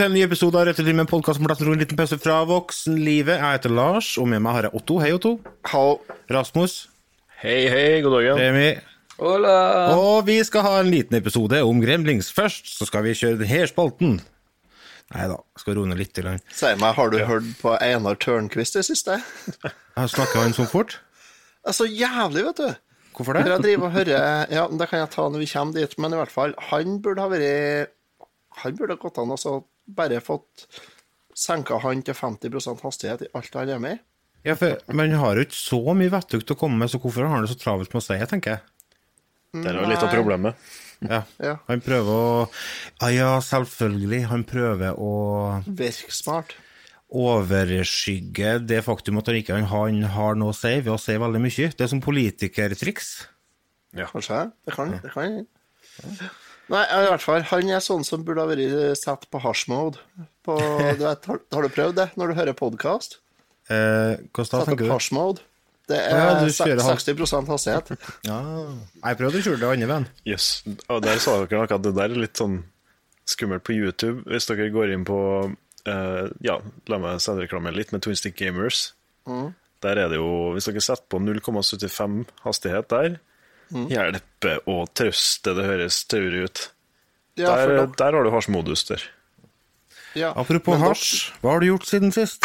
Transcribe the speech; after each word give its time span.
Til 0.00 0.06
en 0.08 0.14
ny 0.16 0.20
episode 0.24 0.56
av 0.56 0.64
slett 0.72 0.94
med 0.96 1.10
podkast 1.10 1.42
med 1.42 1.50
plass 1.50 1.58
til 1.60 1.68
en 1.68 1.76
liten 1.82 1.98
pause 1.98 2.16
fra 2.16 2.38
voksenlivet. 2.48 3.34
Jeg 3.36 3.58
heter 3.58 3.72
Lars, 3.76 4.06
og 4.16 4.30
med 4.32 4.40
meg 4.40 4.54
har 4.56 4.66
jeg 4.70 4.78
Otto. 4.78 4.94
Hei, 5.02 5.10
Otto. 5.12 5.32
Hallo. 5.68 5.98
Rasmus. 6.32 6.76
Hei, 7.42 7.66
hei, 7.68 7.98
god 8.00 8.14
dag. 8.14 8.28
Remi. 8.38 8.70
Hola. 9.18 9.56
Og 9.92 10.22
vi 10.24 10.38
skal 10.48 10.64
ha 10.64 10.70
en 10.80 10.88
liten 10.88 11.18
episode 11.18 11.60
om 11.68 11.82
Gremlings. 11.84 12.30
Først 12.32 12.70
så 12.78 12.88
skal 12.88 13.04
vi 13.04 13.12
kjøre 13.12 13.42
denne 13.42 13.66
spalten. 13.68 14.14
Nei 15.12 15.26
da, 15.28 15.36
skal 15.60 15.76
roe 15.76 15.90
ned 15.90 16.00
litt. 16.00 16.16
Si 16.48 16.70
meg, 16.80 16.96
har 16.96 17.12
du 17.12 17.18
hørt 17.28 17.50
på 17.60 17.74
Einar 17.76 18.16
Tørnquist 18.24 18.78
i 18.78 18.80
det 18.80 18.86
siste? 18.88 19.18
Jeg 19.98 20.14
Snakker 20.14 20.46
han 20.46 20.56
så 20.56 20.64
fort? 20.70 20.96
Så 21.76 21.84
jævlig, 21.84 22.46
vet 22.48 22.62
du. 22.62 22.70
Hvorfor 23.18 23.34
For 23.34 23.42
jeg 23.42 23.52
det? 23.52 23.64
driver 23.66 23.90
og 23.90 23.92
hører 23.98 24.48
Ja, 24.48 24.64
det 24.64 24.88
kan 24.88 25.02
jeg 25.02 25.12
ta 25.12 25.28
når 25.28 25.44
vi 25.44 25.50
kommer 25.52 25.76
dit, 25.76 25.98
men 26.00 26.16
i 26.16 26.22
hvert 26.22 26.32
fall, 26.32 26.56
han 26.70 27.02
burde 27.04 27.20
ha 27.20 27.28
vært 27.28 27.92
Han 28.64 28.78
burde 28.80 28.96
ha 28.96 29.02
gått 29.02 29.20
an 29.20 29.36
så 29.36 29.58
bare 29.96 30.20
fått 30.24 30.66
senka 31.36 31.78
han 31.82 32.02
til 32.04 32.14
50% 32.18 32.82
hastighet 32.84 33.22
i 33.26 33.30
alt 33.38 33.54
han 33.56 33.72
er 33.76 33.82
med 33.82 33.98
i. 33.98 34.02
Ja, 34.48 34.54
for 34.56 34.78
Man 34.96 35.12
har 35.20 35.36
jo 35.36 35.42
ikke 35.44 35.56
så 35.58 35.80
mye 35.96 36.12
vettugt 36.14 36.50
å 36.54 36.56
komme 36.56 36.78
med, 36.80 36.88
så 36.92 36.96
hvorfor 37.00 37.26
har 37.26 37.34
han 37.34 37.44
det 37.44 37.50
så 37.52 37.58
travelt 37.60 37.92
med 37.92 38.00
å 38.00 38.04
si 38.06 38.16
det, 38.16 38.28
tenker 38.30 38.54
jeg. 38.56 38.62
Det 39.52 39.66
er 39.68 39.76
jo 39.82 39.88
litt 39.90 40.04
av 40.06 40.12
problemet. 40.14 40.70
Ja. 41.04 41.18
Ja. 41.42 41.54
Han 41.68 41.80
prøver 41.84 42.08
å 42.12 42.48
Ja, 43.02 43.08
ja, 43.12 43.28
selvfølgelig. 43.44 44.22
Han 44.30 44.44
prøver 44.48 44.96
å 45.00 45.10
Virke 45.66 46.12
smart. 46.14 46.54
overskygge 47.10 48.58
det 48.68 48.82
faktum 48.86 49.18
at 49.20 49.26
han 49.30 49.38
ikke 49.40 49.56
han 49.66 50.02
har 50.14 50.36
noe 50.38 50.52
å 50.54 50.56
si 50.56 50.76
ved 50.80 50.92
å 50.94 50.98
si 51.00 51.16
veldig 51.20 51.40
mye. 51.42 51.70
Det 51.76 51.84
er 51.86 51.90
som 51.92 52.00
politikertriks. 52.04 53.10
Kanskje? 53.96 54.44
Det 54.64 54.76
kan 54.76 54.92
det 55.02 55.10
kan. 55.12 55.40
Nei, 56.70 56.84
i 56.86 57.06
hvert 57.10 57.24
fall, 57.24 57.44
han 57.50 57.70
er 57.74 57.82
sånn 57.82 58.04
som 58.06 58.22
burde 58.26 58.44
ha 58.44 58.50
vært 58.50 58.98
satt 59.00 59.26
på 59.30 59.40
hasj-mode. 59.42 59.98
På, 60.46 60.56
du 60.98 61.04
vet, 61.04 61.26
har, 61.26 61.40
har 61.56 61.66
du 61.66 61.74
prøvd 61.74 61.98
det 61.98 62.08
når 62.20 62.30
du 62.30 62.38
hører 62.38 62.58
podkast? 62.58 63.18
Eh, 63.70 64.18
hva 64.30 64.44
da, 64.44 64.48
Satt 64.50 64.70
på 64.70 64.90
hasj-mode. 64.90 65.46
Det 65.90 65.98
er 66.06 66.36
du 66.38 66.52
kjører 66.54 66.84
60 66.86 67.48
hastighet. 67.50 67.88
Ja. 68.28 68.38
Jeg 69.02 69.18
prøvde 69.18 69.40
å 69.40 69.46
kjøre 69.46 69.58
det 69.62 69.70
andre 69.74 69.88
veien. 69.90 70.06
Jøss. 70.28 70.50
Og 70.86 71.00
der 71.02 71.18
sa 71.22 71.40
dere 71.40 71.64
nok 71.64 71.74
at 71.74 71.86
det 71.86 71.94
der 71.96 72.14
er 72.14 72.22
litt 72.26 72.38
sånn 72.38 72.60
skummelt 73.30 73.64
på 73.66 73.74
YouTube. 73.74 74.22
Hvis 74.30 74.46
dere 74.50 74.70
går 74.74 74.94
inn 74.94 75.06
på 75.08 75.18
uh, 75.50 76.24
Ja, 76.46 76.60
la 76.90 77.00
meg 77.02 77.22
selvreklame 77.24 77.74
litt 77.74 77.90
med 77.94 78.04
Twin 78.06 78.18
Stick 78.18 78.38
Gamers. 78.38 78.92
Der 79.80 79.98
er 79.98 80.10
det 80.12 80.20
jo 80.20 80.52
Hvis 80.54 80.68
dere 80.70 80.82
setter 80.84 81.06
på 81.10 81.20
0,75 81.22 82.22
hastighet 82.44 82.90
der, 82.92 83.18
hjelpe 83.70 84.56
og 84.66 84.88
trøste, 84.94 85.54
det 85.56 85.64
høres 85.64 86.04
taurig 86.10 86.44
ut. 86.48 86.62
Ja, 87.38 87.54
Der, 87.66 87.86
der 87.96 88.12
har 88.12 88.24
du 88.26 88.30
hasjmodus 88.34 88.84
der. 88.88 89.02
ja. 90.14 90.32
Apropos 90.34 90.74
Men 90.74 90.80
da- 90.82 90.88
hasj, 90.88 91.30
hva 91.40 91.52
har 91.54 91.60
du 91.60 91.66
gjort 91.70 91.86
siden 91.86 92.12
sist? 92.12 92.44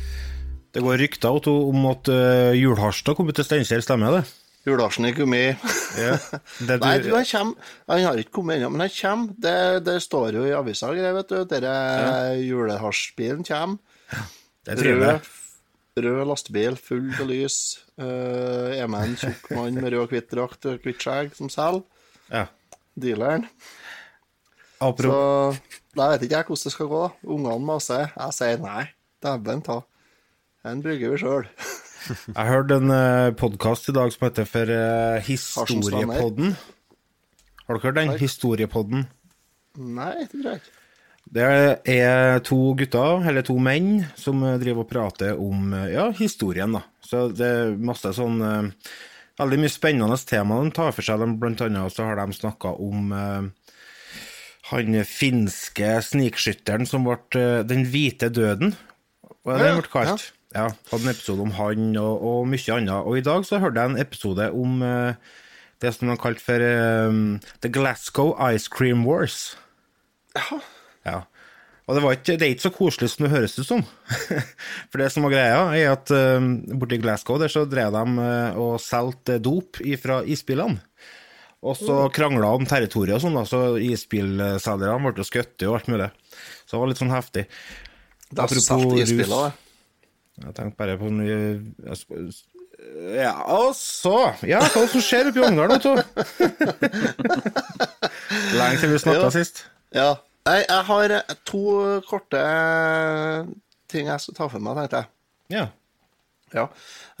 Det 0.71 0.83
går 0.83 1.01
rykter 1.01 1.35
Otto, 1.35 1.53
om 1.67 1.89
at 1.89 2.07
uh, 2.11 2.53
Julharstad 2.55 3.17
kom 3.17 3.27
til 3.35 3.47
Steinkjer, 3.47 3.83
stemmer 3.83 4.19
det? 4.19 4.21
Jularsen 4.67 5.07
er 5.09 5.15
gummi. 5.17 5.41
Ja. 5.97 6.15
Du, 6.61 6.69
Nei, 6.77 6.97
du, 7.01 7.09
han 7.15 7.25
kommer. 7.25 7.71
Han 7.89 8.03
har 8.05 8.21
ikke 8.21 8.35
kommet 8.37 8.59
ennå, 8.59 8.69
men 8.69 8.85
han 8.85 8.93
kommer. 8.93 9.33
Det, 9.41 9.55
det 9.87 9.97
står 10.05 10.37
jo 10.37 10.45
i 10.45 10.53
avisa, 10.55 10.91
greier, 10.93 11.15
vet 11.17 11.33
du. 11.33 11.39
Denne 11.49 11.75
julehasjbilen 12.39 13.43
kommer. 13.47 13.81
det 14.63 14.75
er 14.75 14.83
trivelig. 14.83 15.15
Rød, 16.01 16.21
lastebil, 16.29 16.77
full 16.79 17.09
av 17.19 17.27
lys. 17.27 17.57
Uh, 17.99 18.71
er 18.77 18.87
med 18.87 19.09
en 19.09 19.17
tjukk 19.19 19.51
mann 19.57 19.75
med 19.81 19.91
rød 19.91 20.05
og 20.05 20.13
hvitt 20.13 20.31
drakt 20.31 20.69
og 20.69 20.85
hvitt 20.85 21.03
skjegg 21.03 21.35
som 21.35 21.51
selger. 21.51 21.83
Ja. 22.31 22.45
Dealeren. 23.01 23.49
Så 24.79 25.17
da 25.97 26.07
vet 26.13 26.23
ikke 26.25 26.37
jeg 26.37 26.47
hvordan 26.47 26.63
det 26.69 26.73
skal 26.77 26.89
gå. 26.93 27.05
Ungene 27.27 27.65
maser. 27.65 28.13
Jeg 28.15 28.37
sier 28.37 28.61
nei. 28.63 28.85
Dæven 29.21 29.65
ta. 29.65 29.81
Den 30.61 30.81
bruker 30.85 31.13
vi 31.13 31.17
sjøl. 31.21 31.47
jeg 32.37 32.49
hørte 32.51 32.77
en 32.81 32.93
uh, 32.93 33.31
podkast 33.37 33.89
i 33.89 33.95
dag 33.97 34.11
som 34.13 34.27
heter 34.27 34.45
for 34.49 34.69
uh, 34.69 35.17
Historiepodden. 35.25 36.53
Har 37.65 37.77
dere 37.77 37.87
hørt 37.87 37.97
den? 37.97 38.13
Historiepodden. 38.21 39.07
Nei, 39.79 40.13
det 40.19 40.29
tror 40.35 40.49
jeg 40.51 40.61
ikke. 40.61 40.77
Det 41.31 41.45
er 41.93 42.41
to 42.43 42.57
gutter, 42.75 43.23
eller 43.29 43.45
to 43.47 43.55
menn, 43.61 44.01
som 44.19 44.41
eh, 44.43 44.57
driver 44.59 44.83
og 44.83 44.89
prater 44.89 45.37
om 45.39 45.71
eh, 45.77 45.93
ja, 45.93 46.09
historien. 46.17 46.73
da. 46.75 46.81
Så 47.05 47.29
det 47.31 47.47
er 47.47 47.77
masse 47.79 48.11
sånn 48.17 48.41
eh, 48.43 48.91
Veldig 49.39 49.57
mye 49.63 49.71
spennende 49.71 50.17
tema 50.27 50.57
de 50.61 50.73
tar 50.75 50.91
for 50.93 51.07
seg. 51.07 51.23
Blant 51.39 51.63
annet 51.63 51.93
så 51.95 52.09
har 52.09 52.19
de 52.19 52.35
snakka 52.35 52.73
om 52.83 53.13
eh, 53.15 53.77
han 54.73 54.99
finske 55.07 55.93
snikskytteren 56.09 56.85
som 56.89 57.07
ble 57.07 57.17
eh, 57.39 57.63
Den 57.65 57.87
hvite 57.89 58.29
døden, 58.29 58.75
hva 59.41 59.55
er 59.55 59.63
det 59.63 59.71
han 59.71 59.81
ble 59.81 59.93
kalt? 59.93 60.27
Ja, 60.27 60.40
hadde 60.55 61.03
en 61.05 61.13
episode 61.13 61.45
om 61.45 61.53
han 61.55 61.95
og, 62.01 62.25
og 62.27 62.49
mye 62.51 62.75
annet. 62.75 63.07
Og 63.07 63.19
i 63.19 63.25
dag 63.25 63.45
så 63.47 63.61
hørte 63.63 63.79
jeg 63.79 63.93
en 63.93 64.01
episode 64.01 64.49
om 64.51 64.81
uh, 64.83 65.13
det 65.81 65.93
som 65.95 66.07
de 66.07 66.13
har 66.13 66.21
kalt 66.21 66.43
for 66.43 66.61
um, 67.09 67.39
The 67.63 67.71
Glasgow 67.71 68.35
Ice 68.51 68.69
Cream 68.71 69.05
Wars. 69.07 69.55
Ja. 71.07 71.23
Og 71.87 71.97
det, 71.97 72.03
var 72.03 72.15
ikke, 72.15 72.35
det 72.39 72.45
er 72.45 72.53
ikke 72.53 72.67
så 72.67 72.73
koselig 72.75 73.09
som 73.11 73.25
det 73.25 73.33
høres 73.33 73.57
ut 73.57 73.67
som. 73.67 73.81
For 74.93 75.01
det 75.01 75.09
som 75.11 75.25
var 75.25 75.33
greia, 75.33 75.63
er 75.75 75.95
at 75.95 76.11
um, 76.13 76.53
borte 76.79 76.95
i 76.95 77.01
Glasgow 77.01 77.39
der 77.41 77.51
så 77.51 77.65
drev 77.67 77.91
de 77.95 78.03
uh, 78.21 78.59
og 78.61 78.77
solgte 78.79 79.39
dop 79.43 79.81
fra 79.99 80.21
isbilene. 80.23 80.79
Og 81.61 81.75
så 81.77 82.07
krangla 82.09 82.47
om 82.57 82.63
territoriet 82.65 83.19
og 83.19 83.21
sånn, 83.21 83.35
da, 83.37 83.43
så 83.45 83.75
isbilselgerne 83.77 85.11
ble 85.13 85.25
skutt 85.27 85.61
og 85.67 85.75
alt 85.77 85.91
mulig. 85.93 86.07
Så 86.65 86.73
det 86.73 86.79
var 86.81 86.89
litt 86.89 87.01
sånn 87.01 87.13
heftig. 87.13 87.43
Det 88.31 88.47
er 88.47 89.11
spillet, 89.11 89.35
det. 89.35 89.70
Jeg 90.41 90.55
tenkte 90.57 90.77
bare 90.79 90.95
på 90.97 91.09
mye 91.13 91.59
Ja, 93.15 93.33
og 93.45 93.75
så 93.77 94.33
Ja, 94.47 94.59
hva 94.73 94.87
som 94.89 95.01
skjer 95.05 95.27
oppi 95.29 95.39
Ungdalen, 95.45 95.77
vet 95.77 95.85
du? 95.85 96.01
Lenge 98.57 98.79
til 98.81 98.89
vi 98.93 98.99
snakka 99.01 99.29
sist. 99.33 99.63
Ja. 99.95 100.13
Nei, 100.47 100.61
jeg 100.65 100.83
har 100.87 101.11
eh, 101.19 101.33
to 101.45 101.61
korte 102.07 102.39
ting 103.91 104.07
jeg 104.09 104.19
skal 104.23 104.35
ta 104.37 104.47
for 104.49 104.59
meg, 104.63 104.77
tenkte 104.79 105.01
jeg. 105.03 105.07
Ja. 105.53 105.65
Ja. 106.55 106.65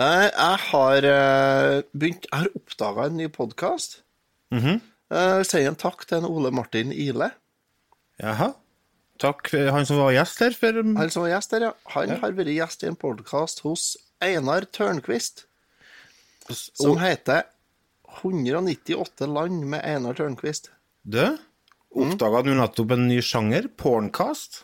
Eh, 0.01 0.27
Jeg 0.31 0.57
har 0.71 0.99
eh, 1.11 1.81
begynt 1.93 2.25
Jeg 2.25 2.37
har 2.39 2.49
oppdaga 2.57 2.99
en 3.11 3.17
ny 3.21 3.27
podkast. 3.31 3.99
Mhm. 4.51 4.79
Si 5.43 5.59
en 5.67 5.75
takk 5.75 6.05
til 6.07 6.17
en 6.21 6.25
Ole 6.29 6.51
Martin 6.55 6.91
Ile. 6.95 7.27
Jaha. 8.23 8.47
Takk, 9.21 9.51
han 9.53 9.85
som 9.85 9.99
var 10.01 10.15
gjest 10.15 10.39
her. 10.41 10.55
For, 10.57 10.81
Han 10.97 11.11
som 11.13 11.25
var 11.27 11.35
gjest 11.35 11.51
her, 11.53 11.67
ja. 11.67 11.71
Han 11.93 12.15
har 12.23 12.33
vært 12.37 12.53
gjest 12.55 12.83
i 12.85 12.89
en 12.89 12.97
podkast 12.97 13.61
hos 13.67 13.91
Einar 14.21 14.65
Tørnquist, 14.73 15.45
som 16.49 16.97
heter 17.01 17.45
198 18.23 19.29
land 19.29 19.67
med 19.71 19.85
Einar 19.85 20.17
Tørnquist. 20.17 20.71
du, 21.03 21.37
oppdaga 21.93 22.41
du 22.45 22.53
nettopp 22.57 22.97
en 22.97 23.07
ny 23.07 23.21
sjanger? 23.21 23.69
Porncast? 23.77 24.63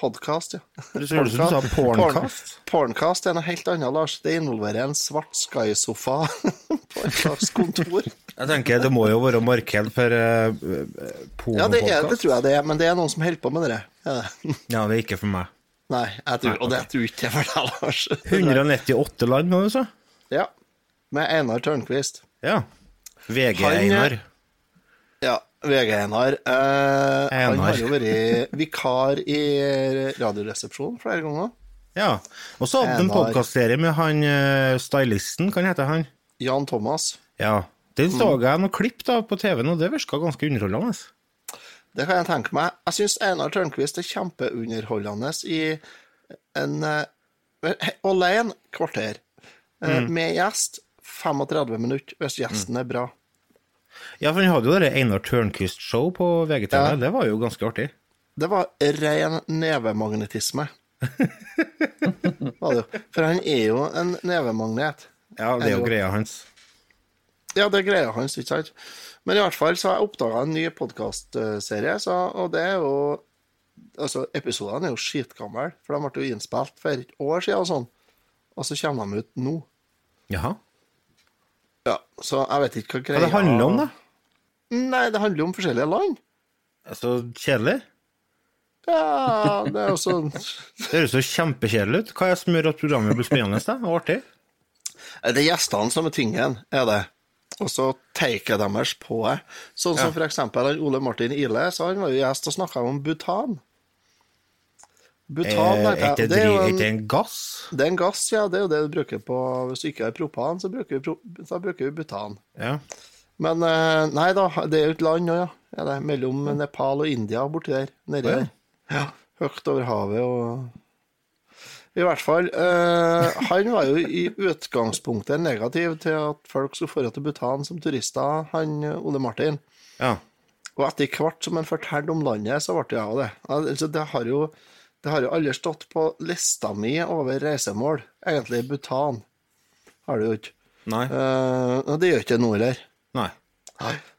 Podkast, 0.00 0.54
ja. 0.54 0.60
Som 0.94 1.26
du 1.26 1.34
sa 1.36 1.60
porncast. 1.74 2.54
Porncast 2.70 3.26
er 3.26 3.34
noe 3.36 3.44
helt 3.44 3.66
annet, 3.68 3.90
Lars. 3.92 4.20
Det 4.22 4.38
involverer 4.38 4.86
en 4.86 4.94
svart 4.96 5.34
Sky-sofa 5.36 6.22
på 6.94 7.02
et 7.04 7.18
slags 7.18 7.50
kontor. 7.52 8.06
Jeg 8.40 8.48
tenker 8.48 8.80
det 8.80 8.88
må 8.92 9.04
jo 9.10 9.18
være 9.20 9.40
marked 9.44 9.90
for 9.92 10.16
uh, 10.16 10.48
pornopodkast. 11.36 11.58
Ja, 11.60 11.66
det, 11.68 11.80
er, 11.84 12.06
det 12.08 12.16
tror 12.22 12.30
jeg 12.32 12.44
det 12.46 12.52
er, 12.56 12.62
men 12.64 12.80
det 12.80 12.86
er 12.88 12.94
noen 12.96 13.10
som 13.12 13.24
holder 13.26 13.40
på 13.42 13.52
med 13.52 13.66
det. 13.68 13.80
Det. 14.06 14.20
Ja, 14.72 14.86
det 14.88 14.96
er 14.96 15.02
ikke 15.02 15.18
for 15.20 15.28
meg. 15.28 15.50
Nei, 15.90 16.06
jeg 16.14 16.40
tror, 16.44 16.56
og 16.62 16.70
det 16.70 16.80
tror 16.88 17.04
ikke 17.04 17.26
jeg 17.26 17.34
for 17.34 17.50
deg, 17.50 17.70
Lars. 17.82 18.02
198 18.38 19.28
land, 19.28 19.52
må 19.52 19.60
du 19.66 19.70
sa? 19.74 19.84
Ja. 20.32 20.46
Med 21.12 21.26
Einar 21.34 21.60
Tørnquist. 21.66 22.22
Ja. 22.46 22.62
VG 23.26 23.60
Han, 23.60 23.74
eh, 23.74 23.80
Einar. 23.82 24.16
Ja, 25.20 25.36
VG 25.66 25.90
Einar. 25.98 26.38
Eh, 26.38 27.34
han 27.34 27.60
har 27.60 27.80
jo 27.80 27.90
vært 27.90 28.54
vikar 28.56 29.20
i 29.26 29.40
Radioresepsjonen 30.16 31.00
flere 31.02 31.26
ganger. 31.26 31.50
Ja. 31.98 32.12
Og 32.62 32.70
så 32.70 32.84
hadde 32.84 33.02
han 33.02 33.10
podkastserie 33.12 33.76
med 33.82 33.96
han 33.98 34.22
eh, 34.24 34.78
stylisten, 34.80 35.50
kan 35.52 35.66
hete 35.66 35.88
han? 35.90 36.06
Jan 36.40 36.70
Thomas. 36.70 37.16
Ja. 37.42 37.64
Den 38.00 38.12
så 38.14 38.32
jeg 38.40 38.62
noen 38.62 38.72
klipp 38.74 39.04
da 39.06 39.20
på 39.26 39.38
TV-en, 39.40 39.72
og 39.72 39.80
det 39.80 39.92
virka 39.92 40.20
ganske 40.22 40.48
underholdende. 40.48 40.94
Det 41.96 42.06
kan 42.06 42.20
jeg 42.20 42.28
tenke 42.28 42.54
meg. 42.54 42.76
Jeg 42.86 42.98
syns 43.00 43.16
Einar 43.26 43.50
Tørnquist 43.54 43.98
er 43.98 44.06
kjempeunderholdende 44.06 45.32
i 45.50 45.62
en 46.58 46.84
eh, 46.86 47.88
Alene 48.06 48.54
kvarter. 48.74 49.18
Mm. 49.82 50.10
Med 50.12 50.36
gjest 50.36 50.82
35 51.02 51.80
minutter, 51.80 52.16
hvis 52.20 52.38
gjesten 52.40 52.78
er 52.78 52.86
bra. 52.88 53.08
Ja, 54.22 54.30
for 54.30 54.40
han 54.42 54.52
hadde 54.52 54.70
jo 54.70 54.78
det 54.80 54.92
Einar 54.94 55.22
Tørnquist-show 55.26 56.12
på 56.16 56.28
VGTV. 56.50 56.76
Ja. 56.78 56.98
Det 57.00 57.10
var 57.16 57.26
jo 57.26 57.40
ganske 57.40 57.66
artig. 57.66 57.88
Det 58.40 58.48
var 58.48 58.70
ren 59.00 59.40
nevemagnetisme. 59.50 60.68
For 62.60 63.24
han 63.24 63.40
er 63.40 63.62
jo 63.64 63.86
en 63.96 64.14
nevemagnet. 64.26 65.08
Ja, 65.38 65.54
det 65.60 65.70
er 65.70 65.76
jo 65.78 65.84
greia 65.86 66.10
hans. 66.12 66.42
Ja, 67.58 67.66
det 67.66 67.80
er 67.80 67.86
greia 67.88 68.12
hans, 68.14 68.36
ikke 68.38 68.52
sant? 68.52 68.70
Men 69.26 69.38
i 69.38 69.42
hvert 69.42 69.56
fall 69.56 69.78
så 69.78 69.90
har 69.90 69.98
jeg 69.98 70.08
oppdaga 70.08 70.44
en 70.44 70.54
ny 70.54 70.68
podkastserie, 70.74 71.96
og 72.10 72.54
det 72.54 72.62
er 72.68 72.78
jo 72.82 72.94
Altså, 74.00 74.26
episodene 74.36 74.86
er 74.86 74.92
jo 74.92 75.00
skitgamle, 75.00 75.70
for 75.84 75.96
de 75.96 76.08
ble 76.12 76.22
jo 76.28 76.34
innspilt 76.36 76.76
for 76.80 76.92
et 76.92 77.10
år 77.20 77.42
siden 77.44 77.62
og 77.62 77.68
sånn. 77.68 77.86
Og 78.60 78.66
så 78.68 78.76
kommer 78.76 79.08
de 79.08 79.22
ut 79.24 79.30
nå. 79.40 79.54
Jaha. 80.32 80.52
Ja, 81.88 81.96
Så 82.22 82.42
jeg 82.44 82.62
vet 82.64 82.76
ikke 82.82 83.00
hva 83.00 83.00
Hva 83.00 83.06
greia 83.08 83.24
det 83.24 83.32
handler 83.32 83.64
om, 83.64 83.78
da? 83.80 83.86
Nei, 84.76 85.04
det 85.10 85.22
handler 85.22 85.46
om 85.46 85.54
forskjellige 85.56 85.88
land. 85.90 86.20
Så 87.00 87.14
kjedelig? 87.40 87.78
Ja, 88.88 89.64
det 89.68 89.80
er 89.80 89.90
jo 89.92 89.98
sånn 90.00 90.30
Det 90.80 90.90
høres 90.92 91.16
jo 91.16 91.24
kjempekjedelig 91.24 92.04
ut. 92.04 92.12
Hva 92.16 92.28
er 92.28 92.34
det 92.36 92.42
som 92.42 92.56
gjør 92.56 92.70
at 92.72 92.80
programmet 92.80 93.18
blir 93.18 93.28
spennende 93.28 93.60
da, 93.64 93.76
og 93.80 93.98
artig? 94.00 94.20
Det 95.24 95.42
er 95.42 95.48
gjestene 95.50 95.92
som 95.92 96.08
er 96.08 96.14
tingen, 96.14 96.60
er 96.72 96.86
det. 96.88 97.00
Og 97.60 97.68
så 97.68 97.90
taket 98.16 98.58
deres 98.62 98.94
på 98.96 99.22
det. 99.28 99.40
Sånn 99.76 99.98
som 99.98 100.12
Ja. 100.16 100.26
eksempel 100.26 100.78
Ole 100.80 101.00
Martin 101.00 101.32
Ile, 101.32 101.66
så 101.70 101.88
han 101.90 102.00
var 102.00 102.08
jo 102.10 102.20
gjest 102.22 102.46
og 102.48 102.54
snakka 102.56 102.80
om 102.88 103.02
butan. 103.04 103.58
Butan, 105.30 105.84
Eh, 105.86 106.14
Er 106.18 106.26
Det 106.26 106.44
jo 106.44 106.56
en, 106.58 106.80
en 106.82 107.06
gass? 107.06 107.68
det 107.70 107.84
er 107.84 107.90
en 107.92 107.96
gass, 107.96 108.32
ja. 108.32 108.48
Det 108.48 108.58
er 108.58 108.62
jo 108.64 108.68
det 108.72 108.80
du 108.82 108.88
bruker 108.96 109.18
på 109.22 109.68
Hvis 109.70 109.82
du 109.84 109.88
ikke 109.92 110.04
har 110.08 110.12
propan, 110.16 110.58
så 110.58 110.68
bruker 110.72 110.98
vi, 110.98 111.14
da 111.46 111.58
bruker 111.58 111.84
vi 111.84 111.90
butan. 112.02 112.38
Ja. 112.58 112.78
Men 113.38 113.62
eh, 113.62 114.06
nei 114.10 114.32
da, 114.32 114.48
det 114.66 114.80
er 114.80 114.86
jo 114.88 114.96
et 114.96 115.02
land 115.06 115.30
òg, 115.30 115.50
ja. 115.78 116.00
Mellom 116.00 116.56
Nepal 116.58 117.00
og 117.04 117.06
India 117.08 117.44
borti 117.48 117.70
der. 117.76 117.88
Nedi 118.10 118.26
der. 118.26 118.50
Ja. 118.90 119.04
Høyt 119.40 119.68
over 119.70 119.84
havet 119.86 120.20
og 120.20 120.66
I 121.98 122.04
hvert 122.06 122.22
fall. 122.22 122.46
eh, 122.54 123.38
han 123.50 123.70
var 123.74 123.88
jo 123.90 123.96
i 123.98 124.28
utgangspunktet 124.30 125.40
negativ 125.42 125.96
til 126.04 126.14
at 126.30 126.50
folk 126.50 126.76
skulle 126.78 127.08
dra 127.08 127.10
til 127.16 127.24
Bhutan 127.26 127.64
som 127.66 127.80
turister, 127.82 128.46
han 128.52 128.82
eh, 128.84 128.98
Ole 128.98 129.18
Martin. 129.22 129.58
ja. 129.98 130.16
Og 130.78 130.86
etter 130.86 131.10
hvert 131.12 131.44
som 131.44 131.58
han 131.58 131.66
fortalte 131.68 132.12
om 132.14 132.22
landet, 132.24 132.62
så 132.62 132.72
ble 132.72 132.94
jeg 132.96 133.02
av 133.02 133.18
det. 133.18 133.26
Altså, 133.52 133.88
det 133.90 134.04
har 134.14 134.24
jo 134.24 134.38
det 135.02 135.10
har 135.12 135.24
jo 135.26 135.32
aldri 135.34 135.52
stått 135.56 135.88
på 135.92 136.04
lista 136.24 136.70
mi 136.72 136.94
over 137.02 137.40
reisemål. 137.42 138.00
Egentlig 138.24 138.62
Bhutan 138.68 139.18
har 140.06 140.20
det 140.20 140.26
jo 140.28 140.38
ikke. 140.38 140.54
Nei. 140.94 141.02
Eh, 141.10 141.90
det 142.00 142.10
gjør 142.12 142.24
ikke 142.24 142.38
nå 142.40 142.52
heller. 142.54 142.80
Nei. 143.18 143.28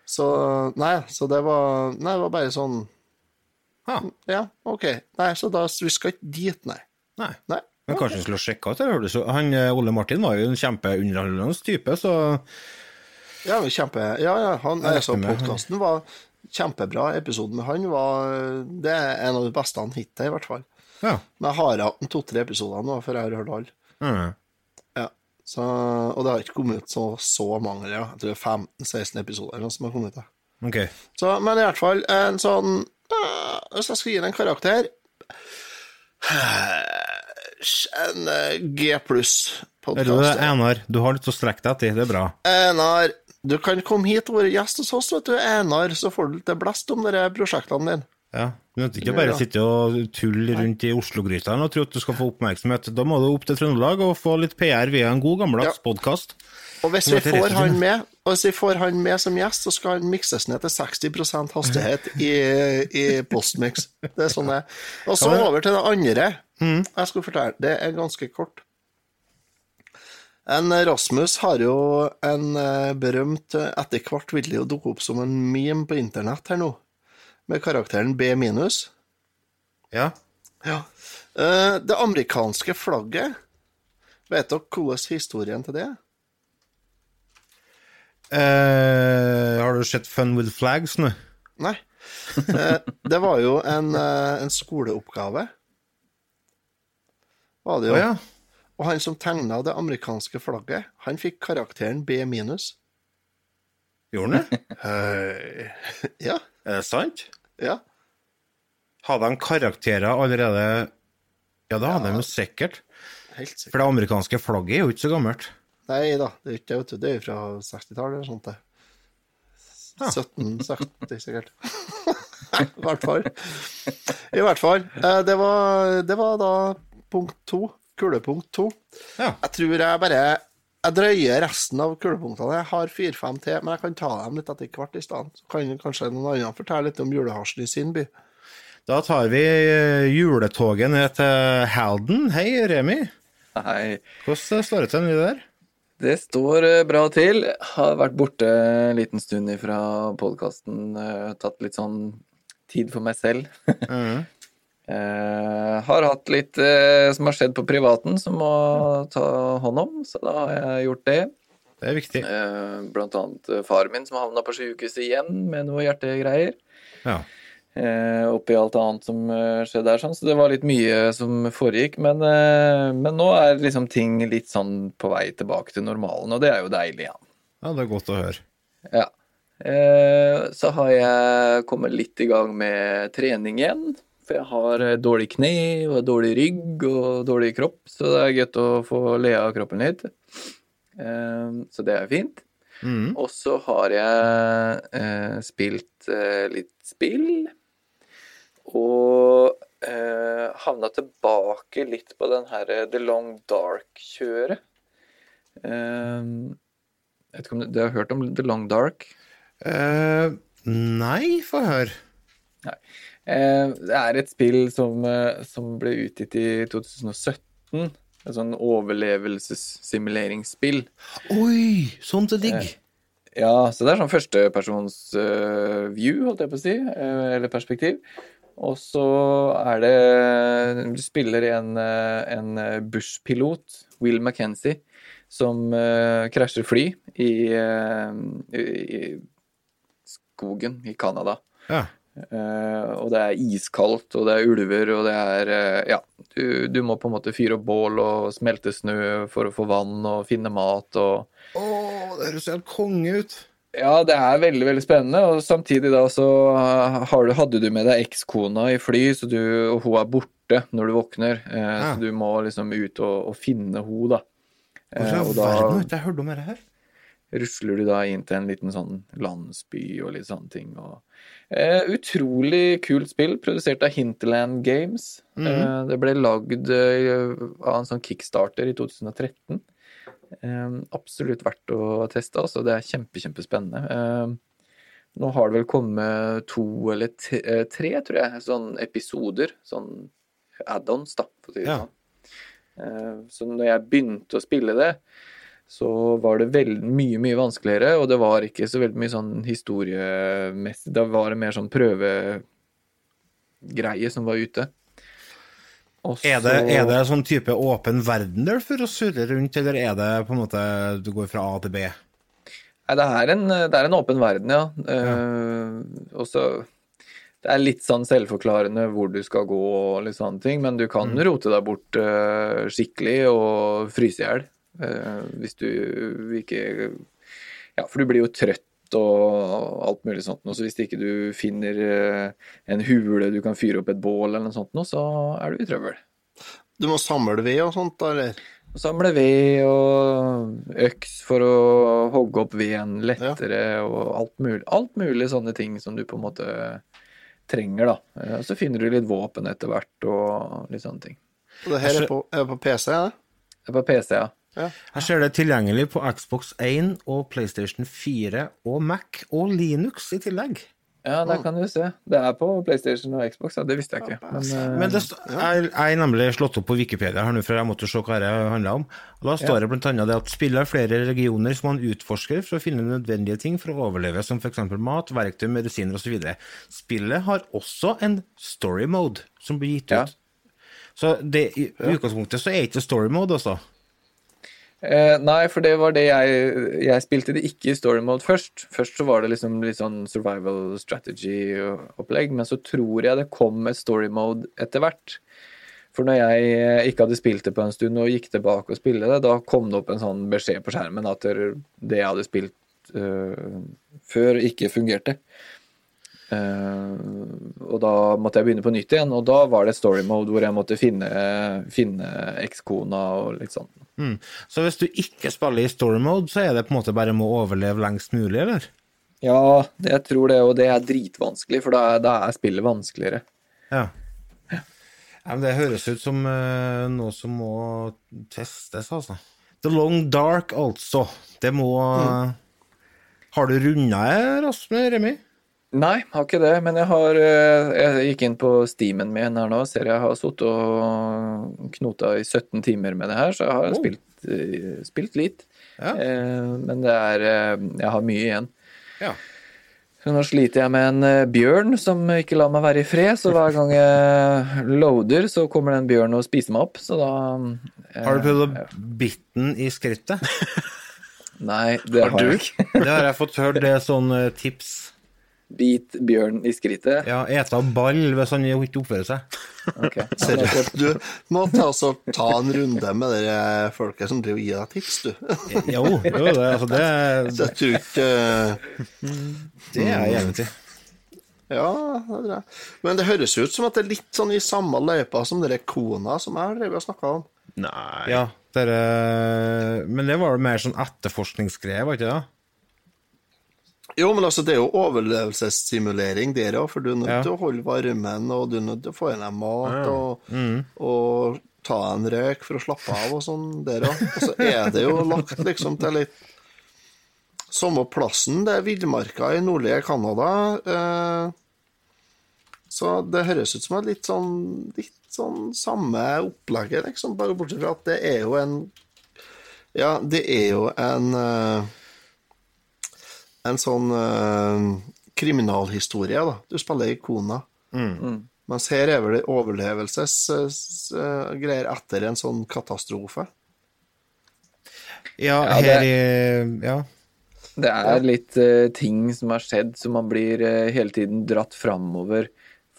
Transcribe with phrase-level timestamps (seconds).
[0.05, 0.27] Så
[0.75, 2.79] nei, så det var Nei, det var bare sånn
[3.87, 3.97] Ja.
[4.29, 4.85] Ja, OK.
[5.21, 6.77] Nei, så da Vi skal ikke dit, nei.
[7.21, 7.33] Nei.
[7.51, 7.61] Nei.
[7.89, 11.95] Men kanskje vi skulle sjekke ut Han eh, Ole Martin var jo en kjempeunderholdende type,
[11.99, 12.13] så
[13.47, 16.03] Ja, kjempe Ja, ja, han altså, Podkasten var
[16.51, 17.13] kjempebra.
[17.15, 18.35] Episoden med han var
[18.83, 20.63] Det er en av de beste han hittil, i hvert fall.
[21.01, 21.17] ja.
[21.39, 23.73] Men jeg har hatt to-tre episoder nå, før jeg har hørt alle.
[24.01, 24.33] Mm.
[24.97, 25.07] Ja.
[25.45, 28.05] Så, og det har ikke kommet ut så, så mange, ja.
[28.13, 28.43] jeg tror det er
[28.85, 30.21] 15-16 episoder som har kommet ut.
[30.21, 30.27] da.
[30.67, 30.77] Ok.
[31.17, 34.89] Så, men i hvert fall en sånn øh, Hvis jeg skal gi den en karakter
[37.61, 38.29] En
[38.75, 40.39] G pluss-podkast.
[40.41, 40.81] Einar?
[40.89, 42.23] Du har litt å strekke deg etter, det er bra.
[42.47, 43.13] Einar,
[43.43, 46.39] du kan komme hit og være gjest hos oss, vet du, Einar, så får du
[46.39, 48.07] litt blest om de prosjektene dine.
[48.31, 51.91] Ja, Du nytter ikke bare å sitte og tulle rundt i Oslo-gryta og tro at
[51.91, 52.87] du skal få oppmerksomhet.
[52.95, 55.83] Da må du opp til Trøndelag og få litt PR via en god gammeldags Ja.
[55.83, 56.37] podkast.
[56.81, 59.73] Og hvis vi får han med, og hvis vi får han med som gjest, så
[59.75, 62.31] skal han mikses ned til 60% hastighet i,
[62.97, 63.87] i postmix.
[64.01, 64.81] Det er sånn det er.
[65.05, 66.27] Og så over til det andre.
[66.61, 66.81] Mm.
[66.85, 67.57] Jeg skal fortelle.
[67.61, 68.63] Det er ganske kort.
[70.49, 71.75] En Rasmus har jo
[72.25, 75.99] en eh, berømt eh, Etter hvert vil det jo dukke opp som en meme på
[76.01, 76.71] internett her nå,
[77.45, 78.87] med karakteren B minus.
[79.93, 80.09] Ja.
[80.65, 80.81] Ja.
[81.37, 83.37] Eh, det amerikanske flagget,
[84.33, 85.95] vet dere hvordan historien til det er?
[88.31, 91.11] Eh, har du sett Fun with Flags nå?
[91.61, 91.75] Nei.
[92.47, 92.79] Uh,
[93.11, 95.45] det var jo en, uh, en skoleoppgave.
[97.67, 97.97] Var det jo.
[97.97, 97.99] jo.
[97.99, 98.13] ja.
[98.81, 102.71] Og han som tegna det amerikanske flagget, han fikk karakteren B minus.
[104.15, 104.61] Gjorde han det?
[106.31, 106.39] Ja.
[106.65, 107.27] Er det sant?
[107.61, 107.77] Ja.
[109.05, 110.63] Hadde han karakterer allerede
[111.71, 112.81] Ja, det hadde han jo sikkert.
[113.35, 113.69] Sikkert.
[113.69, 115.47] For det amerikanske flagget er jo ikke så gammelt.
[115.91, 116.97] Nei da, det er ikke det, vet du.
[117.03, 118.47] Det er jo fra 60-tallet eller sånt.
[118.47, 118.57] det.
[120.01, 120.07] Ja.
[120.07, 121.51] 1770, sikkert.
[122.61, 123.25] I hvert fall.
[124.35, 124.85] I hvert fall.
[125.01, 126.51] Eh, Det var, det var da
[127.11, 127.65] punkt to.
[127.99, 128.69] Kulepunkt to.
[129.19, 129.33] Ja.
[129.43, 130.21] Jeg tror jeg bare
[130.81, 132.55] Jeg drøyer resten av kulepunktene.
[132.57, 135.37] Jeg har fire-fem til, men jeg kan ta dem litt etter hvert i stedet.
[135.37, 138.07] Så kan kanskje noen andre fortelle litt om julehasjen i sin by.
[138.89, 142.31] Da tar vi eh, juletoget ned til Halden.
[142.33, 142.97] Hei, Remi.
[143.59, 143.99] Hei.
[144.25, 145.43] Hvordan står det til nå der?
[146.01, 147.45] Det står eh, bra til.
[147.75, 149.79] Har vært borte en liten stund ifra
[150.19, 150.93] podkasten.
[151.41, 152.13] Tatt litt sånn
[152.71, 153.49] tid for meg selv.
[153.91, 154.23] Mm.
[154.91, 158.49] Eh, har hatt litt eh, som har skjedd på privaten som må
[159.13, 159.23] ta
[159.63, 161.19] hånd om, så da har jeg gjort det.
[161.81, 162.21] Det er viktig.
[162.25, 166.57] Eh, blant annet eh, faren min som havna på sykehuset igjen med noe hjertegreier.
[167.05, 167.21] Ja.
[167.73, 170.15] Eh, oppi alt annet som eh, skjedde der, sånn.
[170.17, 171.95] så det var litt mye som foregikk.
[172.03, 176.43] Men, eh, men nå er liksom ting litt sånn på vei tilbake til normalen, og
[176.43, 177.27] det er jo deilig igjen.
[177.63, 178.43] ja, det er godt å høre.
[178.91, 179.07] Ja.
[179.61, 183.93] Eh, så har jeg kommet litt i gang med trening igjen.
[184.27, 185.55] For jeg har dårlig kne
[185.87, 189.81] og dårlig rygg og dårlig kropp, så det er godt å få le av kroppen
[189.81, 190.03] litt.
[190.93, 192.43] Så det er fint.
[192.85, 193.17] Mm.
[193.17, 196.11] Og så har jeg spilt
[196.53, 197.49] litt spill.
[198.77, 204.61] Og eh, havna tilbake litt på den her eh, The Long Dark-kjøret.
[205.63, 206.21] Eh,
[207.31, 208.99] jeg vet ikke om du, du har hørt om The Long Dark?
[209.65, 210.27] Eh,
[210.67, 211.91] nei, få høre.
[212.65, 217.91] Eh, det er et spill som, eh, som ble utgitt i 2017.
[218.21, 220.79] Et sånn overlevelsessimuleringsspill.
[221.33, 222.61] Oi, sånt er digg.
[223.31, 227.49] Ja, så det er sånn førstepersons uh, view, holdt jeg på å si, uh, eller
[227.49, 227.95] perspektiv.
[228.59, 229.05] Og så
[229.61, 229.95] er det
[230.95, 232.59] Du spiller en, eh, en
[232.91, 234.81] Bush-pilot, Will McKenzie,
[235.31, 236.89] som uh, krasjer fly
[237.23, 238.11] i, uh,
[238.51, 239.15] i,
[240.03, 241.37] skogen i Canada.
[241.69, 241.85] Ja.
[242.11, 246.01] Uh, og det er iskaldt, og det er ulver, og det er eh, Ja,
[246.35, 248.97] du, du må på en måte fyre opp bål og smelte snø
[249.31, 251.63] for å få vann og finne mat og Å,
[252.19, 253.37] det høres helt konge ut.
[253.77, 256.25] Ja, det er veldig, veldig spennende, og samtidig da så
[257.07, 259.37] har du, hadde du med deg ekskona i fly, så du,
[259.71, 261.93] og hun er borte når du våkner, eh, Ja.
[261.93, 264.19] så du må liksom ut og, og finne henne, da.
[264.91, 265.53] Eh, og da
[265.87, 266.59] jeg hørte om det her?
[267.31, 270.73] rusler du da inn til en liten sånn landsby og litt sånne ting.
[270.75, 270.97] Og,
[271.55, 275.21] eh, utrolig kult spill, produsert av Hinterland Games.
[275.39, 277.31] eh, det ble lagd eh,
[277.63, 279.61] av en sånn kickstarter i 2013.
[280.39, 282.63] Eh, absolutt verdt å teste, altså.
[282.63, 283.81] Det er kjempe, kjempespennende.
[283.91, 284.27] Eh,
[285.19, 289.51] nå har det vel kommet to eller tre, eh, tre tror jeg, sånn episoder.
[289.67, 290.09] Sånn
[290.67, 291.77] add-ons, da, for å si det Ja.
[291.79, 291.89] sånn.
[292.79, 294.97] Eh, Så når jeg begynte å spille det,
[295.67, 299.43] så var det veldig mye, mye vanskeligere, og det var ikke så veldig mye sånn
[299.45, 302.43] historiemessig Da var det mer sånn prøvegreie
[304.11, 304.69] som var ute.
[306.07, 309.77] Og Er det, er det sånn type åpen verden der for å surre rundt, eller
[309.77, 310.61] er det på en måte
[311.05, 311.83] du går fra A til B?
[311.85, 314.63] Nei, det er en, det er en åpen verden, ja.
[314.95, 315.75] Eh,
[316.17, 316.45] og så
[317.41, 320.87] Det er litt sånn selvforklarende hvor du skal gå og litt sånne ting, men du
[320.91, 324.43] kan rote deg bort uh, skikkelig og fryse i hjel
[324.83, 325.69] uh, hvis du
[326.37, 326.59] ikke
[327.79, 328.61] Ja, for du blir jo trøtt
[328.99, 332.31] og alt mulig sånt noe, så hvis ikke du finner eh,
[332.71, 335.03] en hule du kan fyre opp et bål eller noe sånt noe, så
[335.41, 335.99] er du i trøbbel.
[336.81, 338.41] Du må samle ved og sånt, da, eller?
[338.79, 341.55] Samle ved og øks for å
[342.13, 346.23] hogge opp veden lettere og alt mulig, alt mulig sånne ting som du på en
[346.23, 346.47] måte
[347.51, 347.97] trenger, da.
[348.23, 351.17] Eh, Så finner du litt våpen etter hvert og litt sånne ting.
[351.67, 353.09] Og det her er på, er på PC, Ja?
[353.61, 354.29] Det er på PC, ja.
[354.57, 360.19] Jeg ser det tilgjengelig på Xbox 1 og PlayStation 4 og Mac og Linux i
[360.19, 360.59] tillegg.
[361.01, 361.87] Ja, der kan du se.
[362.05, 363.63] Det er på PlayStation og Xbox, ja.
[363.65, 364.17] Det visste jeg ikke.
[364.35, 367.41] Men, eh, Men det st jeg, jeg er nemlig slått opp på Wikipedia her nå,
[367.41, 368.85] for jeg måtte se hva det handla om.
[369.21, 372.43] Og Da står det blant annet det at spillet har flere regioner som man utforsker
[372.45, 374.61] for å finne nødvendige ting for å overleve, som f.eks.
[374.77, 376.19] mat, verktøy, medisiner osv.
[376.69, 380.03] Spillet har også en story mode som blir gitt Ja.
[380.03, 380.15] ut.
[380.93, 383.57] Så det, i utgangspunktet så er ikke story mode, altså.
[384.81, 386.37] Eh, nei, for det var det jeg
[386.87, 388.65] Jeg spilte det ikke i story mode først.
[388.73, 393.69] Først så var det liksom litt sånn survival strategy-opplegg, men så tror jeg det kom
[393.69, 395.19] et story mode etter hvert.
[395.93, 398.79] For når jeg eh, ikke hadde spilt det på en stund og gikk tilbake og
[398.79, 402.25] spilte det, da kom det opp en sånn beskjed på skjermen at det jeg hadde
[402.25, 403.59] spilt uh,
[404.07, 405.17] før, ikke fungerte.
[406.31, 406.91] Eh,
[407.67, 410.43] og da måtte jeg begynne på nytt igjen, og da var det story mode hvor
[410.45, 411.09] jeg måtte finne,
[411.73, 412.11] finne
[412.43, 413.69] ekskona og litt sånn.
[414.01, 414.13] Mm.
[414.49, 417.15] Så hvis du ikke spiller i story mode, så er det på en måte bare
[417.15, 418.67] med å overleve lengst mulig, eller?
[419.21, 423.21] Ja, det, jeg tror det, og det er dritvanskelig, for da, da er spillet vanskeligere.
[423.71, 423.89] Ja.
[424.55, 424.61] ja
[425.27, 427.55] men det høres ut som eh, noe som må
[428.31, 429.19] testes, altså.
[429.61, 431.03] The Long Dark, altså.
[431.41, 431.75] Det må
[433.35, 435.13] Har du runda det, Rasmus Remi?
[435.71, 439.47] Nei, har ikke det, men jeg har eh, Jeg gikk inn på steamen min her
[439.51, 443.55] nå, ser jeg har sittet og knota i 17 timer med det her, så jeg
[443.55, 443.77] har Oh.
[443.79, 445.45] spilt, eh, spilt litt.
[445.79, 445.93] Ja.
[445.95, 447.23] Eh, men det er
[447.79, 448.49] Jeg har mye igjen.
[448.99, 449.13] Ja.
[450.03, 453.31] Så nå sliter jeg med en bjørn som ikke lar meg være i fred, så
[453.31, 457.11] hver gang jeg loader, så kommer den bjørnen og spiser meg opp, så da
[458.03, 460.19] Har du prøvd å bite den i skrittet?
[461.39, 462.31] Nei, det har, Har du?
[462.33, 462.65] jeg ikke.
[462.73, 464.90] Det har jeg fått hørt, det er sånn tips.
[465.57, 467.07] Bit bjørn i skrittet.
[467.09, 469.39] Ja, ete ball hvis han ikke oppfører seg.
[469.85, 470.07] Okay.
[470.73, 470.87] Du
[471.33, 473.35] må ta, altså, ta en runde med de
[473.75, 475.11] folket som driver og gir deg tips, du.
[475.75, 476.81] Jo, jo det, altså det,
[477.29, 478.07] det jeg tror ikke
[479.75, 480.49] det er jeg enig i.
[481.51, 481.67] Ja,
[482.07, 482.43] det tror jeg.
[482.87, 485.59] Men det høres ut som at det er litt sånn i samme løypa som dere
[485.67, 487.25] kona som jeg har drevet og snakka om.
[487.59, 488.03] Nei.
[488.07, 488.77] Ja, dere,
[489.91, 492.21] men det var jo mer sånn etterforskningsgreie, var ikke det?
[493.97, 497.21] Jo, men altså, det er jo overlevelsessimulering der òg, for du er nødt Ja.
[497.23, 500.19] til å holde varmen, og du er nødt til å få i deg mat, og,
[500.31, 500.65] Mm.
[500.79, 504.01] og ta en røyk for å slappe av og sånn der òg.
[504.01, 506.09] Og så er det jo lagt liksom til litt
[507.51, 510.61] samme plassen, det er villmarka i nordlige Canada.
[510.65, 511.31] Eh,
[512.69, 515.99] så det høres ut som et litt sånn, litt sånn samme
[516.31, 518.71] opplegget, liksom, bare bortsett fra at det er jo en
[519.73, 521.63] Ja, det er jo en eh,
[523.47, 524.77] en sånn uh,
[525.17, 526.35] kriminalhistorie, da.
[526.49, 527.37] Du spiller ikona.
[528.51, 533.23] Mens her er vel det overlevelsesgreier etter en sånn katastrofe.
[535.17, 535.87] Ja, Ja, her det- i
[536.65, 536.83] Ja.
[537.61, 541.53] Det er litt uh, ting som har skjedd, som man blir uh, hele tiden dratt
[541.53, 542.27] framover.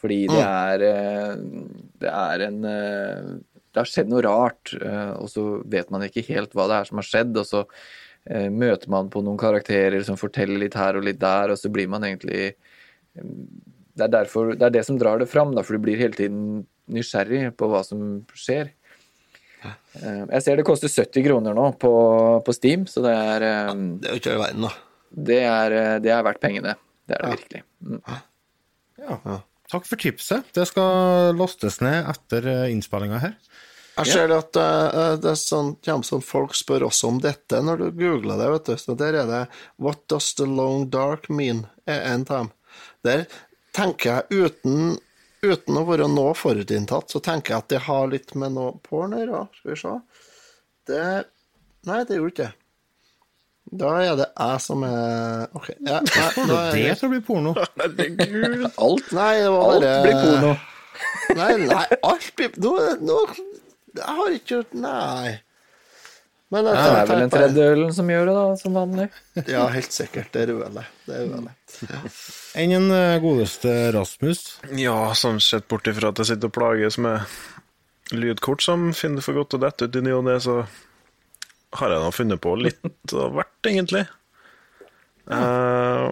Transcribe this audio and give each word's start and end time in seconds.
Fordi 0.02 0.26
det 0.26 0.42
er 0.42 0.82
eh, 0.82 1.36
Det 2.00 2.10
er 2.10 2.40
en 2.48 2.64
eh, 2.66 3.22
Det 3.70 3.78
har 3.78 3.86
skjedd 3.86 4.08
noe 4.10 4.18
rart, 4.24 4.72
eh, 4.74 5.12
og 5.14 5.28
så 5.30 5.44
vet 5.70 5.92
man 5.94 6.02
ikke 6.02 6.24
helt 6.26 6.50
hva 6.58 6.64
det 6.66 6.74
er 6.80 6.84
som 6.88 6.98
har 6.98 7.06
skjedd. 7.06 7.30
Og 7.38 7.46
så 7.46 7.60
eh, 7.62 7.70
møter 8.54 8.88
man 8.92 9.08
på 9.10 9.22
noen 9.24 9.38
karakterer 9.40 10.04
som 10.06 10.16
forteller 10.20 10.58
litt 10.62 10.74
her 10.78 10.94
og 10.98 11.02
litt 11.08 11.18
der, 11.22 11.50
og 11.50 11.58
så 11.58 11.70
blir 11.72 11.88
man 11.90 12.04
egentlig 12.06 12.52
eh, 12.52 13.24
Det 13.94 14.04
er 14.06 14.12
derfor 14.14 14.54
Det 14.54 14.62
er 14.68 14.70
det 14.78 14.84
som 14.86 14.98
drar 15.00 15.18
det 15.18 15.28
fram, 15.28 15.54
da, 15.56 15.62
for 15.66 15.74
du 15.76 15.82
blir 15.84 15.98
hele 15.98 16.14
tiden 16.14 16.62
nysgjerrig 16.92 17.52
på 17.56 17.68
hva 17.70 17.82
som 17.86 18.22
skjer. 18.34 18.70
Eh, 19.64 20.24
Jeg 20.32 20.42
ser 20.42 20.56
det 20.56 20.64
koster 20.66 20.88
70 20.90 21.26
kroner 21.26 21.54
nå 21.54 21.66
på, 21.82 21.92
på 22.46 22.54
Steam, 22.56 22.86
så 22.90 23.02
det 23.04 23.12
er 23.14 23.46
ja, 23.46 23.74
Det 23.74 24.08
er 24.08 24.16
jo 24.16 24.20
ikke 24.22 24.32
all 24.36 24.44
verden, 24.46 24.66
da. 24.68 24.72
det 25.30 25.40
er, 25.46 25.72
eh, 25.82 25.98
det 26.02 26.10
er 26.14 26.22
verdt 26.26 26.40
pengene. 26.42 26.76
Det 27.06 27.16
er 27.18 27.22
det 27.22 27.30
Ja. 27.30 27.36
virkelig. 27.36 27.62
Mm. 27.82 28.02
ja. 29.02 29.40
Takk 29.72 29.86
for 29.88 29.96
tipset. 29.96 30.44
Det 30.52 30.66
skal 30.68 31.34
lastes 31.38 31.80
ned 31.80 32.06
etter 32.12 32.46
innspillinga 32.70 33.18
her. 33.22 33.36
Jeg 33.92 34.08
ser 34.08 34.30
det 34.30 34.38
at 34.40 34.56
uh, 34.56 35.14
det 35.20 35.30
er 35.34 35.38
sånn, 35.38 35.74
kommer 35.84 36.06
sånn 36.08 36.24
folk 36.24 36.54
spør 36.56 36.86
også 36.88 37.10
om 37.12 37.18
dette 37.20 37.60
når 37.60 37.82
du 37.82 37.86
googler 38.00 38.40
det, 38.40 38.48
vet 38.54 38.70
du. 38.70 38.74
Så 38.80 38.96
der 38.96 39.18
er 39.20 39.28
det 39.28 39.42
'What 39.76 40.06
does 40.08 40.32
the 40.38 40.48
long 40.48 40.88
dark 40.90 41.28
mean?' 41.28 41.66
en 41.86 42.24
time. 42.24 42.50
Der 43.04 43.26
tenker 43.76 44.22
jeg 44.30 44.46
uten, 44.46 44.96
uten 45.42 45.76
å 45.76 45.84
være 45.84 46.08
noe 46.08 46.32
forutinntatt, 46.38 47.10
så 47.10 47.20
tenker 47.20 47.54
jeg 47.54 47.64
at 47.64 47.68
det 47.68 47.84
har 47.88 48.08
litt 48.08 48.34
med 48.38 48.56
noe 48.56 48.78
porn 48.86 49.12
å 49.16 49.20
gjøre. 49.20 49.44
Skal 49.58 49.74
vi 49.74 49.78
se. 49.82 49.94
Det 50.88 51.06
Nei, 51.82 52.04
det 52.06 52.14
gjorde 52.14 52.30
ikke 52.30 52.44
det. 52.46 52.52
Da 53.72 53.88
er 54.02 54.16
det 54.18 54.26
jeg 54.28 54.60
som 54.62 54.82
er 54.86 55.48
OK. 55.56 55.68
Ja, 55.80 55.98
nei, 56.04 56.44
da 56.46 56.58
er 56.68 56.76
Det 56.76 56.98
som 57.00 57.10
blir 57.10 57.22
porno. 57.26 57.54
Alt, 58.86 59.12
Nei, 59.16 59.32
det 59.40 59.50
var 59.50 59.72
alt 59.72 59.88
blir 60.04 60.18
porno. 60.18 60.52
Nei, 61.38 61.50
nei, 61.64 61.84
alt 62.04 62.28
blir 62.36 62.58
Nå, 62.62 62.72
nå 63.00 63.18
Jeg 63.98 64.18
har 64.18 64.36
ikke 64.36 64.54
gjort 64.56 64.76
Nei. 64.82 65.32
Men 66.52 66.68
jeg 66.68 66.76
Det 66.76 66.88
er 66.92 67.06
vel 67.08 67.22
den 67.22 67.32
tredje 67.32 67.66
ølen 67.72 67.92
som 67.96 68.10
gjør 68.12 68.26
det, 68.28 68.32
da, 68.36 68.44
som 68.60 68.74
vanlig. 68.76 69.06
Ja, 69.48 69.62
helt 69.72 69.94
sikkert. 69.94 70.28
Det 70.34 70.42
er 70.42 70.50
rødølet. 70.52 70.90
Det 71.06 71.14
er 71.16 71.22
rødølet. 71.24 72.18
Enn 72.60 72.74
den 72.74 72.92
eh, 72.92 73.16
godeste 73.24 73.72
Rasmus. 73.96 74.42
Ja, 74.76 74.96
sånn 75.16 75.40
sett 75.40 75.64
bort 75.72 75.88
ifra 75.88 76.12
at 76.12 76.20
jeg 76.20 76.34
sitter 76.34 76.52
og 76.52 76.56
plages 76.58 76.98
med 77.00 77.24
lydkort 78.12 78.60
som 78.60 78.90
finner 78.96 79.24
for 79.24 79.40
godt 79.40 79.56
å 79.56 79.62
dette 79.62 79.88
ut 79.88 79.96
i 79.96 80.04
ny 80.04 80.12
og 80.12 80.26
ne, 80.28 80.36
så 80.44 80.58
har 81.80 81.94
jeg 81.94 82.04
nå 82.04 82.10
funnet 82.12 82.42
på 82.44 82.52
litt 82.60 83.16
av 83.16 83.32
hvert, 83.38 83.56
egentlig. 83.70 84.04
Eh, 85.32 86.06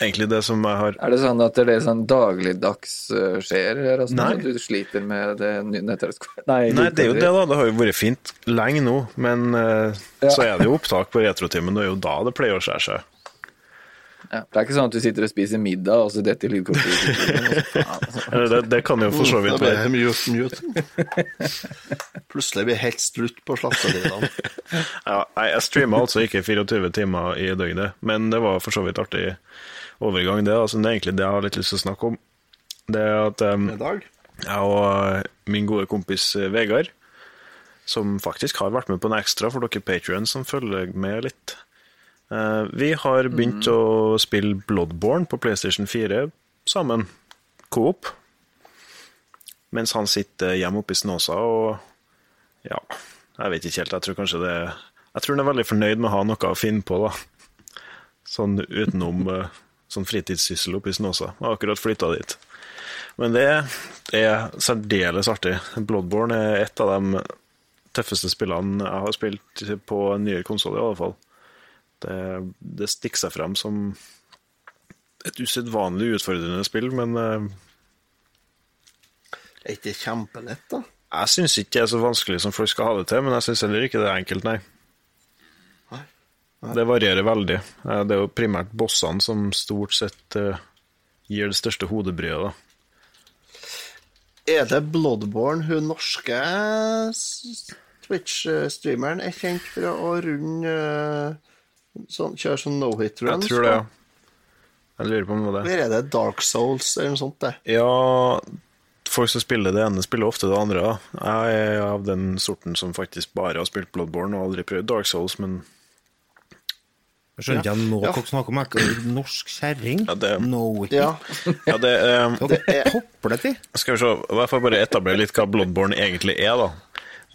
egentlig 0.00 0.28
det 0.28 0.42
som 0.44 0.62
jeg 0.66 0.76
har 0.80 0.96
Er 1.00 1.12
det 1.14 1.18
sånn 1.22 1.40
at 1.44 1.56
det 1.58 1.74
er 1.76 1.80
sånn 1.84 2.02
dagligdags 2.10 2.94
uh, 3.14 3.38
skjer, 3.44 3.80
Altså, 3.96 4.16
Nei. 4.18 4.28
At 4.36 4.44
du 4.44 4.58
sliter 4.60 5.04
med 5.04 5.36
det 5.40 5.52
nettverket? 5.72 6.44
Nei, 6.46 6.60
Nei, 6.76 6.88
det 6.90 7.06
er 7.06 7.10
jo 7.12 7.18
det, 7.18 7.30
da. 7.38 7.44
Det 7.48 7.58
har 7.60 7.70
jo 7.70 7.76
vært 7.80 7.96
fint 7.98 8.32
lenge 8.50 8.82
nå, 8.84 8.96
men 9.16 9.54
eh, 9.56 10.06
Ja. 10.22 10.30
så 10.32 10.42
er 10.46 10.58
det 10.58 10.66
jo 10.68 10.76
opptak 10.76 11.10
på 11.14 11.22
Retrotimen, 11.24 11.74
og 11.76 11.80
det 11.80 11.86
er 11.86 11.92
jo 11.94 12.00
da 12.08 12.16
det 12.28 12.34
pleier 12.36 12.58
å 12.58 12.64
skjære 12.64 12.84
seg. 12.88 13.04
Ja, 14.32 14.42
det 14.42 14.58
er 14.58 14.66
ikke 14.66 14.76
sånn 14.76 14.88
at 14.90 14.96
du 14.96 15.00
sitter 15.02 15.26
og 15.26 15.30
spiser 15.30 15.60
middag, 15.62 16.02
og 16.06 16.10
så 16.14 16.22
detter 16.24 16.50
lydkortet 16.50 17.78
altså. 17.84 18.24
Det, 18.52 18.60
det 18.72 18.80
kan 18.86 19.04
jo 19.04 19.10
for 19.14 19.28
så 19.28 19.40
vidt 19.44 19.60
være. 19.62 19.86
mute, 19.92 20.34
mute. 20.34 22.20
Plutselig 22.32 22.66
blir 22.68 22.80
helt 22.80 23.02
slutt 23.02 23.38
på 23.46 23.58
slakteriene. 23.60 24.30
Ja, 25.06 25.20
jeg 25.46 25.62
streamer 25.62 26.02
altså 26.04 26.24
ikke 26.26 26.42
24 26.42 26.90
timer 26.96 27.38
i 27.38 27.52
døgnet, 27.58 27.96
men 28.00 28.30
det 28.32 28.42
var 28.42 28.58
for 28.64 28.74
så 28.74 28.82
vidt 28.86 28.98
artig 29.02 29.36
overgang, 30.02 30.44
det. 30.46 30.56
Altså, 30.56 30.80
det 30.82 30.90
er 30.90 30.98
egentlig 30.98 31.16
det 31.16 31.26
jeg 31.26 31.36
har 31.36 31.46
litt 31.46 31.58
lyst 31.60 31.74
til 31.74 31.80
å 31.80 31.84
snakke 31.86 32.12
om. 32.12 32.20
Det 32.92 33.02
er 33.02 33.16
at 33.28 33.42
um, 33.54 33.70
jeg 34.44 34.58
og 34.60 35.50
min 35.50 35.66
gode 35.68 35.86
kompis 35.90 36.28
eh, 36.38 36.50
Vegard, 36.52 36.90
som 37.86 38.18
faktisk 38.22 38.58
har 38.60 38.74
vært 38.74 38.90
med 38.90 39.00
på 39.02 39.10
en 39.10 39.16
ekstra 39.18 39.50
for 39.52 39.64
dere 39.64 39.82
Patrions 39.82 40.34
som 40.34 40.46
følger 40.46 40.92
med 40.98 41.28
litt, 41.28 41.56
vi 42.26 42.88
har 42.98 43.28
begynt 43.30 43.68
å 43.70 44.16
spille 44.18 44.58
Bloodborne 44.66 45.28
på 45.30 45.38
PlayStation 45.38 45.86
4 45.86 46.24
sammen, 46.66 47.04
Coop, 47.70 48.08
mens 49.76 49.94
han 49.94 50.08
sitter 50.10 50.56
hjemme 50.58 50.82
oppe 50.82 50.96
i 50.96 50.98
Snåsa 50.98 51.36
og 51.38 51.76
ja, 52.66 52.80
jeg 53.36 53.52
vet 53.52 53.68
ikke 53.68 53.84
helt. 53.84 53.94
Jeg 53.94 54.06
tror 54.06 54.18
kanskje 54.18 54.42
det 54.42 54.56
Jeg 54.56 55.22
tror 55.24 55.36
han 55.36 55.44
er 55.44 55.50
veldig 55.50 55.66
fornøyd 55.68 56.00
med 56.00 56.10
å 56.10 56.14
ha 56.16 56.24
noe 56.28 56.50
å 56.50 56.58
finne 56.58 56.84
på, 56.84 56.98
da. 57.06 57.12
Sånn 58.28 58.58
utenom 58.60 59.22
eh, 59.32 59.54
sånn 59.88 60.04
fritidssyssel 60.04 60.76
oppe 60.76 60.90
i 60.92 60.96
Snåsa. 60.96 61.30
Jeg 61.38 61.46
har 61.46 61.56
akkurat 61.56 61.80
flytta 61.80 62.10
dit. 62.12 62.34
Men 63.16 63.32
det 63.32 63.46
er 64.12 64.50
særdeles 64.60 65.30
artig. 65.32 65.54
Bloodborne 65.88 66.36
er 66.36 66.66
et 66.66 66.82
av 66.84 66.92
de 66.92 67.22
tøffeste 67.96 68.28
spillene 68.28 68.84
jeg 68.84 69.04
har 69.06 69.16
spilt 69.16 69.64
på 69.88 70.00
nyere 70.20 70.44
konsoll, 70.44 70.76
i 70.76 70.82
alle 70.82 70.98
fall. 70.98 71.16
Det, 72.04 72.16
det 72.60 72.88
stikker 72.92 73.18
seg 73.24 73.32
frem 73.32 73.54
som 73.56 73.78
et 75.26 75.38
usedvanlig 75.42 76.12
utfordrende 76.18 76.64
spill, 76.66 76.90
men 76.94 77.16
eh, 77.16 77.46
Er 79.64 79.74
ikke 79.74 79.88
det 79.88 79.96
kjempelett, 80.02 80.66
da? 80.70 80.82
jeg 81.16 81.30
syns 81.32 81.54
ikke 81.62 81.78
det 81.78 81.82
er 81.86 81.88
så 81.94 81.98
vanskelig 82.02 82.40
som 82.42 82.52
folk 82.52 82.68
skal 82.68 82.88
ha 82.90 82.96
det 82.98 83.06
til, 83.08 83.22
men 83.24 83.32
jeg 83.38 83.46
syns 83.46 83.62
heller 83.64 83.86
ikke 83.86 84.02
det 84.02 84.08
er 84.10 84.20
enkelt, 84.20 84.44
nei. 84.46 84.56
Nei. 85.94 86.74
Det 86.76 86.84
varierer 86.88 87.24
veldig. 87.26 87.56
Eh, 87.86 88.02
Det 88.04 88.14
er 88.16 88.22
jo 88.24 88.28
primært 88.32 88.70
bossene 88.76 89.20
som 89.24 89.48
stort 89.56 89.94
sett 89.96 90.36
eh, 90.40 90.58
gir 91.30 91.50
det 91.50 91.58
største 91.58 91.88
hodebryet, 91.90 92.48
da. 92.48 92.52
Er 94.46 94.68
det 94.70 94.82
Bloodborne 94.94 95.64
hun 95.66 95.88
norske 95.90 96.36
Twitch-streameren 98.06 99.18
er 99.24 99.34
kjent 99.34 99.64
for 99.72 99.88
å 99.90 100.12
runde 100.22 100.70
eh, 100.70 101.55
sånn, 102.08 102.36
Kjøre 102.36 102.58
sånn 102.60 102.78
no-hit 102.80 103.20
Jeg 103.24 103.40
tror 103.48 103.62
det, 103.66 103.72
ja. 103.72 103.84
Jeg 104.98 105.06
lurer 105.10 105.26
på 105.28 105.32
om 105.36 105.42
det 105.44 105.52
var 105.52 105.62
det. 105.66 105.72
Eller 105.72 105.84
er 105.84 105.88
det 106.02 106.10
Dark 106.10 106.40
Souls 106.42 106.96
eller 106.96 107.10
noe 107.12 107.20
sånt? 107.20 107.38
det? 107.44 107.54
Ja, 107.68 108.40
folk 109.12 109.28
som 109.28 109.40
spiller 109.44 109.72
det 109.76 109.82
ene, 109.84 110.02
spiller 110.02 110.26
ofte 110.30 110.48
det 110.48 110.56
andre. 110.58 110.80
da. 110.80 110.94
Jeg 111.20 111.58
er 111.76 111.80
av 111.84 112.04
den 112.08 112.38
sorten 112.40 112.76
som 112.76 112.94
faktisk 112.96 113.34
bare 113.36 113.58
har 113.60 113.68
spilt 113.68 113.92
Bloodborne 113.92 114.34
og 114.36 114.48
aldri 114.50 114.64
prøvd 114.64 114.86
Dark 114.88 115.06
Souls, 115.10 115.38
men 115.38 115.62
Jeg 117.36 117.44
skjønner, 117.44 117.76
nå 117.76 117.98
Ja. 118.00 118.12
hva 118.12 118.22
dere 118.22 118.30
snakker 118.30 118.48
om. 118.48 119.14
Norsk 119.14 119.46
kjerring? 119.52 120.06
Ja, 120.08 120.14
det- 120.14 120.40
No. 120.40 120.86
Ja. 120.90 121.18
ja, 121.66 121.76
det 121.76 121.90
er 122.00 122.30
Dere 122.48 123.02
popler 123.20 123.36
til. 123.42 123.56
Skal 123.76 123.94
vi 123.94 123.98
se, 124.00 124.06
jeg 124.40 124.48
får 124.48 124.62
bare 124.64 124.80
etablere 124.80 125.18
litt 125.18 125.32
hva 125.36 125.44
Bloodborne 125.44 125.92
egentlig 125.94 126.38
er, 126.40 126.56
da. 126.56 126.72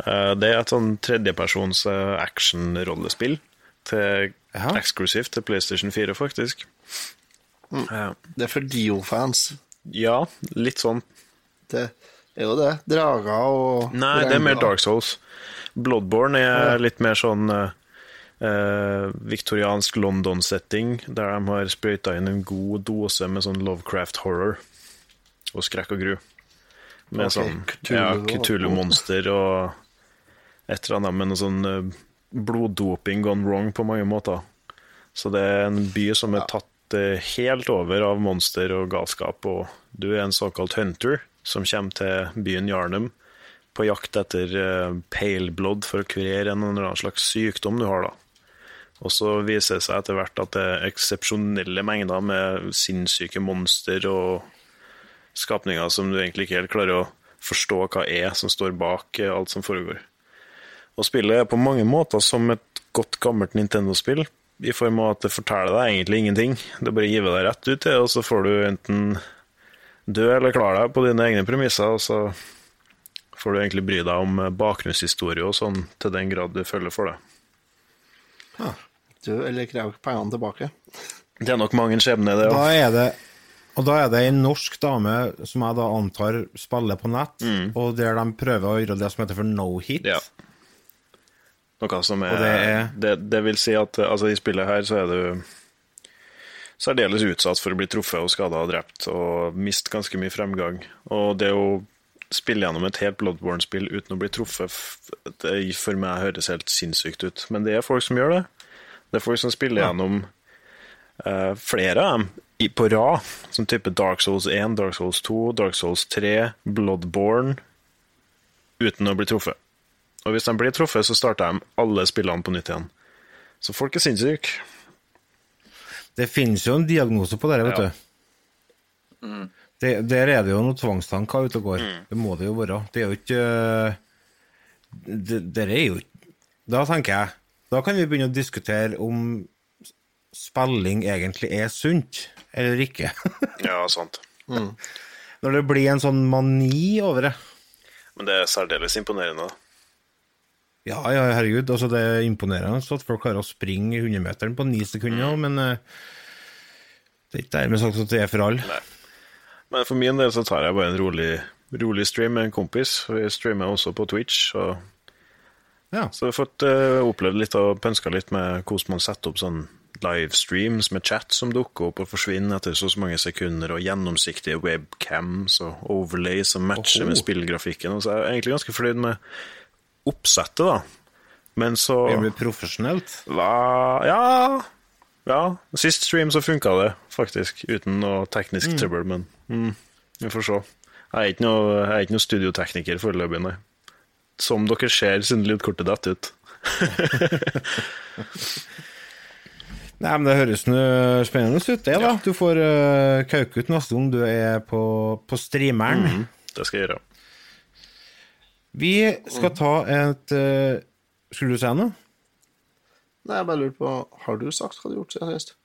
Eh, 0.08 0.34
Det 0.34 0.50
er 0.50 0.60
et 0.60 0.70
sånn 0.74 0.98
tredjepersons 1.00 1.86
eh, 1.86 2.18
action-rollespill. 2.26 3.38
Til 3.86 4.34
Ja. 4.54 4.74
Eksklusivt 4.76 5.32
til 5.36 5.44
PlayStation 5.48 5.92
4, 5.92 6.16
faktisk. 6.18 6.66
Eh, 7.72 8.12
Det 8.36 8.44
er 8.44 8.52
for 8.52 8.60
Dio-fans. 8.68 9.54
Ja, 9.96 10.26
litt 10.56 10.82
sånn. 10.84 11.02
Det 11.72 11.88
er 12.36 12.44
jo 12.44 12.56
det. 12.60 12.74
Drager 12.92 13.46
og 13.48 13.94
Nei, 13.96 14.26
det 14.28 14.36
er 14.38 14.44
mer. 14.44 14.60
Dark 14.60 14.80
Souls. 14.84 15.16
Bloodborne 15.74 16.36
er 16.38 16.82
litt 16.84 17.00
mer 17.00 17.16
sånn 17.16 17.48
eh, 17.50 19.08
viktoriansk 19.32 19.96
London-setting, 19.96 21.00
der 21.08 21.32
de 21.38 21.48
har 21.48 21.72
sprøyta 21.72 22.18
inn 22.18 22.28
en 22.28 22.44
god 22.44 22.84
dose 22.90 23.28
med 23.32 23.46
sånn 23.48 23.64
Lovecraft 23.64 24.22
horror 24.26 24.60
og 25.56 25.64
skrekk 25.68 25.96
og 25.96 26.04
gru. 26.04 26.14
Med 27.12 27.28
okay, 27.28 27.36
sånn 27.38 27.64
Cthulhu 27.68 27.98
ja, 28.00 28.12
Cthulhu-monster 28.36 29.28
og 29.32 29.72
et 30.72 30.86
eller 30.86 31.00
annet 31.02 31.18
med 31.20 31.32
noe 31.32 31.40
sånn 31.40 31.60
eh, 31.68 32.02
bloddoping 32.32 33.22
gone 33.26 33.48
wrong 33.48 33.72
på 33.76 33.86
mange 33.88 34.08
måter. 34.08 34.42
Så 35.14 35.32
det 35.34 35.42
er 35.44 35.66
en 35.68 35.82
by 35.92 36.12
som 36.16 36.36
er 36.36 36.48
tatt 36.50 36.68
helt 37.36 37.70
over 37.72 38.04
av 38.04 38.20
monster 38.20 38.72
og 38.76 38.90
galskap, 38.92 39.46
og 39.48 39.68
du 39.92 40.10
er 40.14 40.26
en 40.26 40.36
såkalt 40.36 40.76
hunter 40.80 41.22
som 41.48 41.64
kommer 41.68 41.96
til 41.96 42.44
byen 42.44 42.68
Jarnum 42.68 43.12
på 43.74 43.86
jakt 43.88 44.18
etter 44.20 44.52
uh, 44.52 44.98
pale 45.14 45.52
blood 45.56 45.88
for 45.88 46.04
å 46.04 46.08
kurere 46.08 46.52
en 46.52 46.66
eller 46.66 46.90
annen 46.90 47.00
slags 47.00 47.30
sykdom 47.32 47.80
du 47.80 47.88
har, 47.88 48.10
da. 48.10 48.12
Og 49.02 49.14
så 49.14 49.40
viser 49.48 49.80
det 49.80 49.86
seg 49.88 50.02
etter 50.02 50.18
hvert 50.18 50.42
at 50.44 50.52
det 50.54 50.64
er 50.64 50.84
eksepsjonelle 50.92 51.84
mengder 51.86 52.22
med 52.22 52.68
sinnssyke 52.78 53.42
monster 53.42 54.06
og 54.10 54.44
skapninger 55.38 55.90
som 55.90 56.12
du 56.12 56.20
egentlig 56.20 56.46
ikke 56.46 56.60
helt 56.60 56.74
klarer 56.74 57.00
å 57.00 57.10
forstå 57.42 57.80
hva 57.88 58.06
er 58.06 58.36
som 58.38 58.52
står 58.52 58.76
bak 58.78 59.18
eh, 59.24 59.32
alt 59.34 59.50
som 59.50 59.66
foregår. 59.66 60.04
Og 61.02 61.08
spillet 61.08 61.42
er 61.42 61.50
på 61.50 61.58
mange 61.58 61.86
måter 61.88 62.22
som 62.22 62.46
et 62.54 62.82
godt, 62.94 63.18
gammelt 63.24 63.56
Nintendo-spill, 63.58 64.22
i 64.62 64.74
form 64.78 65.00
av 65.02 65.16
at 65.16 65.24
det 65.26 65.32
forteller 65.34 65.74
deg 65.74 65.96
egentlig 65.96 66.20
ingenting. 66.22 66.52
Det 66.86 66.94
bare 66.94 67.10
giver 67.10 67.34
deg 67.40 67.48
rett 67.48 67.70
ut 67.72 67.88
og 67.96 68.10
så 68.14 68.22
får 68.22 68.44
du 68.46 68.52
enten 68.68 69.00
dø 70.12 70.28
eller 70.36 70.54
klare 70.54 70.84
deg 70.84 70.94
på 70.94 71.06
dine 71.08 71.26
egne 71.32 71.46
premisser, 71.48 71.96
og 71.96 72.02
så 72.04 72.20
får 73.42 73.56
du 73.56 73.60
egentlig 73.64 73.86
bry 73.88 74.02
deg 74.06 74.14
om 74.28 74.42
bakgrunnshistorie 74.60 75.46
og 75.48 75.56
sånn, 75.58 75.88
til 75.98 76.14
den 76.14 76.30
grad 76.30 76.54
du 76.54 76.62
følger 76.68 76.94
for 76.94 77.10
det. 77.10 77.18
Ja. 78.60 78.74
Du 79.26 79.34
eller 79.46 79.66
krever 79.70 79.98
pengene 80.04 80.34
tilbake. 80.34 80.70
Det 81.42 81.50
er 81.56 81.58
nok 81.62 81.74
mange 81.78 81.98
skjebner, 82.02 82.38
det. 82.38 82.50
Da 82.54 82.70
er 82.78 82.94
det 82.94 83.10
og 83.80 83.86
da 83.88 83.94
er 84.04 84.10
det 84.12 84.20
ei 84.28 84.32
norsk 84.36 84.74
dame 84.84 85.12
som 85.48 85.64
jeg 85.64 85.76
da 85.78 85.84
antar 85.96 86.42
spiller 86.60 86.98
på 87.00 87.08
nett, 87.10 87.38
Mm. 87.40 87.70
og 87.80 87.96
der 87.96 88.18
de 88.20 88.26
prøver 88.36 88.68
å 88.68 88.80
gjøre 88.82 88.98
det 89.00 89.10
som 89.14 89.22
heter 89.24 89.38
for 89.40 89.48
no 89.48 89.78
hit. 89.80 90.04
Ja. 90.06 90.20
Noe 91.82 92.04
som 92.06 92.22
er, 92.24 92.36
det 92.38 92.50
er- 92.52 92.90
det, 93.02 93.30
det 93.32 93.44
vil 93.44 93.58
si 93.58 93.74
at 93.74 93.98
altså, 94.06 94.28
i 94.30 94.36
spillet 94.38 94.68
her 94.70 94.82
så 94.86 95.00
er 95.02 95.08
du 95.10 95.44
særdeles 96.82 97.24
utsatt 97.26 97.60
for 97.62 97.74
å 97.74 97.78
bli 97.78 97.88
truffet 97.90 98.22
og 98.22 98.30
skada 98.34 98.62
og 98.64 98.70
drept, 98.72 99.08
og 99.12 99.58
miste 99.58 99.92
ganske 99.94 100.18
mye 100.22 100.34
fremgang. 100.34 100.80
Og 101.14 101.36
det 101.42 101.52
å 101.54 101.82
spille 102.34 102.66
gjennom 102.66 102.86
et 102.88 102.98
helt 103.04 103.18
Bloodborne-spill 103.20 103.90
uten 103.92 104.16
å 104.16 104.20
bli 104.22 104.30
truffet, 104.34 104.72
det 105.44 105.76
for 105.78 105.98
meg 106.00 106.22
høres 106.24 106.48
helt 106.50 106.70
sinnssykt 106.72 107.26
ut. 107.28 107.46
Men 107.54 107.66
det 107.68 107.76
er 107.78 107.86
folk 107.86 108.06
som 108.06 108.18
gjør 108.18 108.38
det. 108.38 108.44
Det 109.12 109.20
er 109.20 109.26
folk 109.26 109.42
som 109.42 109.52
spiller 109.54 109.84
gjennom 109.90 110.22
uh, 111.26 111.54
flere 111.60 112.02
av 112.06 112.14
dem 112.20 112.30
i- 112.64 112.70
på 112.70 112.88
rad, 112.94 113.20
som 113.52 113.66
type 113.66 113.90
Dark 113.94 114.22
Souls 114.22 114.48
1, 114.48 114.78
Dark 114.80 114.96
Souls 114.96 115.20
2, 115.22 115.52
Dark 115.60 115.76
Souls 115.76 116.06
3, 116.06 116.54
Bloodborne, 116.66 117.58
uten 118.80 119.08
å 119.12 119.16
bli 119.18 119.26
truffet. 119.30 119.58
Og 120.26 120.36
hvis 120.36 120.46
de 120.46 120.54
blir 120.58 120.72
truffet, 120.76 121.06
så 121.08 121.16
starter 121.18 121.56
de 121.58 121.66
alle 121.82 122.04
spillene 122.10 122.44
på 122.46 122.54
nytt 122.54 122.70
igjen. 122.70 122.90
Så 123.62 123.74
folk 123.74 123.96
er 123.98 124.04
sinnssyke. 124.04 124.50
Det 126.18 126.28
finnes 126.30 126.66
jo 126.68 126.76
en 126.78 126.86
diagnose 126.90 127.38
på 127.40 127.50
dette, 127.50 127.66
vet 127.70 127.80
Ja. 127.80 127.90
du. 127.90 129.50
Det, 129.82 129.92
der 130.10 130.30
er 130.30 130.44
det 130.46 130.52
jo 130.54 130.62
noen 130.62 130.78
tvangstanker 130.78 131.46
ute 131.48 131.58
og 131.58 131.64
går. 131.72 131.84
Det 132.10 132.18
må 132.18 132.36
det 132.38 132.46
jo 132.46 132.54
være. 132.58 132.80
Det 132.94 133.02
er 133.02 133.08
jo 133.08 133.18
ikke 133.18 133.38
øh, 133.38 133.94
det, 135.08 135.40
det 135.56 135.64
er 135.72 135.86
jo 135.88 136.00
Da 136.70 136.84
tenker 136.86 137.14
jeg 137.16 137.30
Da 137.72 137.82
kan 137.82 137.96
vi 137.98 138.06
begynne 138.06 138.28
å 138.30 138.34
diskutere 138.36 138.98
om 139.02 139.40
spilling 140.36 141.02
egentlig 141.10 141.50
er 141.58 141.68
sunt, 141.74 142.28
eller 142.54 142.78
ikke. 142.86 143.10
Ja, 143.66 143.82
sant. 143.92 144.20
Når 144.48 145.52
det 145.58 145.64
blir 145.70 145.90
en 145.92 146.00
sånn 146.04 146.22
mani 146.30 147.00
over 147.02 147.22
det. 147.30 147.34
Men 148.18 148.28
det 148.30 148.36
er 148.42 148.50
særdeles 148.52 148.96
imponerende. 149.00 149.48
da. 149.50 149.56
Ja, 150.88 150.98
ja, 151.14 151.26
herregud. 151.38 151.70
Altså, 151.70 151.88
det 151.92 152.00
er 152.02 152.24
imponerende 152.26 152.80
at 152.82 153.04
folk 153.06 153.22
klarer 153.22 153.42
å 153.44 153.46
springe 153.46 154.00
100-meteren 154.02 154.56
på 154.58 154.66
ni 154.66 154.82
sekunder, 154.88 155.36
men 155.38 155.60
øh, 155.62 155.76
det 157.30 157.38
er 157.38 157.44
ikke 157.46 157.58
dermed 157.60 157.82
sagt 157.84 158.00
at 158.02 158.10
det 158.10 158.22
er 158.24 158.32
for 158.32 158.46
alle. 158.48 158.64
Nei. 158.66 158.80
Men 159.72 159.86
for 159.88 159.96
min 159.96 160.18
del 160.20 160.32
så 160.36 160.42
tar 160.44 160.66
jeg 160.66 160.76
bare 160.76 160.90
en 160.92 160.98
rolig, 161.00 161.30
rolig 161.80 162.08
stream 162.10 162.34
med 162.36 162.50
en 162.50 162.56
kompis. 162.56 162.96
Vi 163.08 163.22
streamer 163.32 163.70
også 163.72 163.94
på 163.96 164.08
Twitch. 164.10 164.50
Og 164.60 164.74
Ja. 165.94 166.08
så 166.12 166.26
jeg 166.26 166.34
har 166.34 166.40
fått 166.40 166.66
uh, 166.68 167.06
opplevd 167.08 167.38
litt 167.40 167.56
og 167.60 167.80
pønska 167.84 168.12
litt 168.12 168.34
med 168.36 168.64
hvordan 168.66 168.96
man 168.98 169.04
setter 169.04 169.32
opp 169.32 169.40
sånn 169.40 169.62
livestreams 170.02 170.90
med 170.96 171.04
chat 171.06 171.32
som 171.36 171.52
dukker 171.54 171.92
opp 171.92 172.00
og 172.02 172.08
forsvinner 172.10 172.58
etter 172.58 172.74
så, 172.76 172.90
så 172.90 173.00
mange 173.04 173.20
sekunder, 173.22 173.76
og 173.76 173.84
gjennomsiktige 173.86 174.58
webcams 174.64 175.60
og 175.62 175.84
overlays 175.94 176.56
som 176.56 176.64
matcher 176.68 177.04
Oho. 177.06 177.12
med 177.12 177.20
spillgrafikken. 177.22 177.96
Og 177.96 178.04
så 178.04 178.12
er 178.16 178.24
jeg 178.26 178.40
egentlig 178.40 178.56
ganske 178.58 178.76
fornøyd 178.76 179.04
med 179.08 179.16
oppsettet, 180.10 180.64
da. 180.66 180.82
Men 181.60 181.76
så 181.76 182.06
Det 182.24 182.32
profesjonelt. 182.40 183.12
hva 183.28 183.52
Ja. 184.08 184.62
ja. 185.28 185.42
Sist 185.76 186.04
stream 186.08 186.32
så 186.32 186.40
funka 186.42 186.72
det, 186.84 186.94
faktisk. 187.12 187.66
Uten 187.70 188.00
noe 188.00 188.26
teknisk 188.32 188.72
trøbbel, 188.80 189.04
men 189.06 189.26
mm, 189.50 189.76
vi 190.22 190.30
får 190.32 190.42
se. 190.48 190.62
Jeg 191.12 191.20
er 191.20 191.26
ikke 191.34 191.44
noe, 191.44 191.82
er 191.86 192.00
ikke 192.06 192.14
noe 192.16 192.24
studiotekniker 192.24 192.98
foreløpig, 193.04 193.42
nei. 193.44 193.56
Som 194.42 194.64
dere 194.70 194.88
ser, 194.90 195.20
siden 195.28 195.44
lydkortet 195.46 195.86
detter 195.90 196.12
ut. 196.16 196.32
Nei, 200.02 200.16
men 200.18 200.26
Det 200.26 200.34
høres 200.40 200.64
noe 200.66 201.22
spennende 201.30 201.60
ut, 201.62 201.84
det. 201.86 201.94
da. 202.02 202.16
Du 202.26 202.32
får 202.34 202.58
uh, 202.58 203.22
kauke 203.30 203.62
ut 203.62 203.68
neste 203.70 203.94
gang 203.94 204.08
du 204.14 204.24
er 204.26 204.58
på, 204.66 204.80
på 205.30 205.38
streameren. 205.38 206.02
Mm, 206.02 206.24
det 206.58 206.66
skal 206.66 206.80
jeg 206.80 206.88
gjøre. 206.88 206.98
Vi 208.72 208.96
skal 209.28 209.52
ta 209.58 209.72
et 209.92 210.32
uh, 210.32 210.80
Skulle 211.32 211.58
du 211.58 211.60
si 211.60 211.72
noe? 211.76 211.92
Nei, 213.28 213.38
jeg 213.38 213.48
bare 213.50 213.60
lurer 213.60 213.74
på 213.78 213.96
Har 214.26 214.40
du 214.40 214.48
sagt 214.56 214.80
hva 214.80 214.90
du 214.90 214.96
har 214.96 215.02
gjort 215.02 215.18
siden 215.18 215.34
sist? 215.36 215.58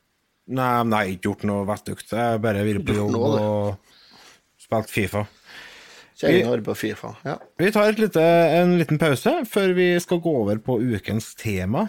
Nei, 0.46 0.72
nei, 0.86 0.98
har 1.02 1.12
ikke 1.12 1.30
gjort 1.32 1.46
noe 1.48 1.66
vettugt. 1.66 2.12
Jeg 2.12 2.22
har 2.22 2.42
bare 2.42 2.62
vært 2.62 2.84
på 2.86 2.94
jobb 2.94 3.14
noe, 3.16 3.30
og 3.42 4.62
spilt 4.62 4.92
Fifa. 4.92 5.24
Arbeider 6.22 6.62
på 6.68 6.76
Fifa. 6.78 7.10
Ja. 7.26 7.34
Vi 7.58 7.70
tar 7.74 7.98
lite, 7.98 8.22
en 8.60 8.76
liten 8.78 9.00
pause 9.02 9.32
før 9.50 9.74
vi 9.74 9.88
skal 10.00 10.20
gå 10.22 10.36
over 10.44 10.60
på 10.62 10.78
ukens 10.78 11.32
tema. 11.34 11.88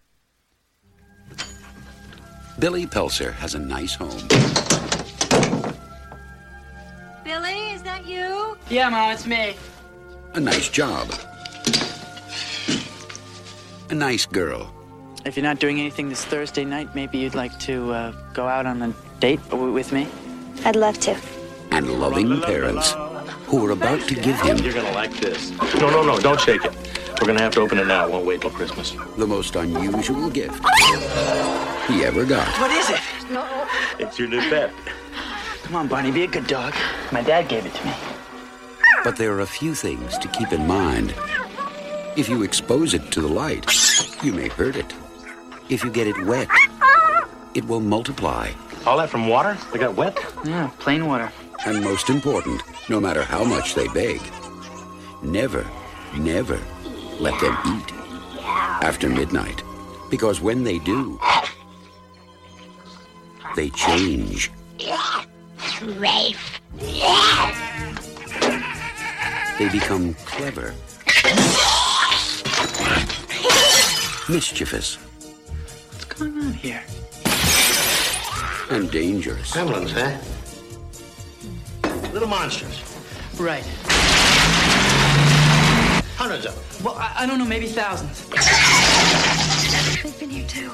Billy 2.61 2.85
Pelser 2.85 3.33
has 3.33 3.55
a 3.55 3.59
nice 3.59 3.95
home, 3.95 4.21
Billy, 7.23 7.71
is 7.73 7.81
that 7.81 8.05
you? 8.05 8.55
Yeah, 8.69 8.87
Mom, 8.89 9.11
it's 9.11 9.25
me. 9.25 9.55
a 10.35 10.39
nice 10.39 10.69
job, 10.69 11.11
a 13.89 13.95
nice 13.95 14.27
girl, 14.27 14.71
If 15.25 15.35
you're 15.35 15.43
not 15.43 15.57
doing 15.59 15.79
anything 15.79 16.09
this 16.09 16.23
Thursday 16.23 16.63
night, 16.63 16.93
maybe 16.93 17.17
you'd 17.17 17.33
like 17.33 17.57
to 17.61 17.91
uh, 17.93 18.11
go 18.33 18.47
out 18.47 18.67
on 18.67 18.81
a 18.83 18.93
date 19.19 19.39
with 19.51 19.91
me? 19.91 20.07
I'd 20.63 20.75
love 20.75 20.99
to. 20.99 21.17
and 21.71 21.89
loving 21.99 22.41
parents 22.41 22.93
who 23.47 23.65
are 23.65 23.71
about 23.71 24.01
to 24.07 24.13
give 24.13 24.39
him 24.41 24.57
You're 24.59 24.73
gonna 24.73 24.91
like 24.91 25.13
this. 25.19 25.49
No, 25.79 25.89
no, 25.89 26.03
no, 26.03 26.19
don't 26.19 26.39
shake 26.39 26.63
it. 26.63 26.73
We're 27.21 27.27
gonna 27.27 27.41
have 27.41 27.53
to 27.53 27.61
open 27.61 27.77
it 27.77 27.85
now. 27.85 28.07
It 28.07 28.11
won't 28.11 28.25
wait 28.25 28.41
till 28.41 28.49
Christmas. 28.49 28.95
the 29.15 29.27
most 29.27 29.55
unusual 29.55 30.27
gift 30.31 30.65
he 31.87 32.03
ever 32.03 32.25
got. 32.25 32.47
What 32.59 32.71
is 32.71 32.89
it? 32.89 32.99
No. 33.29 33.67
It's 33.99 34.17
your 34.17 34.27
new 34.27 34.39
pet. 34.49 34.71
Come 35.61 35.75
on, 35.75 35.87
Barney, 35.87 36.09
be 36.09 36.23
a 36.23 36.27
good 36.27 36.47
dog. 36.47 36.73
My 37.11 37.21
dad 37.21 37.47
gave 37.47 37.67
it 37.67 37.75
to 37.75 37.85
me. 37.85 37.93
But 39.03 39.17
there 39.17 39.31
are 39.33 39.41
a 39.41 39.45
few 39.45 39.75
things 39.75 40.17
to 40.17 40.27
keep 40.29 40.51
in 40.51 40.65
mind. 40.65 41.13
If 42.17 42.27
you 42.27 42.41
expose 42.41 42.95
it 42.95 43.11
to 43.11 43.21
the 43.21 43.27
light, 43.27 43.71
you 44.23 44.33
may 44.33 44.47
hurt 44.47 44.75
it. 44.75 44.91
If 45.69 45.83
you 45.83 45.91
get 45.91 46.07
it 46.07 46.25
wet, 46.25 46.47
it 47.53 47.67
will 47.67 47.81
multiply. 47.81 48.49
All 48.87 48.97
that 48.97 49.11
from 49.11 49.27
water? 49.27 49.55
They 49.71 49.77
got 49.77 49.93
wet? 49.93 50.17
Yeah, 50.43 50.71
plain 50.79 51.05
water. 51.05 51.31
And 51.67 51.83
most 51.83 52.09
important, 52.09 52.63
no 52.89 52.99
matter 52.99 53.21
how 53.21 53.43
much 53.43 53.75
they 53.75 53.87
beg, 53.89 54.19
never, 55.21 55.67
never 56.17 56.59
let 57.21 57.39
them 57.39 57.55
eat 57.67 57.93
after 58.83 59.07
midnight. 59.07 59.61
Because 60.09 60.41
when 60.41 60.63
they 60.63 60.79
do, 60.79 61.19
They 63.55 63.69
change. 63.71 64.49
Rafe. 65.97 66.61
They 69.59 69.69
become 69.69 70.13
clever. 70.25 70.73
Mischievous. 74.29 74.95
What's 74.95 76.05
going 76.05 76.37
on 76.37 76.53
here? 76.53 76.81
And 78.69 78.89
dangerous. 78.89 79.51
Gremlins, 79.51 79.91
huh? 79.91 80.17
Little 82.13 82.29
monsters. 82.29 82.81
Right. 83.37 83.65
Hundreds 86.21 86.45
of 86.45 86.53
them. 86.53 86.85
Well, 86.85 86.93
I, 86.99 87.23
I 87.23 87.25
don't 87.25 87.39
know, 87.39 87.45
maybe 87.45 87.65
thousands. 87.65 88.29
They've 90.03 90.19
been 90.19 90.29
here 90.29 90.47
too. 90.47 90.69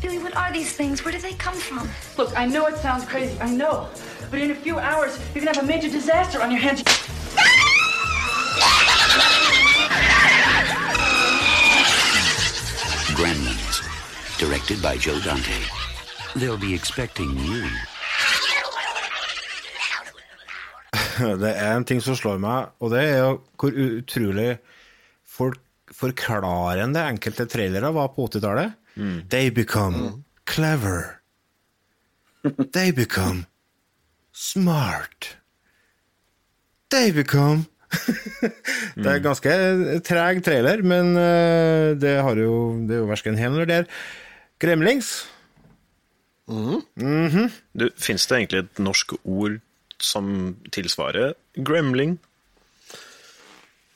Billy, 0.00 0.16
what 0.16 0.34
are 0.34 0.50
these 0.50 0.72
things? 0.72 1.04
Where 1.04 1.12
do 1.12 1.18
they 1.18 1.34
come 1.34 1.52
from? 1.52 1.86
Look, 2.16 2.34
I 2.34 2.46
know 2.46 2.64
it 2.64 2.78
sounds 2.78 3.04
crazy, 3.04 3.38
I 3.40 3.50
know. 3.50 3.90
But 4.30 4.40
in 4.40 4.52
a 4.52 4.54
few 4.54 4.78
hours, 4.78 5.18
you're 5.34 5.44
gonna 5.44 5.54
have 5.54 5.64
a 5.64 5.66
major 5.66 5.90
disaster 5.90 6.40
on 6.40 6.50
your 6.50 6.60
hands. 6.60 6.82
Gremlins. 13.12 14.38
Directed 14.38 14.80
by 14.80 14.96
Joe 14.96 15.20
Dante. 15.20 15.60
They'll 16.36 16.56
be 16.56 16.72
expecting 16.72 17.36
you. 17.36 17.68
Det 21.42 21.52
er 21.52 21.74
en 21.76 21.86
ting 21.88 22.00
som 22.04 22.16
slår 22.18 22.40
meg, 22.42 22.72
og 22.80 22.92
det 22.94 23.02
er 23.04 23.18
jo 23.22 23.34
hvor 23.60 23.76
utrolig 23.86 24.50
folk 25.24 25.60
forklarende 25.94 27.02
enkelte 27.06 27.46
trailere 27.50 27.92
var 27.94 28.08
på 28.14 28.26
80-tallet. 28.26 28.74
They 29.30 29.50
become 29.50 30.24
clever. 30.46 31.20
They 32.72 32.90
become 32.92 33.46
smart. 34.32 35.36
They 36.90 37.12
become 37.12 37.66
Det 38.98 39.06
er 39.06 39.20
ganske 39.22 39.52
treg 40.06 40.40
trailer, 40.46 40.82
men 40.82 41.14
eh, 41.20 41.92
det, 41.98 42.16
har 42.26 42.38
jo, 42.40 42.56
det 42.88 42.96
er 42.96 43.02
jo 43.04 43.10
verken 43.10 43.38
her 43.38 43.52
eller 43.52 43.70
der. 43.70 43.86
Gremlings. 44.62 45.12
Du, 47.78 47.86
Fins 47.96 48.26
det 48.26 48.40
egentlig 48.40 48.64
et 48.64 48.82
norsk 48.82 49.14
ord 49.22 49.60
som 50.04 50.54
tilsvarer 50.74 51.34
gremling? 51.56 52.18